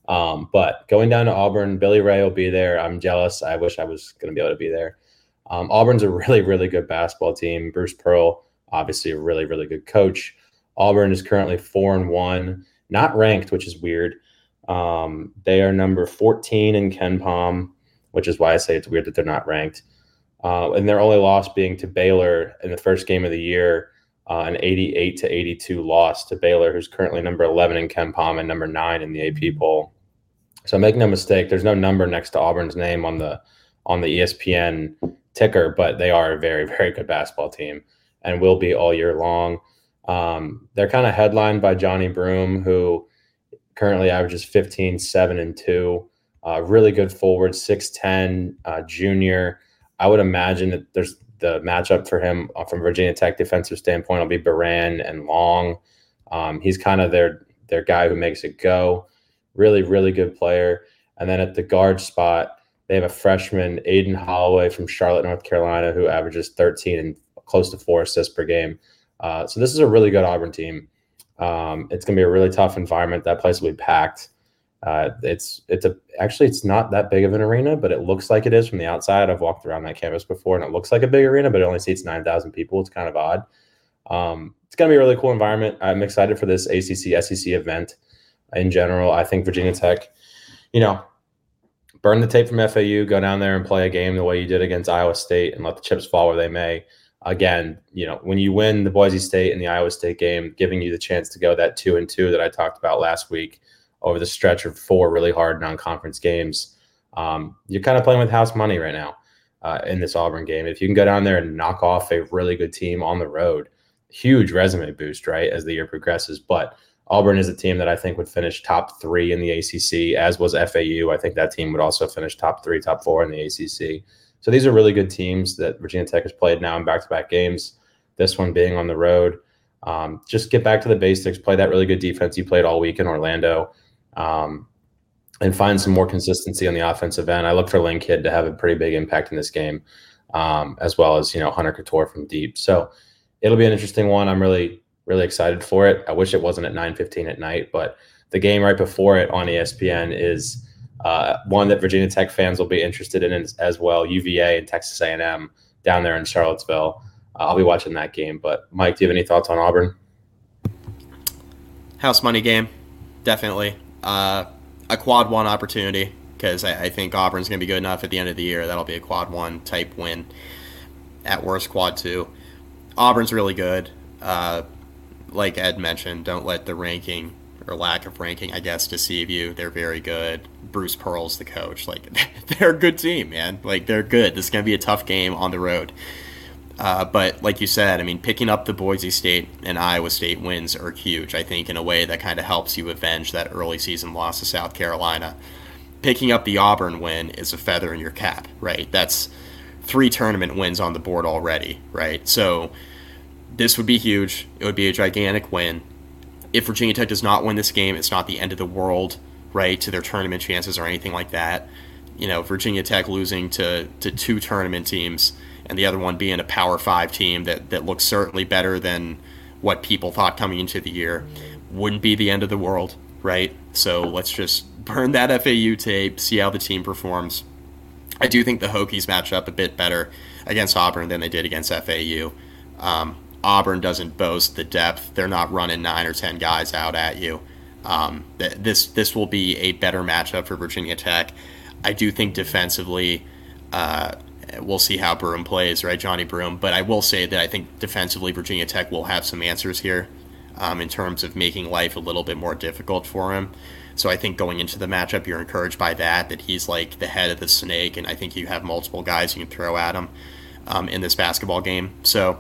Um, 0.08 0.50
but 0.54 0.88
going 0.88 1.10
down 1.10 1.26
to 1.26 1.34
Auburn, 1.34 1.80
Billy 1.80 2.00
Ray 2.00 2.22
will 2.22 2.30
be 2.30 2.52
there. 2.52 2.80
I'm 2.80 3.00
jealous. 3.00 3.42
I 3.42 3.56
wish 3.56 3.80
I 3.80 3.86
was 3.86 4.12
going 4.20 4.32
to 4.32 4.40
be 4.40 4.46
able 4.46 4.54
to 4.54 4.60
be 4.60 4.70
there. 4.70 4.98
Um, 5.50 5.72
Auburn's 5.72 6.04
a 6.04 6.10
really, 6.12 6.42
really 6.42 6.68
good 6.68 6.88
basketball 6.88 7.34
team. 7.34 7.72
Bruce 7.72 7.96
Pearl, 7.96 8.46
obviously 8.72 9.10
a 9.10 9.20
really, 9.20 9.46
really 9.46 9.66
good 9.66 9.88
coach. 9.88 10.36
Auburn 10.78 11.12
is 11.12 11.24
currently 11.24 11.58
four 11.58 11.96
and 11.96 12.08
one, 12.08 12.68
not 12.92 13.18
ranked, 13.18 13.52
which 13.52 13.66
is 13.66 13.80
weird. 13.80 14.14
Um, 14.68 15.34
they 15.46 15.62
are 15.62 15.74
number 15.74 16.06
14 16.06 16.76
in 16.76 16.92
KenPom, 16.92 17.70
which 18.12 18.28
is 18.28 18.40
why 18.40 18.54
I 18.54 18.58
say 18.58 18.76
it's 18.76 18.88
weird 18.88 19.06
that 19.06 19.16
they're 19.16 19.26
not 19.26 19.48
ranked. 19.48 19.84
Uh, 20.44 20.72
and 20.74 20.88
their 20.88 21.00
only 21.00 21.18
loss 21.18 21.48
being 21.54 21.78
to 21.78 21.88
Baylor 21.88 22.54
in 22.64 22.72
the 22.72 22.78
first 22.78 23.08
game 23.08 23.24
of 23.24 23.32
the 23.32 23.42
year, 23.42 23.90
uh, 24.30 24.42
an 24.42 24.58
88 24.60 25.18
to 25.18 25.28
82 25.28 25.82
loss 25.82 26.26
to 26.26 26.36
Baylor, 26.36 26.74
who's 26.74 26.88
currently 26.88 27.22
number 27.22 27.44
11 27.44 27.78
in 27.78 27.88
KenPom 27.88 28.40
and 28.40 28.48
number 28.48 28.68
nine 28.68 29.02
in 29.02 29.14
the 29.14 29.28
AP 29.28 29.58
poll. 29.58 29.94
So 30.66 30.78
make 30.78 30.96
no 30.96 31.08
mistake, 31.08 31.50
there's 31.50 31.64
no 31.64 31.74
number 31.74 32.08
next 32.08 32.32
to 32.32 32.40
Auburn's 32.40 32.76
name 32.76 33.06
on 33.06 33.18
the 33.18 33.42
on 33.86 34.00
the 34.00 34.20
ESPN 34.20 34.96
ticker, 35.34 35.74
but 35.76 35.98
they 35.98 36.10
are 36.10 36.34
a 36.34 36.40
very 36.40 36.66
very 36.78 36.92
good 36.92 37.08
basketball 37.08 37.50
team 37.50 37.82
and 38.22 38.40
will 38.40 38.58
be 38.58 38.74
all 38.74 38.94
year 38.94 39.18
long. 39.18 39.60
Um, 40.08 40.70
they're 40.74 40.90
kind 40.90 41.08
of 41.08 41.14
headlined 41.14 41.62
by 41.62 41.76
Johni 41.76 42.14
Broome, 42.14 42.64
who 42.64 43.08
currently 43.76 44.10
averages 44.10 44.44
15, 44.44 45.00
7, 45.00 45.40
and 45.40 45.58
2. 45.58 46.10
Uh, 46.46 46.62
really 46.62 46.92
good 46.92 47.12
forward, 47.12 47.52
6'10, 47.52 48.56
uh, 48.66 48.82
junior. 48.82 49.60
I 50.00 50.08
would 50.08 50.20
imagine 50.20 50.70
that 50.72 50.94
there's 50.94 51.16
the 51.40 51.60
matchup 51.60 52.08
for 52.08 52.20
him 52.20 52.50
uh, 52.56 52.64
from 52.64 52.80
Virginia 52.80 53.14
Tech 53.14 53.38
defensive 53.38 53.78
standpoint 53.78 54.22
will 54.22 54.30
be 54.30 54.38
Beran 54.38 55.02
and 55.02 55.26
Long. 55.26 55.78
Um, 56.32 56.62
he's 56.62 56.78
kind 56.78 57.02
of 57.02 57.12
their 57.12 57.46
their 57.68 57.84
guy 57.84 58.08
who 58.08 58.16
makes 58.16 58.44
it 58.44 58.58
go. 58.58 59.08
Really, 59.56 59.84
really 59.84 60.12
good 60.12 60.36
player. 60.38 60.82
And 61.18 61.30
then 61.30 61.40
at 61.40 61.56
the 61.56 61.64
guard 61.64 62.02
spot, 62.02 62.58
they 62.88 62.96
have 62.96 63.04
a 63.04 63.10
freshman, 63.10 63.80
Aden 63.86 64.16
Holloway 64.16 64.70
from 64.70 64.88
Charlotte, 64.88 65.26
North 65.26 65.44
Carolina, 65.44 65.92
who 65.92 66.08
averages 66.08 66.50
13 66.50 67.00
and 67.00 67.16
close 67.46 67.70
to 67.72 67.78
four 67.78 68.02
assists 68.02 68.34
per 68.34 68.46
game. 68.46 68.80
Uh, 69.20 69.46
so 69.48 69.60
this 69.60 69.72
is 69.72 69.80
a 69.80 69.88
really 69.88 70.12
good 70.12 70.24
Auburn 70.24 70.52
team. 70.52 70.88
Um, 71.40 71.88
it's 71.92 72.06
going 72.06 72.16
to 72.16 72.20
be 72.20 72.24
a 72.24 72.30
really 72.30 72.50
tough 72.50 72.78
environment. 72.78 73.24
That 73.24 73.40
place 73.40 73.62
will 73.62 73.72
be 73.72 73.78
packed. 73.78 74.30
Uh, 74.84 75.12
it's 75.24 75.62
it's 75.70 75.86
a 75.86 75.96
actually 76.20 76.46
it's 76.46 76.66
not 76.66 76.92
that 76.92 77.10
big 77.10 77.24
of 77.24 77.34
an 77.34 77.42
arena, 77.42 77.78
but 77.78 77.92
it 77.92 78.02
looks 78.02 78.30
like 78.30 78.46
it 78.46 78.54
is 78.54 78.68
from 78.68 78.80
the 78.80 78.86
outside. 78.86 79.30
I've 79.30 79.40
walked 79.40 79.66
around 79.66 79.84
that 79.84 79.96
campus 79.96 80.26
before, 80.26 80.58
and 80.58 80.66
it 80.66 80.72
looks 80.72 80.92
like 80.92 81.04
a 81.04 81.08
big 81.08 81.26
arena, 81.26 81.50
but 81.50 81.62
it 81.62 81.64
only 81.64 81.80
seats 81.80 82.04
nine 82.04 82.24
thousand 82.24 82.52
people. 82.52 82.82
It's 82.82 82.90
kind 82.90 83.08
of 83.08 83.16
odd. 83.16 83.44
Um, 84.10 84.56
it's 84.68 84.76
going 84.76 84.90
to 84.90 84.94
be 84.94 84.98
a 84.98 85.00
really 85.00 85.16
cool 85.16 85.32
environment. 85.32 85.78
I'm 85.82 86.04
excited 86.04 86.38
for 86.38 86.46
this 86.46 86.66
ACC 86.66 87.24
SEC 87.24 87.54
event 87.54 87.96
in 88.56 88.72
general. 88.72 89.12
I 89.12 89.24
think 89.24 89.46
Virginia 89.46 89.74
Tech, 89.74 90.10
you 90.74 90.82
know, 90.82 91.02
burn 92.02 92.20
the 92.20 92.28
tape 92.28 92.50
from 92.50 92.58
FAU, 92.58 93.06
go 93.06 93.22
down 93.22 93.40
there 93.40 93.56
and 93.56 93.66
play 93.66 93.88
a 93.88 93.90
game 93.90 94.16
the 94.16 94.24
way 94.24 94.42
you 94.42 94.48
did 94.48 94.62
against 94.62 94.90
Iowa 94.90 95.16
State, 95.16 95.54
and 95.54 95.64
let 95.64 95.78
the 95.78 95.82
chips 95.82 96.06
fall 96.06 96.28
where 96.28 96.36
they 96.36 96.50
may 96.50 96.84
again, 97.26 97.80
you 97.94 98.06
know, 98.06 98.20
when 98.24 98.38
you 98.38 98.52
win 98.52 98.84
the 98.84 98.90
Boise 98.90 99.20
State 99.20 99.52
and 99.52 99.62
the 99.62 99.68
Iowa 99.68 99.92
State 99.92 100.20
game, 100.20 100.54
giving 100.58 100.82
you 100.82 100.92
the 100.92 100.98
chance 100.98 101.30
to 101.30 101.40
go 101.40 101.56
that 101.56 101.78
two 101.78 101.98
and 101.98 102.08
two 102.08 102.32
that 102.32 102.42
I 102.42 102.50
talked 102.50 102.78
about 102.78 103.00
last 103.00 103.30
week 103.30 103.62
over 104.02 104.20
the 104.20 104.26
stretch 104.26 104.66
of 104.66 104.78
four 104.78 105.12
really 105.12 105.32
hard 105.32 105.62
non-conference 105.62 106.20
games, 106.20 106.78
um, 107.16 107.56
you're 107.68 107.82
kind 107.82 107.98
of 107.98 108.04
playing 108.04 108.20
with 108.20 108.30
house 108.30 108.56
money 108.56 108.78
right 108.78 108.94
now 108.94 109.16
uh, 109.62 109.80
in 109.86 110.00
this 110.00 110.16
Auburn 110.16 110.46
game. 110.46 110.66
If 110.66 110.82
you 110.82 110.88
can 110.88 110.96
go 110.96 111.06
down 111.06 111.24
there 111.24 111.38
and 111.38 111.56
knock 111.56 111.84
off 111.84 112.12
a 112.12 112.24
really 112.32 112.56
good 112.56 112.74
team 112.74 113.02
on 113.02 113.20
the 113.20 113.28
road, 113.28 113.70
huge 114.10 114.52
resume 114.52 114.92
boost, 114.92 115.26
right, 115.28 115.50
as 115.50 115.64
the 115.64 115.74
year 115.74 115.88
progresses. 115.88 116.40
But 116.40 116.76
Auburn 117.08 117.38
is 117.38 117.50
a 117.50 117.56
team 117.56 117.78
that 117.78 117.88
I 117.88 117.96
think 117.96 118.18
would 118.18 118.30
finish 118.30 118.64
top 118.64 119.02
three 119.02 119.32
in 119.32 119.40
the 119.42 119.52
ACC, 119.52 120.18
as 120.18 120.40
was 120.40 120.54
FAU. 120.54 121.12
I 121.12 121.18
think 121.18 121.36
that 121.36 121.52
team 121.52 121.72
would 121.72 121.82
also 121.82 122.08
finish 122.08 122.36
top 122.36 122.64
three, 122.64 122.80
top 122.80 123.04
four 123.04 123.24
in 123.24 123.32
the 123.32 123.42
ACC. 123.42 124.04
So 124.44 124.52
these 124.52 124.66
are 124.66 124.74
really 124.74 124.92
good 124.92 125.10
teams 125.10 125.56
that 125.56 125.80
Virginia 125.80 126.06
Tech 126.06 126.24
has 126.24 126.34
played 126.34 126.62
now 126.62 126.76
in 126.76 126.84
back-to-back 126.84 127.30
games. 127.30 127.80
This 128.18 128.38
one 128.38 128.52
being 128.52 128.76
on 128.76 128.88
the 128.88 128.98
road. 128.98 129.38
Um, 129.84 130.20
just 130.28 130.52
get 130.52 130.66
back 130.66 130.82
to 130.82 130.90
the 130.90 130.98
basics. 130.98 131.38
Play 131.38 131.56
that 131.56 131.70
really 131.70 131.86
good 131.86 132.00
defense 132.00 132.38
you 132.38 132.44
played 132.44 132.66
all 132.66 132.82
week 132.82 133.00
in 133.00 133.08
Orlando, 133.08 133.72
um, 134.18 134.68
and 135.40 135.56
find 135.56 135.80
some 135.80 135.94
more 135.94 136.06
consistency 136.06 136.68
on 136.68 136.74
the 136.74 136.82
offensive 136.82 137.30
end. 137.30 137.48
I 137.48 137.54
look 137.54 137.70
for 137.70 137.80
Lynn 137.80 138.00
Kidd 138.00 138.22
to 138.26 138.32
have 138.32 138.46
a 138.46 138.52
pretty 138.52 138.78
big 138.78 138.94
impact 138.94 139.32
in 139.32 139.38
this 139.38 139.50
game, 139.50 139.82
um, 140.34 140.78
as 140.82 140.98
well 140.98 141.16
as 141.16 141.34
you 141.34 141.40
know 141.40 141.50
Hunter 141.50 141.72
Cattoor 141.72 142.12
from 142.12 142.28
deep. 142.28 142.58
So 142.58 142.92
it'll 143.40 143.58
be 143.58 143.66
an 143.66 143.72
interesting 143.72 144.10
one. 144.10 144.28
I'm 144.28 144.42
really 144.42 144.84
really 145.06 145.24
excited 145.24 145.64
for 145.64 145.88
it. 145.88 146.04
I 146.06 146.12
wish 146.12 146.34
it 146.34 146.42
wasn't 146.42 146.68
at 146.68 146.74
9:15 146.74 147.30
at 147.30 147.40
night, 147.40 147.72
but 147.72 147.96
the 148.32 148.40
game 148.40 148.62
right 148.62 148.78
before 148.78 149.18
it 149.18 149.30
on 149.32 149.48
ESPN 149.48 150.12
is 150.14 150.68
uh, 151.04 151.38
one 151.48 151.68
that 151.68 151.82
Virginia 151.82 152.10
Tech 152.10 152.32
fans 152.32 152.60
will 152.60 152.68
be 152.68 152.82
interested 152.82 153.24
in 153.24 153.46
as 153.60 153.80
well. 153.80 154.06
UVA 154.06 154.58
and 154.58 154.68
Texas 154.68 155.00
A&M 155.02 155.52
down 155.84 156.04
there 156.04 156.16
in 156.16 156.26
Charlottesville. 156.26 157.02
Uh, 157.36 157.44
I'll 157.44 157.58
be 157.58 157.64
watching 157.64 157.94
that 157.94 158.14
game. 158.14 158.38
But 158.38 158.68
Mike, 158.72 158.98
do 158.98 159.06
you 159.06 159.10
have 159.10 159.16
any 159.16 159.26
thoughts 159.26 159.50
on 159.50 159.58
Auburn? 159.58 159.96
House 161.98 162.24
money 162.24 162.42
game, 162.42 162.68
definitely. 163.24 163.76
Uh, 164.04 164.46
a 164.90 164.98
quad 164.98 165.30
one 165.30 165.48
opportunity 165.48 166.14
because 166.36 166.64
I, 166.64 166.84
I, 166.84 166.90
think 166.90 167.16
Auburn's 167.16 167.48
going 167.48 167.60
to 167.60 167.66
be 167.66 167.68
good 167.68 167.78
enough 167.78 168.04
at 168.04 168.10
the 168.10 168.20
end 168.20 168.28
of 168.28 168.36
the 168.36 168.44
year. 168.44 168.68
That'll 168.68 168.84
be 168.84 168.96
a 168.96 169.00
quad 169.00 169.32
one 169.32 169.62
type 169.62 169.98
win. 169.98 170.26
At 171.24 171.46
worst, 171.46 171.70
quad 171.70 171.96
two. 171.96 172.28
Auburn's 172.98 173.32
really 173.32 173.54
good. 173.54 173.90
Uh, 174.22 174.64
like 175.30 175.58
Ed 175.58 175.80
mentioned, 175.80 176.26
don't 176.26 176.46
let 176.46 176.66
the 176.66 176.76
ranking 176.76 177.34
or 177.68 177.76
lack 177.76 178.06
of 178.06 178.20
ranking, 178.20 178.54
I 178.54 178.60
guess, 178.60 178.88
deceive 178.88 179.30
you. 179.30 179.54
They're 179.54 179.70
very 179.70 180.00
good. 180.00 180.48
Bruce 180.72 180.96
Pearl's 180.96 181.38
the 181.38 181.46
coach. 181.46 181.88
Like 181.88 182.10
they're 182.48 182.72
a 182.72 182.78
good 182.78 182.98
team, 182.98 183.30
man. 183.30 183.60
Like 183.64 183.86
they're 183.86 184.04
good. 184.04 184.36
This 184.36 184.46
is 184.46 184.52
gonna 184.52 184.64
be 184.64 184.74
a 184.74 184.80
tough 184.80 185.06
game 185.06 185.34
on 185.34 185.52
the 185.52 185.60
road. 185.60 185.92
Uh, 186.80 187.06
but 187.06 187.44
like 187.44 187.62
you 187.62 187.68
said, 187.68 188.00
I 188.00 188.04
mean, 188.04 188.20
picking 188.20 188.50
up 188.50 188.66
the 188.66 188.74
Boise 188.74 189.12
State 189.12 189.48
and 189.62 189.78
Iowa 189.78 190.10
State 190.10 190.42
wins 190.42 190.76
are 190.76 190.92
huge. 190.92 191.36
I 191.36 191.44
think 191.44 191.70
in 191.70 191.78
a 191.78 191.84
way 191.84 192.06
that 192.06 192.20
kind 192.20 192.40
of 192.40 192.46
helps 192.46 192.78
you 192.78 192.90
avenge 192.90 193.32
that 193.32 193.54
early 193.54 193.78
season 193.78 194.14
loss 194.14 194.40
to 194.40 194.46
South 194.46 194.74
Carolina. 194.74 195.36
Picking 196.02 196.32
up 196.32 196.46
the 196.46 196.58
Auburn 196.58 197.00
win 197.00 197.30
is 197.30 197.54
a 197.54 197.58
feather 197.58 197.94
in 197.94 198.00
your 198.00 198.12
cap, 198.12 198.48
right? 198.60 198.92
That's 198.92 199.30
three 199.84 200.10
tournament 200.10 200.56
wins 200.56 200.80
on 200.80 200.94
the 200.94 201.00
board 201.00 201.26
already, 201.26 201.80
right? 201.92 202.28
So 202.28 202.72
this 203.56 203.78
would 203.78 203.86
be 203.86 203.98
huge. 203.98 204.48
It 204.60 204.66
would 204.66 204.76
be 204.76 204.90
a 204.90 204.94
gigantic 204.94 205.52
win. 205.52 205.82
If 206.54 206.68
Virginia 206.68 206.94
Tech 206.94 207.08
does 207.08 207.24
not 207.24 207.44
win 207.44 207.56
this 207.56 207.72
game, 207.72 207.96
it's 207.96 208.12
not 208.12 208.28
the 208.28 208.40
end 208.40 208.52
of 208.52 208.58
the 208.58 208.66
world 208.66 209.18
right, 209.54 209.80
to 209.82 209.92
their 209.92 210.02
tournament 210.02 210.42
chances 210.42 210.78
or 210.78 210.86
anything 210.86 211.14
like 211.14 211.32
that. 211.32 211.68
you 212.18 212.28
know, 212.28 212.42
Virginia 212.44 212.84
Tech 212.84 213.08
losing 213.08 213.50
to, 213.50 213.88
to 214.00 214.12
two 214.12 214.40
tournament 214.40 214.86
teams 214.86 215.34
and 215.66 215.78
the 215.78 215.86
other 215.86 215.98
one 215.98 216.18
being 216.18 216.40
a 216.40 216.44
Power 216.44 216.78
Five 216.78 217.12
team 217.12 217.46
that, 217.46 217.70
that 217.72 217.86
looks 217.86 218.04
certainly 218.04 218.44
better 218.44 218.80
than 218.80 219.18
what 219.62 219.82
people 219.82 220.12
thought 220.12 220.38
coming 220.38 220.60
into 220.60 220.80
the 220.80 220.92
year 220.92 221.26
wouldn't 221.72 222.02
be 222.02 222.14
the 222.16 222.30
end 222.30 222.44
of 222.44 222.50
the 222.50 222.58
world, 222.58 222.96
right? 223.24 223.56
So 223.72 224.04
let's 224.04 224.32
just 224.32 224.70
burn 224.86 225.12
that 225.14 225.44
FAU 225.44 225.76
tape, 225.76 226.20
see 226.20 226.38
how 226.38 226.50
the 226.50 226.60
team 226.60 226.84
performs. 226.84 227.44
I 228.22 228.28
do 228.28 228.44
think 228.44 228.60
the 228.60 228.68
Hokies 228.68 229.08
match 229.08 229.34
up 229.34 229.48
a 229.48 229.52
bit 229.52 229.76
better 229.76 230.12
against 230.46 230.78
Auburn 230.78 231.10
than 231.10 231.20
they 231.22 231.30
did 231.30 231.46
against 231.46 231.74
FAU. 231.74 232.32
Um, 232.78 233.16
Auburn 233.44 233.82
doesn't 233.82 234.18
boast 234.18 234.56
the 234.56 234.64
depth; 234.64 235.14
they're 235.16 235.28
not 235.28 235.52
running 235.52 235.82
nine 235.82 236.06
or 236.06 236.14
ten 236.14 236.38
guys 236.38 236.74
out 236.74 236.96
at 236.96 237.18
you. 237.18 237.42
Um, 237.86 238.26
th- 238.40 238.54
this 238.54 238.86
this 238.88 239.16
will 239.16 239.28
be 239.28 239.58
a 239.58 239.74
better 239.74 240.04
matchup 240.04 240.46
for 240.46 240.56
Virginia 240.56 240.96
Tech. 240.96 241.32
I 241.84 241.94
do 241.94 242.12
think 242.12 242.34
defensively, 242.34 243.26
uh, 243.72 244.14
we'll 244.62 244.80
see 244.80 244.98
how 244.98 245.16
Broome 245.16 245.44
plays, 245.44 245.84
right, 245.84 246.00
Johni 246.00 246.28
Broome. 246.28 246.58
But 246.58 246.74
I 246.74 246.82
will 246.82 247.02
say 247.02 247.26
that 247.26 247.40
I 247.40 247.48
think 247.48 247.80
defensively, 247.80 248.32
Virginia 248.32 248.66
Tech 248.66 248.92
will 248.92 249.06
have 249.06 249.26
some 249.26 249.42
answers 249.42 249.80
here 249.80 250.08
um, 250.58 250.80
in 250.80 250.88
terms 250.90 251.24
of 251.24 251.36
making 251.36 251.70
life 251.70 251.96
a 251.96 252.00
little 252.00 252.24
bit 252.24 252.38
more 252.38 252.56
difficult 252.56 253.06
for 253.06 253.34
him. 253.34 253.52
So 253.96 254.10
I 254.10 254.18
think 254.18 254.38
going 254.38 254.60
into 254.60 254.80
the 254.80 254.88
matchup, 254.88 255.28
you're 255.28 255.40
encouraged 255.40 255.78
by 255.78 255.94
that, 255.96 256.30
that 256.30 256.42
he's 256.42 256.68
like 256.68 257.00
the 257.00 257.08
head 257.08 257.30
of 257.30 257.40
the 257.40 257.48
snake, 257.48 257.96
and 257.98 258.08
I 258.08 258.16
think 258.16 258.36
you 258.36 258.48
have 258.48 258.64
multiple 258.64 259.04
guys 259.04 259.36
you 259.36 259.46
can 259.46 259.56
throw 259.56 259.78
at 259.78 259.94
him 259.96 260.10
um, 260.66 260.90
in 260.90 261.02
this 261.02 261.16
basketball 261.16 261.62
game. 261.62 261.92
So 262.04 262.40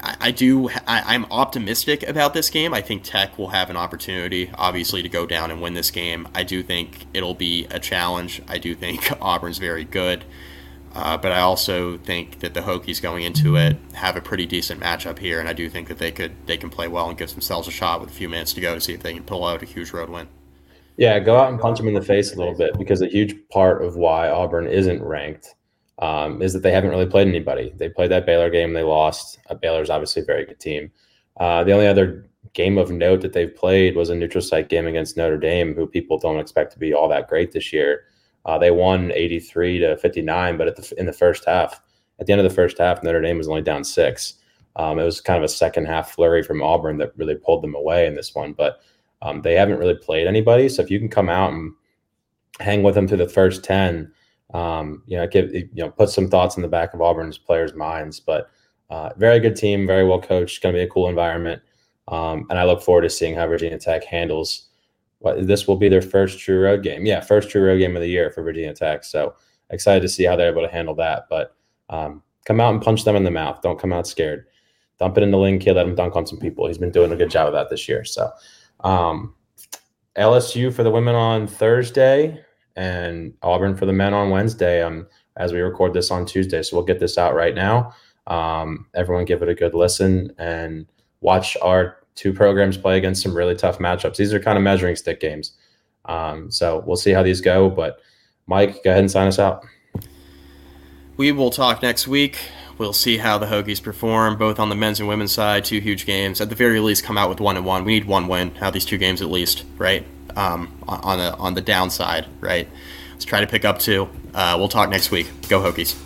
I, 0.00 0.16
I 0.20 0.30
do, 0.30 0.68
I, 0.68 1.02
I'm 1.14 1.24
optimistic 1.30 2.02
about 2.02 2.34
this 2.34 2.50
game. 2.50 2.74
I 2.74 2.80
think 2.80 3.02
Tech 3.02 3.38
will 3.38 3.48
have 3.48 3.70
an 3.70 3.76
opportunity, 3.76 4.50
obviously, 4.54 5.02
to 5.02 5.08
go 5.08 5.26
down 5.26 5.50
and 5.50 5.60
win 5.60 5.74
this 5.74 5.90
game. 5.90 6.28
I 6.34 6.42
do 6.42 6.62
think 6.62 7.06
it'll 7.14 7.34
be 7.34 7.66
a 7.70 7.78
challenge. 7.78 8.42
I 8.48 8.58
do 8.58 8.74
think 8.74 9.10
Auburn's 9.20 9.58
very 9.58 9.84
good. 9.84 10.24
Uh, 10.94 11.18
but 11.18 11.30
I 11.30 11.40
also 11.40 11.98
think 11.98 12.38
that 12.38 12.54
the 12.54 12.60
Hokies 12.60 13.02
going 13.02 13.22
into 13.22 13.56
it 13.56 13.76
have 13.92 14.16
a 14.16 14.22
pretty 14.22 14.46
decent 14.46 14.80
matchup 14.80 15.18
here, 15.18 15.40
and 15.40 15.48
I 15.48 15.52
do 15.52 15.68
think 15.68 15.88
that 15.88 15.98
they 15.98 16.10
could 16.10 16.32
they 16.46 16.56
can 16.56 16.70
play 16.70 16.88
well 16.88 17.10
and 17.10 17.18
give 17.18 17.30
themselves 17.32 17.68
a 17.68 17.70
shot 17.70 18.00
with 18.00 18.08
a 18.08 18.14
few 18.14 18.30
minutes 18.30 18.54
to 18.54 18.62
go 18.62 18.74
to 18.74 18.80
see 18.80 18.94
if 18.94 19.02
they 19.02 19.12
can 19.12 19.22
pull 19.22 19.44
out 19.44 19.62
a 19.62 19.66
huge 19.66 19.92
road 19.92 20.08
win. 20.08 20.26
Yeah, 20.96 21.18
go 21.18 21.36
out 21.36 21.50
and 21.50 21.60
punch 21.60 21.76
them 21.76 21.88
in 21.88 21.92
the 21.92 22.00
face 22.00 22.32
a 22.32 22.38
little 22.38 22.56
bit 22.56 22.78
because 22.78 23.02
a 23.02 23.08
huge 23.08 23.36
part 23.50 23.84
of 23.84 23.96
why 23.96 24.30
Auburn 24.30 24.66
isn't 24.66 25.02
ranked 25.02 25.55
um, 25.98 26.42
is 26.42 26.52
that 26.52 26.62
they 26.62 26.72
haven't 26.72 26.90
really 26.90 27.06
played 27.06 27.28
anybody. 27.28 27.72
They 27.76 27.88
played 27.88 28.10
that 28.10 28.26
Baylor 28.26 28.50
game, 28.50 28.72
they 28.72 28.82
lost. 28.82 29.38
Uh, 29.48 29.54
Baylor's 29.54 29.90
obviously 29.90 30.22
a 30.22 30.26
very 30.26 30.44
good 30.44 30.60
team. 30.60 30.90
Uh, 31.38 31.64
the 31.64 31.72
only 31.72 31.86
other 31.86 32.28
game 32.52 32.78
of 32.78 32.90
note 32.90 33.20
that 33.20 33.32
they've 33.32 33.54
played 33.54 33.96
was 33.96 34.10
a 34.10 34.14
neutral 34.14 34.42
site 34.42 34.68
game 34.68 34.86
against 34.86 35.16
Notre 35.16 35.38
Dame, 35.38 35.74
who 35.74 35.86
people 35.86 36.18
don't 36.18 36.38
expect 36.38 36.72
to 36.72 36.78
be 36.78 36.94
all 36.94 37.08
that 37.08 37.28
great 37.28 37.52
this 37.52 37.72
year. 37.72 38.04
Uh, 38.44 38.58
they 38.58 38.70
won 38.70 39.10
83 39.12 39.80
to 39.80 39.96
59, 39.96 40.56
but 40.56 40.76
the, 40.76 40.94
in 40.98 41.06
the 41.06 41.12
first 41.12 41.44
half, 41.44 41.82
at 42.18 42.26
the 42.26 42.32
end 42.32 42.40
of 42.40 42.48
the 42.48 42.54
first 42.54 42.78
half, 42.78 43.02
Notre 43.02 43.20
Dame 43.20 43.38
was 43.38 43.48
only 43.48 43.62
down 43.62 43.84
six. 43.84 44.34
Um, 44.76 44.98
it 44.98 45.04
was 45.04 45.20
kind 45.20 45.38
of 45.38 45.44
a 45.44 45.48
second 45.48 45.86
half 45.86 46.12
flurry 46.12 46.42
from 46.42 46.62
Auburn 46.62 46.98
that 46.98 47.16
really 47.16 47.34
pulled 47.34 47.62
them 47.62 47.74
away 47.74 48.06
in 48.06 48.14
this 48.14 48.34
one. 48.34 48.52
But 48.52 48.80
um, 49.22 49.42
they 49.42 49.54
haven't 49.54 49.78
really 49.78 49.96
played 49.96 50.26
anybody, 50.26 50.68
so 50.68 50.82
if 50.82 50.90
you 50.90 50.98
can 50.98 51.08
come 51.08 51.28
out 51.28 51.52
and 51.52 51.72
hang 52.60 52.82
with 52.82 52.94
them 52.94 53.08
through 53.08 53.16
the 53.18 53.28
first 53.28 53.64
ten, 53.64 54.12
um, 54.54 55.02
you 55.06 55.16
know, 55.16 55.24
it, 55.24 55.30
give 55.30 55.52
you 55.52 55.68
know, 55.74 55.90
put 55.90 56.10
some 56.10 56.28
thoughts 56.28 56.56
in 56.56 56.62
the 56.62 56.68
back 56.68 56.94
of 56.94 57.00
Auburn's 57.00 57.38
players' 57.38 57.74
minds. 57.74 58.20
But 58.20 58.50
uh, 58.90 59.10
very 59.16 59.40
good 59.40 59.56
team, 59.56 59.86
very 59.86 60.06
well 60.06 60.20
coached. 60.20 60.62
Going 60.62 60.74
to 60.74 60.78
be 60.78 60.84
a 60.84 60.88
cool 60.88 61.08
environment, 61.08 61.62
um, 62.08 62.46
and 62.50 62.58
I 62.58 62.64
look 62.64 62.82
forward 62.82 63.02
to 63.02 63.10
seeing 63.10 63.34
how 63.34 63.46
Virginia 63.46 63.78
Tech 63.78 64.04
handles. 64.04 64.68
What 65.18 65.46
this 65.46 65.66
will 65.66 65.76
be 65.76 65.88
their 65.88 66.02
first 66.02 66.38
true 66.38 66.60
road 66.60 66.82
game. 66.82 67.06
Yeah, 67.06 67.20
first 67.20 67.50
true 67.50 67.62
road 67.62 67.78
game 67.78 67.96
of 67.96 68.02
the 68.02 68.08
year 68.08 68.30
for 68.30 68.42
Virginia 68.42 68.74
Tech. 68.74 69.02
So 69.02 69.34
excited 69.70 70.02
to 70.02 70.08
see 70.08 70.24
how 70.24 70.36
they're 70.36 70.50
able 70.50 70.62
to 70.62 70.72
handle 70.72 70.94
that. 70.96 71.24
But 71.28 71.56
um, 71.88 72.22
come 72.44 72.60
out 72.60 72.74
and 72.74 72.82
punch 72.82 73.04
them 73.04 73.16
in 73.16 73.24
the 73.24 73.30
mouth. 73.30 73.60
Don't 73.62 73.78
come 73.78 73.92
out 73.92 74.06
scared. 74.06 74.46
Dump 74.98 75.18
it 75.18 75.22
in 75.22 75.30
the 75.30 75.38
link 75.38 75.62
here. 75.62 75.74
Let 75.74 75.86
him 75.86 75.94
dunk 75.94 76.16
on 76.16 76.26
some 76.26 76.38
people. 76.38 76.66
He's 76.66 76.78
been 76.78 76.92
doing 76.92 77.12
a 77.12 77.16
good 77.16 77.30
job 77.30 77.48
of 77.48 77.54
that 77.54 77.68
this 77.68 77.88
year. 77.88 78.04
So 78.04 78.30
um, 78.80 79.34
LSU 80.16 80.72
for 80.72 80.82
the 80.82 80.90
women 80.90 81.14
on 81.14 81.46
Thursday 81.46 82.42
and 82.76 83.34
Auburn 83.42 83.76
for 83.76 83.86
the 83.86 83.92
men 83.92 84.14
on 84.14 84.30
Wednesday. 84.30 84.82
Um, 84.82 85.06
as 85.36 85.52
we 85.52 85.60
record 85.60 85.92
this 85.92 86.10
on 86.10 86.24
Tuesday, 86.24 86.62
so 86.62 86.76
we'll 86.76 86.86
get 86.86 86.98
this 86.98 87.18
out 87.18 87.34
right 87.34 87.54
now. 87.54 87.94
Um, 88.26 88.86
everyone, 88.94 89.24
give 89.24 89.42
it 89.42 89.48
a 89.48 89.54
good 89.54 89.74
listen 89.74 90.32
and 90.38 90.86
watch 91.20 91.56
our 91.62 91.98
two 92.14 92.32
programs 92.32 92.76
play 92.76 92.96
against 92.96 93.22
some 93.22 93.36
really 93.36 93.54
tough 93.54 93.78
matchups. 93.78 94.16
These 94.16 94.32
are 94.32 94.40
kind 94.40 94.56
of 94.56 94.64
measuring 94.64 94.96
stick 94.96 95.20
games. 95.20 95.52
Um, 96.06 96.50
so 96.50 96.82
we'll 96.86 96.96
see 96.96 97.10
how 97.10 97.22
these 97.22 97.40
go. 97.40 97.68
But 97.68 98.00
Mike, 98.46 98.82
go 98.82 98.90
ahead 98.90 99.00
and 99.00 99.10
sign 99.10 99.28
us 99.28 99.38
out. 99.38 99.64
We 101.16 101.32
will 101.32 101.50
talk 101.50 101.82
next 101.82 102.08
week. 102.08 102.38
We'll 102.78 102.92
see 102.92 103.18
how 103.18 103.38
the 103.38 103.46
Hokies 103.46 103.82
perform, 103.82 104.36
both 104.36 104.58
on 104.58 104.68
the 104.68 104.74
men's 104.74 105.00
and 105.00 105.08
women's 105.08 105.32
side. 105.32 105.64
Two 105.64 105.80
huge 105.80 106.04
games. 106.04 106.40
At 106.40 106.50
the 106.50 106.54
very 106.54 106.80
least, 106.80 107.04
come 107.04 107.16
out 107.16 107.28
with 107.28 107.40
one 107.40 107.56
and 107.56 107.64
one. 107.64 107.84
We 107.84 107.92
need 107.92 108.04
one 108.04 108.28
win 108.28 108.54
out 108.58 108.68
of 108.68 108.74
these 108.74 108.84
two 108.84 108.98
games 108.98 109.22
at 109.22 109.30
least, 109.30 109.64
right? 109.78 110.06
Um, 110.36 110.70
on 110.86 111.18
the 111.18 111.34
on 111.36 111.54
the 111.54 111.62
downside, 111.62 112.26
right? 112.40 112.68
Let's 113.12 113.24
try 113.24 113.40
to 113.40 113.46
pick 113.46 113.64
up 113.64 113.78
two. 113.78 114.08
Uh, 114.34 114.56
we'll 114.58 114.68
talk 114.68 114.90
next 114.90 115.10
week. 115.10 115.26
Go 115.48 115.60
Hokies. 115.60 116.05